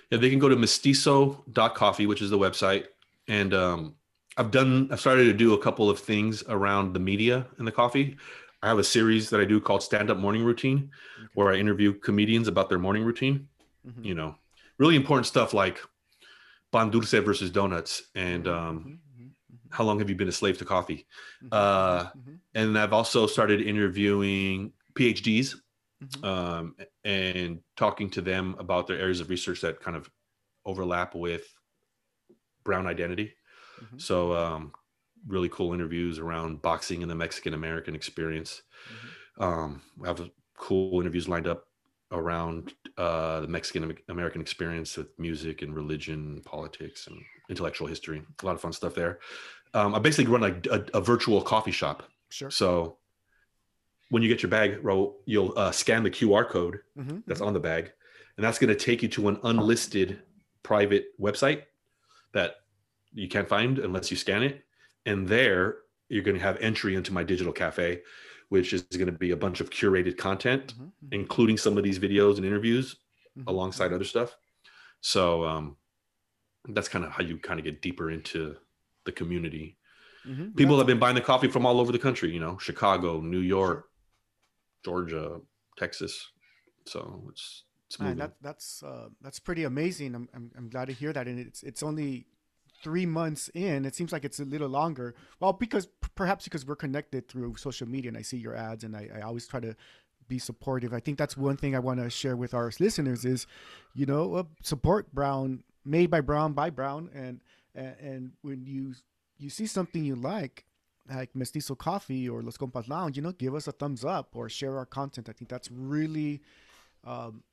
Yeah, 0.10 0.18
they 0.18 0.30
can 0.30 0.40
go 0.40 0.50
to 0.50 0.56
mestizo.coffee, 0.56 2.08
which 2.08 2.22
is 2.22 2.30
the 2.30 2.38
website. 2.38 2.86
And 3.28 3.54
um, 3.54 3.96
I've 4.38 4.52
done, 4.52 4.90
I've 4.92 5.00
started 5.00 5.26
to 5.26 5.34
do 5.34 5.54
a 5.54 5.60
couple 5.60 5.90
of 5.90 6.00
things 6.00 6.44
around 6.48 6.94
the 6.94 7.00
media 7.00 7.46
and 7.58 7.68
the 7.68 7.72
coffee. 7.72 8.18
I 8.62 8.68
have 8.68 8.80
a 8.80 8.84
series 8.84 9.30
that 9.30 9.39
I 9.39 9.45
do 9.45 9.60
called 9.60 9.84
Stand 9.84 10.10
Up 10.10 10.18
Morning 10.18 10.43
Routine, 10.43 10.89
okay. 11.18 11.30
where 11.34 11.53
I 11.53 11.57
interview 11.57 11.93
comedians 11.93 12.47
about 12.47 12.70
their 12.70 12.80
morning 12.80 13.03
routine. 13.03 13.47
Mm-hmm. 13.88 14.03
You 14.03 14.16
know, 14.16 14.36
really 14.78 14.95
important 14.95 15.28
stuff 15.28 15.53
like 15.53 15.80
pan 16.72 16.89
dulce 16.89 17.12
versus 17.12 17.49
donuts 17.49 18.03
and 18.16 18.45
mm-hmm. 18.45 18.57
um, 18.57 18.80
mm-hmm. 18.80 19.24
mm-hmm. 19.24 19.28
how 19.70 19.84
long 19.84 19.99
have 19.99 20.10
you 20.10 20.16
been 20.16 20.28
a 20.28 20.34
slave 20.34 20.57
to 20.57 20.66
coffee? 20.66 21.05
Mm-hmm. 21.43 21.47
Uh, 21.51 22.03
mm-hmm. 22.03 22.34
and 22.55 22.78
I've 22.78 22.93
also 22.93 23.28
started 23.28 23.62
interviewing 23.62 24.74
PhDs 24.93 25.55
um, 26.24 26.76
and 27.05 27.60
talking 27.78 28.10
to 28.12 28.22
them 28.22 28.55
about 28.60 28.88
their 28.88 28.99
areas 28.99 29.22
of 29.22 29.30
research 29.30 29.62
that 29.62 29.82
kind 29.82 29.95
of 29.95 30.10
overlap 30.66 31.16
with 31.16 31.43
brown 32.64 32.88
identity. 32.88 33.34
So, 33.97 34.34
um, 34.36 34.74
really 35.28 35.49
cool 35.49 35.74
interviews 35.74 36.20
around 36.20 36.61
boxing 36.61 37.01
and 37.01 37.11
the 37.11 37.15
Mexican 37.15 37.53
American 37.53 37.95
experience. 37.95 38.61
Mm-hmm. 38.88 39.43
Um, 39.43 39.82
we 39.97 40.07
have 40.07 40.30
cool 40.57 40.99
interviews 40.99 41.28
lined 41.28 41.47
up 41.47 41.65
around 42.11 42.74
uh, 42.97 43.41
the 43.41 43.47
Mexican 43.47 43.95
American 44.09 44.41
experience 44.41 44.97
with 44.97 45.07
music 45.20 45.61
and 45.61 45.76
religion, 45.76 46.41
politics, 46.45 47.07
and 47.07 47.17
intellectual 47.49 47.88
history. 47.88 48.22
A 48.41 48.45
lot 48.45 48.55
of 48.55 48.61
fun 48.61 48.74
stuff 48.74 48.95
there. 48.95 49.20
Um, 49.74 49.93
I 49.93 49.99
basically 49.99 50.32
run 50.32 50.41
like 50.41 50.65
a, 50.67 50.86
a, 50.95 51.01
virtual 51.01 51.41
coffee 51.41 51.72
shop. 51.72 52.03
Sure. 52.30 52.49
So 52.49 52.97
when 54.09 54.24
you 54.24 54.30
get 54.30 54.41
your 54.41 54.49
bag, 54.49 54.80
you'll 55.26 55.53
uh, 55.55 55.72
scan 55.72 56.01
the 56.01 56.09
QR 56.09 56.49
code 56.49 56.80
mm-hmm. 56.97 57.20
that's 57.28 57.41
on 57.41 57.53
the 57.53 57.59
bag, 57.59 57.91
and 58.38 58.43
that's 58.43 58.57
going 58.57 58.76
to 58.76 58.76
take 58.76 59.03
you 59.03 59.09
to 59.09 59.28
an 59.28 59.39
unlisted 59.43 60.22
private 60.63 61.20
website 61.20 61.63
that 62.34 62.55
you 63.13 63.28
can't 63.28 63.47
find 63.47 63.78
unless 63.78 64.09
you 64.09 64.17
scan 64.17 64.41
it. 64.41 64.63
And 65.10 65.28
there, 65.28 65.78
you're 66.07 66.24
going 66.24 66.38
to 66.38 66.43
have 66.43 66.57
entry 66.57 66.95
into 66.95 67.12
my 67.14 67.24
digital 67.24 67.53
cafe, 67.53 68.01
which 68.49 68.74
is 68.74 68.84
going 68.84 69.05
to 69.07 69.12
be 69.12 69.32
a 69.32 69.38
bunch 69.38 69.60
of 69.60 69.70
curated 69.70 70.18
content, 70.18 70.74
mm-hmm. 70.74 70.84
mm-hmm. 70.84 71.14
including 71.14 71.57
some 71.57 71.78
of 71.78 71.84
these 71.84 71.99
videos 71.99 72.38
and 72.38 72.45
interviews 72.45 72.95
mm-hmm. 73.38 73.49
alongside 73.49 73.93
other 73.93 74.05
stuff. 74.05 74.38
So 75.01 75.45
um, 75.45 75.78
that's 76.70 76.88
kind 76.88 77.05
of 77.05 77.12
how 77.12 77.24
you 77.24 77.38
kind 77.38 77.60
of 77.60 77.66
get 77.66 77.82
deeper 77.82 78.12
into 78.12 78.55
the 79.05 79.12
community. 79.12 79.78
Mm-hmm. 80.28 80.51
People 80.51 80.78
have 80.78 80.88
been 80.88 80.99
buying 80.99 81.16
the 81.16 81.22
coffee 81.22 81.47
from 81.47 81.66
all 81.66 81.80
over 81.80 81.91
the 81.91 81.99
country, 81.99 82.32
you 82.32 82.39
know, 82.39 82.57
Chicago, 82.57 83.22
New 83.22 83.39
York. 83.39 83.89
Georgia, 84.84 85.39
Texas. 85.78 86.32
So 86.86 87.24
it's 87.30 87.64
it's. 87.88 87.99
Man, 87.99 88.18
that, 88.18 88.34
that's 88.41 88.84
uh, 88.84 89.10
that's 89.22 89.39
pretty 89.39 89.64
amazing. 89.64 90.16
I'm, 90.16 90.30
I'm 90.34 90.51
I'm 90.57 90.70
glad 90.70 90.88
to 90.88 90.93
hear 90.93 91.14
that, 91.14 91.28
and 91.28 91.39
it's 91.39 91.64
it's 91.64 91.84
only 91.84 92.28
three 92.84 93.06
months 93.06 93.50
in. 93.54 93.86
It 93.86 93.96
seems 93.96 94.12
like 94.12 94.26
it's 94.26 94.40
a 94.40 94.46
little 94.46 94.70
longer. 94.70 95.16
Well, 95.40 95.54
because 95.54 95.88
perhaps 96.16 96.44
because 96.44 96.66
we're 96.66 96.76
connected 96.76 97.28
through 97.28 97.56
social 97.58 97.88
media, 97.88 98.10
and 98.10 98.18
I 98.18 98.22
see 98.22 98.38
your 98.38 98.56
ads, 98.56 98.84
and 98.84 98.96
I, 98.96 99.10
I 99.16 99.22
always 99.22 99.48
try 99.48 99.60
to 99.60 99.76
be 100.28 100.40
supportive. 100.40 100.94
I 100.94 101.00
think 101.00 101.18
that's 101.18 101.36
one 101.36 101.58
thing 101.58 101.76
I 101.76 101.80
want 101.80 102.00
to 102.00 102.10
share 102.10 102.36
with 102.36 102.54
our 102.54 102.72
listeners 102.80 103.26
is, 103.26 103.48
you 103.94 104.06
know, 104.06 104.36
uh, 104.36 104.44
support 104.62 105.14
Brown, 105.14 105.64
made 105.86 106.10
by 106.12 106.22
Brown 106.22 106.54
by 106.54 106.70
Brown, 106.70 107.10
and, 107.14 107.42
and 107.76 108.32
when 108.42 108.66
you 108.66 108.94
you 109.38 109.50
see 109.50 109.66
something 109.66 110.04
you 110.04 110.16
like, 110.16 110.66
like 111.10 111.36
Mestizo 111.36 111.74
Coffee 111.74 112.28
or 112.28 112.42
Los 112.44 112.58
Compas 112.58 112.88
Lounge, 112.88 113.16
you 113.16 113.24
know, 113.24 113.32
give 113.32 113.56
us 113.56 113.68
a 113.68 113.72
thumbs 113.72 114.04
up 114.04 114.36
or 114.36 114.50
share 114.50 114.78
our 114.78 114.86
content. 114.86 115.30
I 115.30 115.32
think 115.32 115.50
that's 115.50 115.72
really 115.72 116.42
um, 117.06 117.44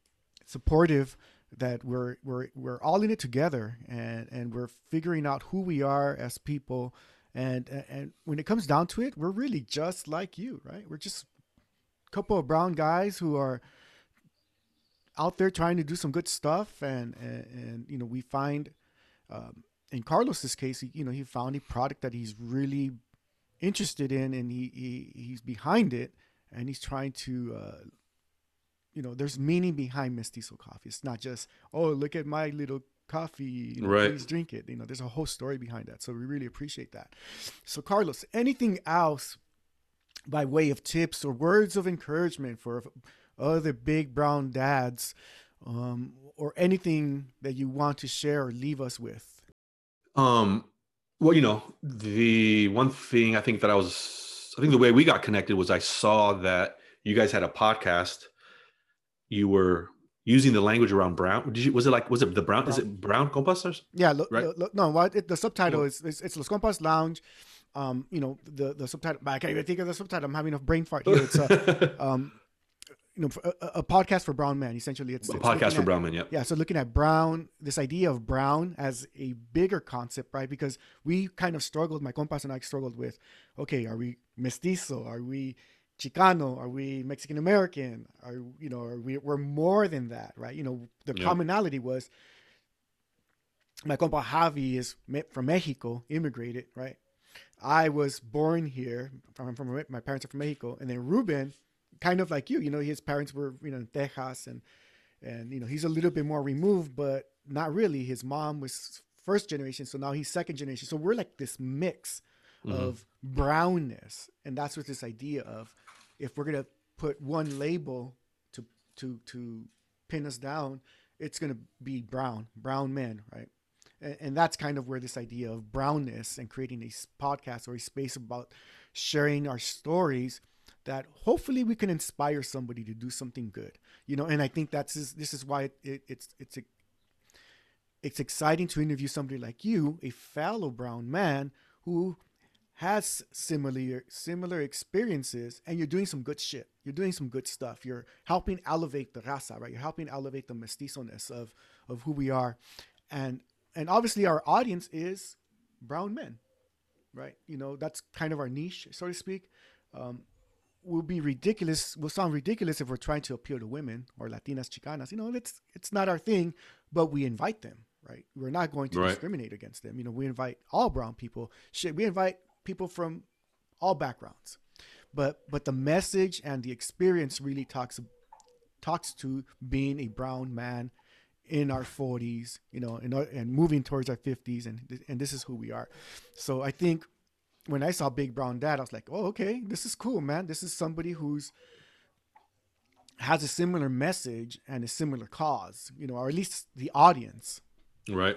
supportive 0.44 1.16
that 1.56 1.84
we're 1.84 2.16
we're 2.24 2.48
we're 2.54 2.80
all 2.82 3.02
in 3.02 3.10
it 3.10 3.18
together 3.18 3.78
and 3.88 4.28
and 4.30 4.54
we're 4.54 4.70
figuring 4.90 5.26
out 5.26 5.42
who 5.44 5.60
we 5.60 5.82
are 5.82 6.14
as 6.14 6.38
people. 6.38 6.94
And 7.34 7.84
and 7.88 8.12
when 8.24 8.38
it 8.38 8.46
comes 8.46 8.66
down 8.66 8.86
to 8.88 9.02
it 9.02 9.16
we're 9.16 9.30
really 9.30 9.60
just 9.60 10.08
like 10.08 10.38
you 10.38 10.60
right? 10.64 10.84
We're 10.88 10.96
just 10.96 11.24
a 12.06 12.10
couple 12.10 12.38
of 12.38 12.46
brown 12.46 12.72
guys 12.72 13.18
who 13.18 13.36
are 13.36 13.60
out 15.18 15.38
there 15.38 15.50
trying 15.50 15.76
to 15.78 15.84
do 15.84 15.96
some 15.96 16.10
good 16.10 16.28
stuff. 16.28 16.82
And 16.82 17.14
and, 17.16 17.46
and 17.52 17.86
you 17.88 17.98
know 17.98 18.06
we 18.06 18.20
find 18.20 18.70
um, 19.30 19.64
in 19.92 20.02
carlos's 20.02 20.54
case 20.54 20.80
he, 20.80 20.90
you 20.92 21.04
know 21.04 21.10
he 21.10 21.24
found 21.24 21.56
a 21.56 21.60
product 21.60 22.02
that 22.02 22.14
he's 22.14 22.34
really 22.38 22.92
interested 23.60 24.12
in 24.12 24.34
and 24.34 24.50
he, 24.50 24.70
he 24.74 25.12
he's 25.14 25.40
behind 25.40 25.92
it 25.92 26.12
and 26.52 26.68
he's 26.68 26.80
trying 26.80 27.12
to 27.12 27.56
uh, 27.56 27.84
you 28.96 29.02
know, 29.02 29.14
there's 29.14 29.38
meaning 29.38 29.74
behind 29.74 30.16
mestizo 30.16 30.56
coffee. 30.56 30.88
It's 30.88 31.04
not 31.04 31.20
just, 31.20 31.48
oh, 31.72 31.90
look 31.90 32.16
at 32.16 32.24
my 32.24 32.48
little 32.48 32.80
coffee, 33.08 33.44
you 33.44 33.82
know, 33.82 33.88
right. 33.88 34.10
please 34.10 34.24
drink 34.24 34.54
it. 34.54 34.68
You 34.68 34.76
know, 34.76 34.86
there's 34.86 35.02
a 35.02 35.08
whole 35.08 35.26
story 35.26 35.58
behind 35.58 35.86
that. 35.86 36.02
So 36.02 36.14
we 36.14 36.24
really 36.24 36.46
appreciate 36.46 36.92
that. 36.92 37.12
So 37.64 37.82
Carlos, 37.82 38.24
anything 38.32 38.80
else 38.86 39.36
by 40.26 40.46
way 40.46 40.70
of 40.70 40.82
tips 40.82 41.24
or 41.24 41.32
words 41.32 41.76
of 41.76 41.86
encouragement 41.86 42.58
for 42.58 42.84
other 43.38 43.74
big 43.74 44.14
brown 44.14 44.50
dads, 44.50 45.14
um, 45.66 46.14
or 46.38 46.52
anything 46.56 47.26
that 47.42 47.52
you 47.52 47.68
want 47.68 47.98
to 47.98 48.08
share 48.08 48.46
or 48.46 48.52
leave 48.52 48.80
us 48.80 48.98
with? 48.98 49.42
Um, 50.16 50.64
well, 51.20 51.34
you 51.34 51.42
know, 51.42 51.62
the 51.82 52.68
one 52.68 52.90
thing 52.90 53.36
I 53.36 53.40
think 53.42 53.60
that 53.60 53.70
I 53.70 53.74
was, 53.74 54.54
I 54.56 54.62
think 54.62 54.70
the 54.72 54.78
way 54.78 54.90
we 54.90 55.04
got 55.04 55.22
connected 55.22 55.54
was 55.54 55.70
I 55.70 55.80
saw 55.80 56.32
that 56.32 56.76
you 57.04 57.14
guys 57.14 57.30
had 57.30 57.42
a 57.42 57.48
podcast 57.48 58.24
you 59.28 59.48
were 59.48 59.88
using 60.24 60.52
the 60.52 60.60
language 60.60 60.92
around 60.92 61.14
brown. 61.14 61.52
Did 61.52 61.64
you, 61.64 61.72
was 61.72 61.86
it 61.86 61.90
like 61.90 62.10
was 62.10 62.22
it 62.22 62.34
the 62.34 62.42
brown? 62.42 62.64
brown. 62.64 62.72
Is 62.72 62.78
it 62.78 63.00
brown 63.00 63.30
compas? 63.30 63.82
Yeah, 63.94 64.12
lo, 64.12 64.26
right. 64.30 64.46
Lo, 64.58 64.68
no, 64.74 64.90
what 64.90 65.14
it, 65.16 65.28
the 65.28 65.36
subtitle 65.36 65.84
is 65.84 66.02
it's, 66.02 66.20
it's 66.20 66.36
Los 66.36 66.48
Compas 66.48 66.80
Lounge. 66.80 67.22
Um, 67.74 68.06
you 68.10 68.20
know 68.20 68.38
the 68.44 68.74
the 68.74 68.88
subtitle. 68.88 69.20
I 69.26 69.38
can't 69.38 69.52
even 69.52 69.64
think 69.64 69.78
of 69.78 69.86
the 69.86 69.94
subtitle. 69.94 70.26
I'm 70.26 70.34
having 70.34 70.54
a 70.54 70.58
brain 70.58 70.84
fart 70.84 71.06
here. 71.06 71.22
It's 71.22 71.38
a, 71.38 71.94
um, 72.04 72.32
you 73.14 73.22
know, 73.22 73.30
a, 73.44 73.66
a, 73.76 73.82
podcast 73.82 74.24
for 74.24 74.32
brown 74.32 74.58
men. 74.58 74.76
Essentially, 74.76 75.14
it's 75.14 75.28
a 75.28 75.36
it's 75.36 75.44
podcast 75.44 75.74
for 75.74 75.80
at, 75.80 75.84
brown 75.84 76.02
men. 76.02 76.12
Yeah. 76.12 76.24
Yeah. 76.30 76.42
So 76.42 76.54
looking 76.54 76.76
at 76.76 76.92
brown, 76.92 77.48
this 77.60 77.78
idea 77.78 78.10
of 78.10 78.26
brown 78.26 78.74
as 78.78 79.06
a 79.16 79.34
bigger 79.52 79.80
concept, 79.80 80.32
right? 80.32 80.48
Because 80.48 80.78
we 81.04 81.28
kind 81.28 81.54
of 81.54 81.62
struggled. 81.62 82.02
My 82.02 82.12
compas 82.12 82.44
and 82.44 82.52
I 82.52 82.58
struggled 82.60 82.96
with, 82.96 83.18
okay, 83.58 83.86
are 83.86 83.96
we 83.96 84.16
mestizo? 84.36 85.04
Are 85.06 85.22
we 85.22 85.56
Chicano? 85.98 86.58
Are 86.58 86.68
we 86.68 87.02
Mexican 87.02 87.38
American? 87.38 88.06
Are 88.22 88.34
you 88.60 88.68
know? 88.68 88.82
Are 88.82 88.98
we? 88.98 89.18
We're 89.18 89.36
more 89.36 89.88
than 89.88 90.08
that, 90.08 90.34
right? 90.36 90.54
You 90.54 90.62
know, 90.62 90.88
the 91.04 91.14
yeah. 91.16 91.24
commonality 91.24 91.78
was 91.78 92.10
my 93.84 93.96
compa 93.96 94.22
Javi 94.22 94.76
is 94.76 94.96
from 95.30 95.46
Mexico, 95.46 96.04
immigrated, 96.08 96.66
right? 96.74 96.96
I 97.62 97.88
was 97.88 98.20
born 98.20 98.66
here. 98.66 99.12
From, 99.34 99.54
from 99.54 99.84
my 99.88 100.00
parents 100.00 100.24
are 100.24 100.28
from 100.28 100.40
Mexico, 100.40 100.76
and 100.80 100.88
then 100.88 101.06
Ruben, 101.06 101.54
kind 102.00 102.20
of 102.20 102.30
like 102.30 102.50
you, 102.50 102.60
you 102.60 102.70
know, 102.70 102.80
his 102.80 103.00
parents 103.00 103.34
were 103.34 103.54
you 103.62 103.70
know 103.70 103.78
in 103.78 103.86
Texas, 103.86 104.46
and 104.46 104.62
and 105.22 105.52
you 105.52 105.60
know 105.60 105.66
he's 105.66 105.84
a 105.84 105.88
little 105.88 106.10
bit 106.10 106.24
more 106.24 106.42
removed, 106.42 106.94
but 106.94 107.24
not 107.48 107.74
really. 107.74 108.04
His 108.04 108.24
mom 108.24 108.60
was 108.60 109.02
first 109.24 109.48
generation, 109.48 109.86
so 109.86 109.98
now 109.98 110.12
he's 110.12 110.28
second 110.28 110.56
generation. 110.56 110.88
So 110.88 110.96
we're 110.96 111.14
like 111.14 111.36
this 111.36 111.58
mix 111.58 112.22
mm-hmm. 112.64 112.76
of 112.76 113.04
brownness, 113.22 114.30
and 114.44 114.56
that's 114.56 114.76
what 114.76 114.86
this 114.86 115.02
idea 115.04 115.42
of 115.42 115.74
if 116.18 116.36
we're 116.36 116.44
gonna 116.44 116.66
put 116.96 117.20
one 117.20 117.58
label 117.58 118.14
to 118.52 118.64
to 118.96 119.18
to 119.26 119.62
pin 120.08 120.26
us 120.26 120.38
down, 120.38 120.80
it's 121.18 121.38
gonna 121.38 121.56
be 121.82 122.02
brown, 122.02 122.48
brown 122.56 122.94
men, 122.94 123.22
right? 123.34 123.48
And, 124.00 124.16
and 124.20 124.36
that's 124.36 124.56
kind 124.56 124.78
of 124.78 124.88
where 124.88 125.00
this 125.00 125.16
idea 125.16 125.50
of 125.50 125.72
brownness 125.72 126.38
and 126.38 126.48
creating 126.50 126.82
a 126.82 127.22
podcast 127.22 127.68
or 127.68 127.74
a 127.74 127.80
space 127.80 128.16
about 128.16 128.52
sharing 128.92 129.46
our 129.46 129.58
stories 129.58 130.40
that 130.84 131.04
hopefully 131.24 131.64
we 131.64 131.74
can 131.74 131.90
inspire 131.90 132.42
somebody 132.42 132.82
to 132.84 132.94
do 132.94 133.10
something 133.10 133.50
good 133.52 133.72
you 134.06 134.16
know 134.16 134.24
and 134.24 134.40
i 134.40 134.48
think 134.48 134.70
that's 134.70 134.94
this 135.12 135.34
is 135.34 135.44
why 135.44 135.64
it, 135.64 135.76
it, 135.84 136.02
it's 136.08 136.28
it's 136.38 136.56
a, 136.56 136.62
it's 138.02 138.20
exciting 138.20 138.66
to 138.66 138.80
interview 138.80 139.08
somebody 139.08 139.38
like 139.38 139.64
you 139.64 139.98
a 140.02 140.10
fellow 140.10 140.70
brown 140.70 141.10
man 141.10 141.52
who 141.84 142.16
has 142.76 143.22
similar 143.32 144.04
similar 144.08 144.60
experiences 144.60 145.62
and 145.66 145.78
you're 145.78 145.86
doing 145.86 146.06
some 146.06 146.22
good 146.22 146.38
shit. 146.38 146.68
You're 146.84 146.92
doing 146.92 147.12
some 147.12 147.28
good 147.28 147.48
stuff. 147.48 147.86
You're 147.86 148.04
helping 148.24 148.60
elevate 148.66 149.14
the 149.14 149.20
raza, 149.22 149.58
right? 149.58 149.70
You're 149.70 149.80
helping 149.80 150.08
elevate 150.08 150.46
the 150.46 150.54
mestizo-ness 150.54 151.30
of 151.30 151.54
of 151.88 152.02
who 152.02 152.12
we 152.12 152.30
are. 152.30 152.58
And 153.10 153.40
and 153.74 153.88
obviously 153.88 154.26
our 154.26 154.42
audience 154.46 154.88
is 154.92 155.36
brown 155.80 156.14
men. 156.14 156.38
Right? 157.14 157.34
You 157.46 157.56
know, 157.56 157.76
that's 157.76 158.02
kind 158.14 158.34
of 158.34 158.40
our 158.40 158.48
niche, 158.50 158.88
so 158.92 159.06
to 159.06 159.14
speak. 159.14 159.48
Um, 159.94 160.24
will 160.84 161.02
be 161.02 161.20
ridiculous 161.20 161.96
will 161.96 162.08
sound 162.08 162.32
ridiculous 162.32 162.80
if 162.80 162.88
we're 162.88 162.96
trying 162.96 163.22
to 163.22 163.34
appeal 163.34 163.58
to 163.58 163.66
women 163.66 164.06
or 164.20 164.28
latinas 164.28 164.68
chicanas 164.68 165.10
you 165.10 165.16
know 165.16 165.34
it's 165.34 165.60
it's 165.74 165.92
not 165.92 166.08
our 166.08 166.18
thing 166.18 166.54
but 166.92 167.06
we 167.06 167.24
invite 167.24 167.60
them 167.62 167.78
right 168.08 168.24
we're 168.36 168.50
not 168.50 168.70
going 168.70 168.88
to 168.88 169.00
right. 169.00 169.08
discriminate 169.08 169.52
against 169.52 169.82
them 169.82 169.98
you 169.98 170.04
know 170.04 170.12
we 170.12 170.26
invite 170.26 170.58
all 170.70 170.88
brown 170.88 171.12
people 171.12 171.50
shit 171.72 171.96
we 171.96 172.04
invite 172.04 172.36
people 172.66 172.88
from 172.88 173.22
all 173.80 173.94
backgrounds. 173.94 174.58
But 175.14 175.40
but 175.50 175.64
the 175.64 175.72
message 175.72 176.42
and 176.44 176.62
the 176.62 176.70
experience 176.70 177.40
really 177.40 177.64
talks 177.64 177.98
talks 178.82 179.14
to 179.14 179.44
being 179.66 179.98
a 180.00 180.08
brown 180.08 180.54
man 180.54 180.90
in 181.48 181.70
our 181.70 181.84
40s, 181.84 182.58
you 182.72 182.80
know, 182.80 182.96
and, 182.96 183.14
and 183.14 183.50
moving 183.50 183.82
towards 183.82 184.10
our 184.10 184.16
50s, 184.16 184.66
and 184.66 185.00
and 185.08 185.18
this 185.18 185.32
is 185.32 185.44
who 185.44 185.54
we 185.54 185.72
are. 185.72 185.88
So 186.34 186.62
I 186.62 186.70
think 186.70 187.06
when 187.66 187.82
I 187.82 187.92
saw 187.92 188.10
Big 188.10 188.34
Brown 188.34 188.58
Dad, 188.58 188.78
I 188.78 188.82
was 188.82 188.92
like, 188.92 189.08
oh, 189.10 189.26
okay, 189.26 189.62
this 189.64 189.86
is 189.86 189.94
cool, 189.94 190.20
man. 190.20 190.46
This 190.46 190.62
is 190.62 190.72
somebody 190.72 191.12
who's 191.12 191.52
has 193.18 193.42
a 193.42 193.48
similar 193.48 193.88
message 193.88 194.58
and 194.68 194.84
a 194.84 194.88
similar 194.88 195.26
cause, 195.26 195.90
you 195.98 196.06
know, 196.06 196.14
or 196.14 196.28
at 196.28 196.34
least 196.34 196.66
the 196.76 196.90
audience. 196.94 197.60
Right. 198.08 198.36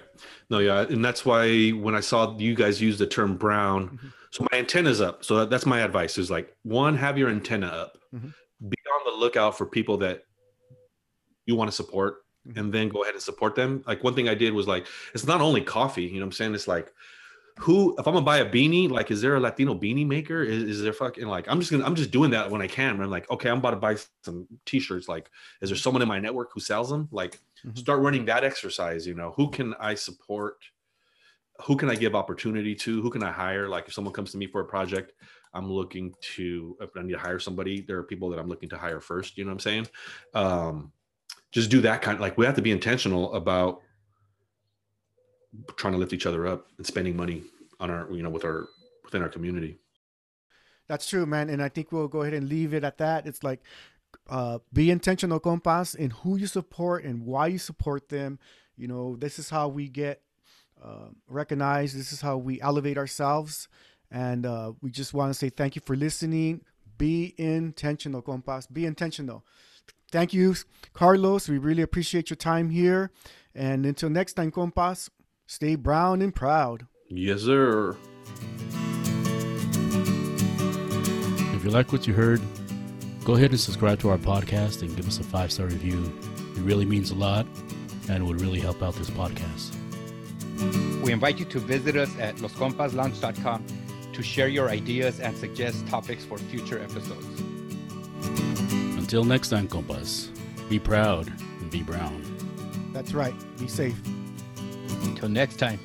No, 0.50 0.60
yeah, 0.60 0.82
and 0.82 1.04
that's 1.06 1.26
why 1.26 1.70
when 1.70 1.96
I 1.96 2.00
saw 2.00 2.38
you 2.38 2.56
guys 2.56 2.82
use 2.82 2.98
the 2.98 3.08
term 3.08 3.38
brown, 3.38 3.90
mm-hmm. 3.90 4.08
So 4.32 4.46
my 4.52 4.60
antenna's 4.60 5.02
up. 5.02 5.26
So 5.26 5.46
that's 5.46 5.66
my 5.66 5.82
advice 5.82 6.18
is 6.18 6.30
like 6.30 6.56
one, 6.64 6.96
have 6.98 7.18
your 7.18 7.30
antenna 7.30 7.68
up. 7.68 7.98
Mm-hmm. 8.14 8.30
Be 8.68 8.78
on 8.94 9.14
the 9.14 9.18
lookout 9.20 9.58
for 9.58 9.66
people 9.66 9.98
that 9.98 10.24
you 11.46 11.56
want 11.56 11.70
to 11.70 11.76
support 11.76 12.18
mm-hmm. 12.48 12.60
and 12.60 12.74
then 12.74 12.90
go 12.90 13.04
ahead 13.04 13.16
and 13.16 13.24
support 13.24 13.56
them. 13.56 13.84
Like 13.88 14.04
one 14.04 14.14
thing 14.14 14.30
I 14.30 14.36
did 14.36 14.54
was 14.54 14.68
like, 14.68 14.86
it's 15.14 15.26
not 15.26 15.42
only 15.42 15.62
coffee, 15.62 16.04
you 16.04 16.14
know 16.14 16.20
what 16.20 16.26
I'm 16.26 16.32
saying? 16.34 16.56
It's 16.56 16.68
like, 16.68 16.92
who, 17.58 17.94
if 17.98 18.08
I'm 18.08 18.14
gonna 18.14 18.26
buy 18.26 18.38
a 18.38 18.50
beanie, 18.50 18.90
like, 18.90 19.12
is 19.12 19.22
there 19.22 19.36
a 19.36 19.40
Latino 19.40 19.76
beanie 19.76 20.08
maker? 20.08 20.44
Is, 20.44 20.64
is 20.64 20.82
there 20.82 20.94
fucking 20.94 21.28
like, 21.28 21.46
I'm 21.50 21.60
just 21.60 21.72
gonna, 21.72 21.84
I'm 21.84 21.96
just 21.96 22.12
doing 22.12 22.32
that 22.32 22.50
when 22.50 22.62
I 22.62 22.68
can. 22.68 23.02
I'm 23.02 23.10
like, 23.10 23.30
okay, 23.30 23.50
I'm 23.50 23.58
about 23.58 23.72
to 23.72 23.78
buy 23.78 23.98
some 24.24 24.48
t-shirts. 24.66 25.10
Like, 25.10 25.30
is 25.62 25.70
there 25.70 25.78
someone 25.78 26.02
in 26.02 26.08
my 26.08 26.20
network 26.20 26.52
who 26.54 26.62
sells 26.62 26.90
them? 26.90 27.10
Like, 27.12 27.38
mm-hmm. 27.66 27.76
start 27.76 28.02
running 28.02 28.26
that 28.26 28.44
exercise, 28.44 29.06
you 29.06 29.14
know, 29.14 29.34
who 29.36 29.50
can 29.50 29.74
I 29.80 29.96
support? 29.96 30.58
who 31.64 31.76
can 31.76 31.90
I 31.90 31.96
give 31.96 32.16
opportunity 32.16 32.74
to? 32.76 33.02
Who 33.02 33.10
can 33.10 33.24
I 33.24 33.32
hire? 33.32 33.68
Like 33.68 33.88
if 33.88 33.94
someone 33.94 34.14
comes 34.14 34.32
to 34.32 34.38
me 34.38 34.48
for 34.48 34.62
a 34.62 34.66
project, 34.66 35.14
I'm 35.54 35.72
looking 35.72 36.14
to 36.36 36.78
if 36.80 36.96
I 36.96 37.02
need 37.02 37.14
to 37.14 37.20
hire 37.20 37.40
somebody, 37.40 37.82
there 37.82 37.98
are 37.98 38.04
people 38.04 38.30
that 38.30 38.40
I'm 38.40 38.48
looking 38.48 38.70
to 38.70 38.78
hire 38.78 39.02
first. 39.02 39.38
You 39.38 39.44
know 39.44 39.50
what 39.50 39.56
I'm 39.56 39.60
saying? 39.60 39.88
Um, 40.34 40.92
just 41.52 41.70
do 41.70 41.82
that 41.82 42.02
kind 42.02 42.16
of 42.16 42.22
like 42.22 42.38
we 42.38 42.46
have 42.46 42.56
to 42.56 42.62
be 42.62 42.72
intentional 42.72 43.34
about 43.34 43.82
trying 45.76 45.94
to 45.94 46.00
lift 46.00 46.14
each 46.14 46.28
other 46.28 46.48
up 46.48 46.68
and 46.78 46.86
spending 46.86 47.18
money 47.18 47.44
on 47.80 47.90
our 47.90 48.10
you 48.12 48.22
know 48.22 48.30
with 48.30 48.46
our 48.46 48.68
within 49.04 49.22
our 49.22 49.30
community. 49.30 49.80
That's 50.88 51.08
true, 51.08 51.26
man. 51.26 51.50
And 51.50 51.62
I 51.62 51.70
think 51.70 51.92
we'll 51.92 52.08
go 52.08 52.22
ahead 52.22 52.34
and 52.34 52.50
leave 52.50 52.74
it 52.74 52.84
at 52.84 52.98
that. 52.98 53.28
It's 53.28 53.44
like 53.44 53.62
uh, 54.30 54.60
be 54.72 54.92
intentional, 54.92 55.40
compas, 55.40 55.96
in 55.96 56.12
who 56.12 56.38
you 56.38 56.48
support 56.48 57.04
and 57.04 57.26
why 57.26 57.48
you 57.48 57.58
support 57.58 58.10
them. 58.10 58.40
You 58.78 58.88
know, 58.88 59.16
this 59.16 59.40
is 59.40 59.50
how 59.50 59.68
we 59.68 59.90
get 59.90 60.22
uh, 60.82 61.10
recognized. 61.28 61.98
This 61.98 62.14
is 62.14 62.22
how 62.22 62.38
we 62.38 62.62
elevate 62.62 62.98
ourselves. 62.98 63.68
And 64.12 64.46
uh, 64.46 64.74
we 64.82 64.92
just 64.92 65.14
want 65.14 65.32
to 65.32 65.34
say 65.34 65.50
thank 65.50 65.76
you 65.76 65.82
for 65.84 65.96
listening. 65.96 66.62
Be 66.98 67.34
intentional, 67.38 68.22
compas. 68.22 68.68
Be 68.68 68.86
intentional. 68.86 69.44
Thank 70.12 70.34
you, 70.34 70.56
Carlos. 70.94 71.50
We 71.50 71.58
really 71.58 71.82
appreciate 71.82 72.30
your 72.30 72.38
time 72.38 72.70
here. 72.70 73.12
And 73.56 73.86
until 73.86 74.10
next 74.10 74.34
time, 74.34 74.52
compas, 74.52 75.10
stay 75.48 75.76
brown 75.76 76.22
and 76.22 76.34
proud. 76.34 76.88
Yes, 77.10 77.42
sir. 77.42 77.98
If 81.56 81.64
you 81.64 81.72
like 81.72 81.92
what 81.92 82.08
you 82.08 82.14
heard, 82.14 82.42
go 83.30 83.36
ahead 83.36 83.52
and 83.52 83.60
subscribe 83.60 84.00
to 84.00 84.10
our 84.10 84.18
podcast 84.18 84.82
and 84.82 84.96
give 84.96 85.08
us 85.08 85.20
a 85.20 85.24
five 85.24 85.52
star 85.52 85.68
review. 85.68 86.04
It 86.56 86.62
really 86.62 86.84
means 86.84 87.12
a 87.12 87.14
lot 87.14 87.46
and 88.10 88.26
would 88.26 88.42
really 88.42 88.60
help 88.60 88.82
out 88.82 88.96
this 88.96 89.12
podcast. 89.12 89.76
We 91.04 91.12
invite 91.12 91.38
you 91.38 91.46
to 91.46 91.60
visit 91.60 91.96
us 91.96 92.10
at 92.18 92.38
loscompaslounge.com 92.38 93.66
to 94.14 94.24
share 94.24 94.48
your 94.48 94.72
ideas 94.72 95.20
and 95.20 95.38
suggest 95.38 95.88
topics 95.88 96.26
for 96.26 96.40
future 96.40 96.82
episodes. 96.82 97.28
Until 98.98 99.24
next 99.24 99.50
time, 99.50 99.68
compas, 99.68 100.32
be 100.68 100.80
proud 100.80 101.32
and 101.60 101.70
be 101.70 101.84
brown. 101.84 102.24
That's 102.94 103.14
right. 103.14 103.36
Be 103.60 103.68
safe. 103.68 104.02
Until 105.04 105.30
next 105.30 105.58
time. 105.58 105.80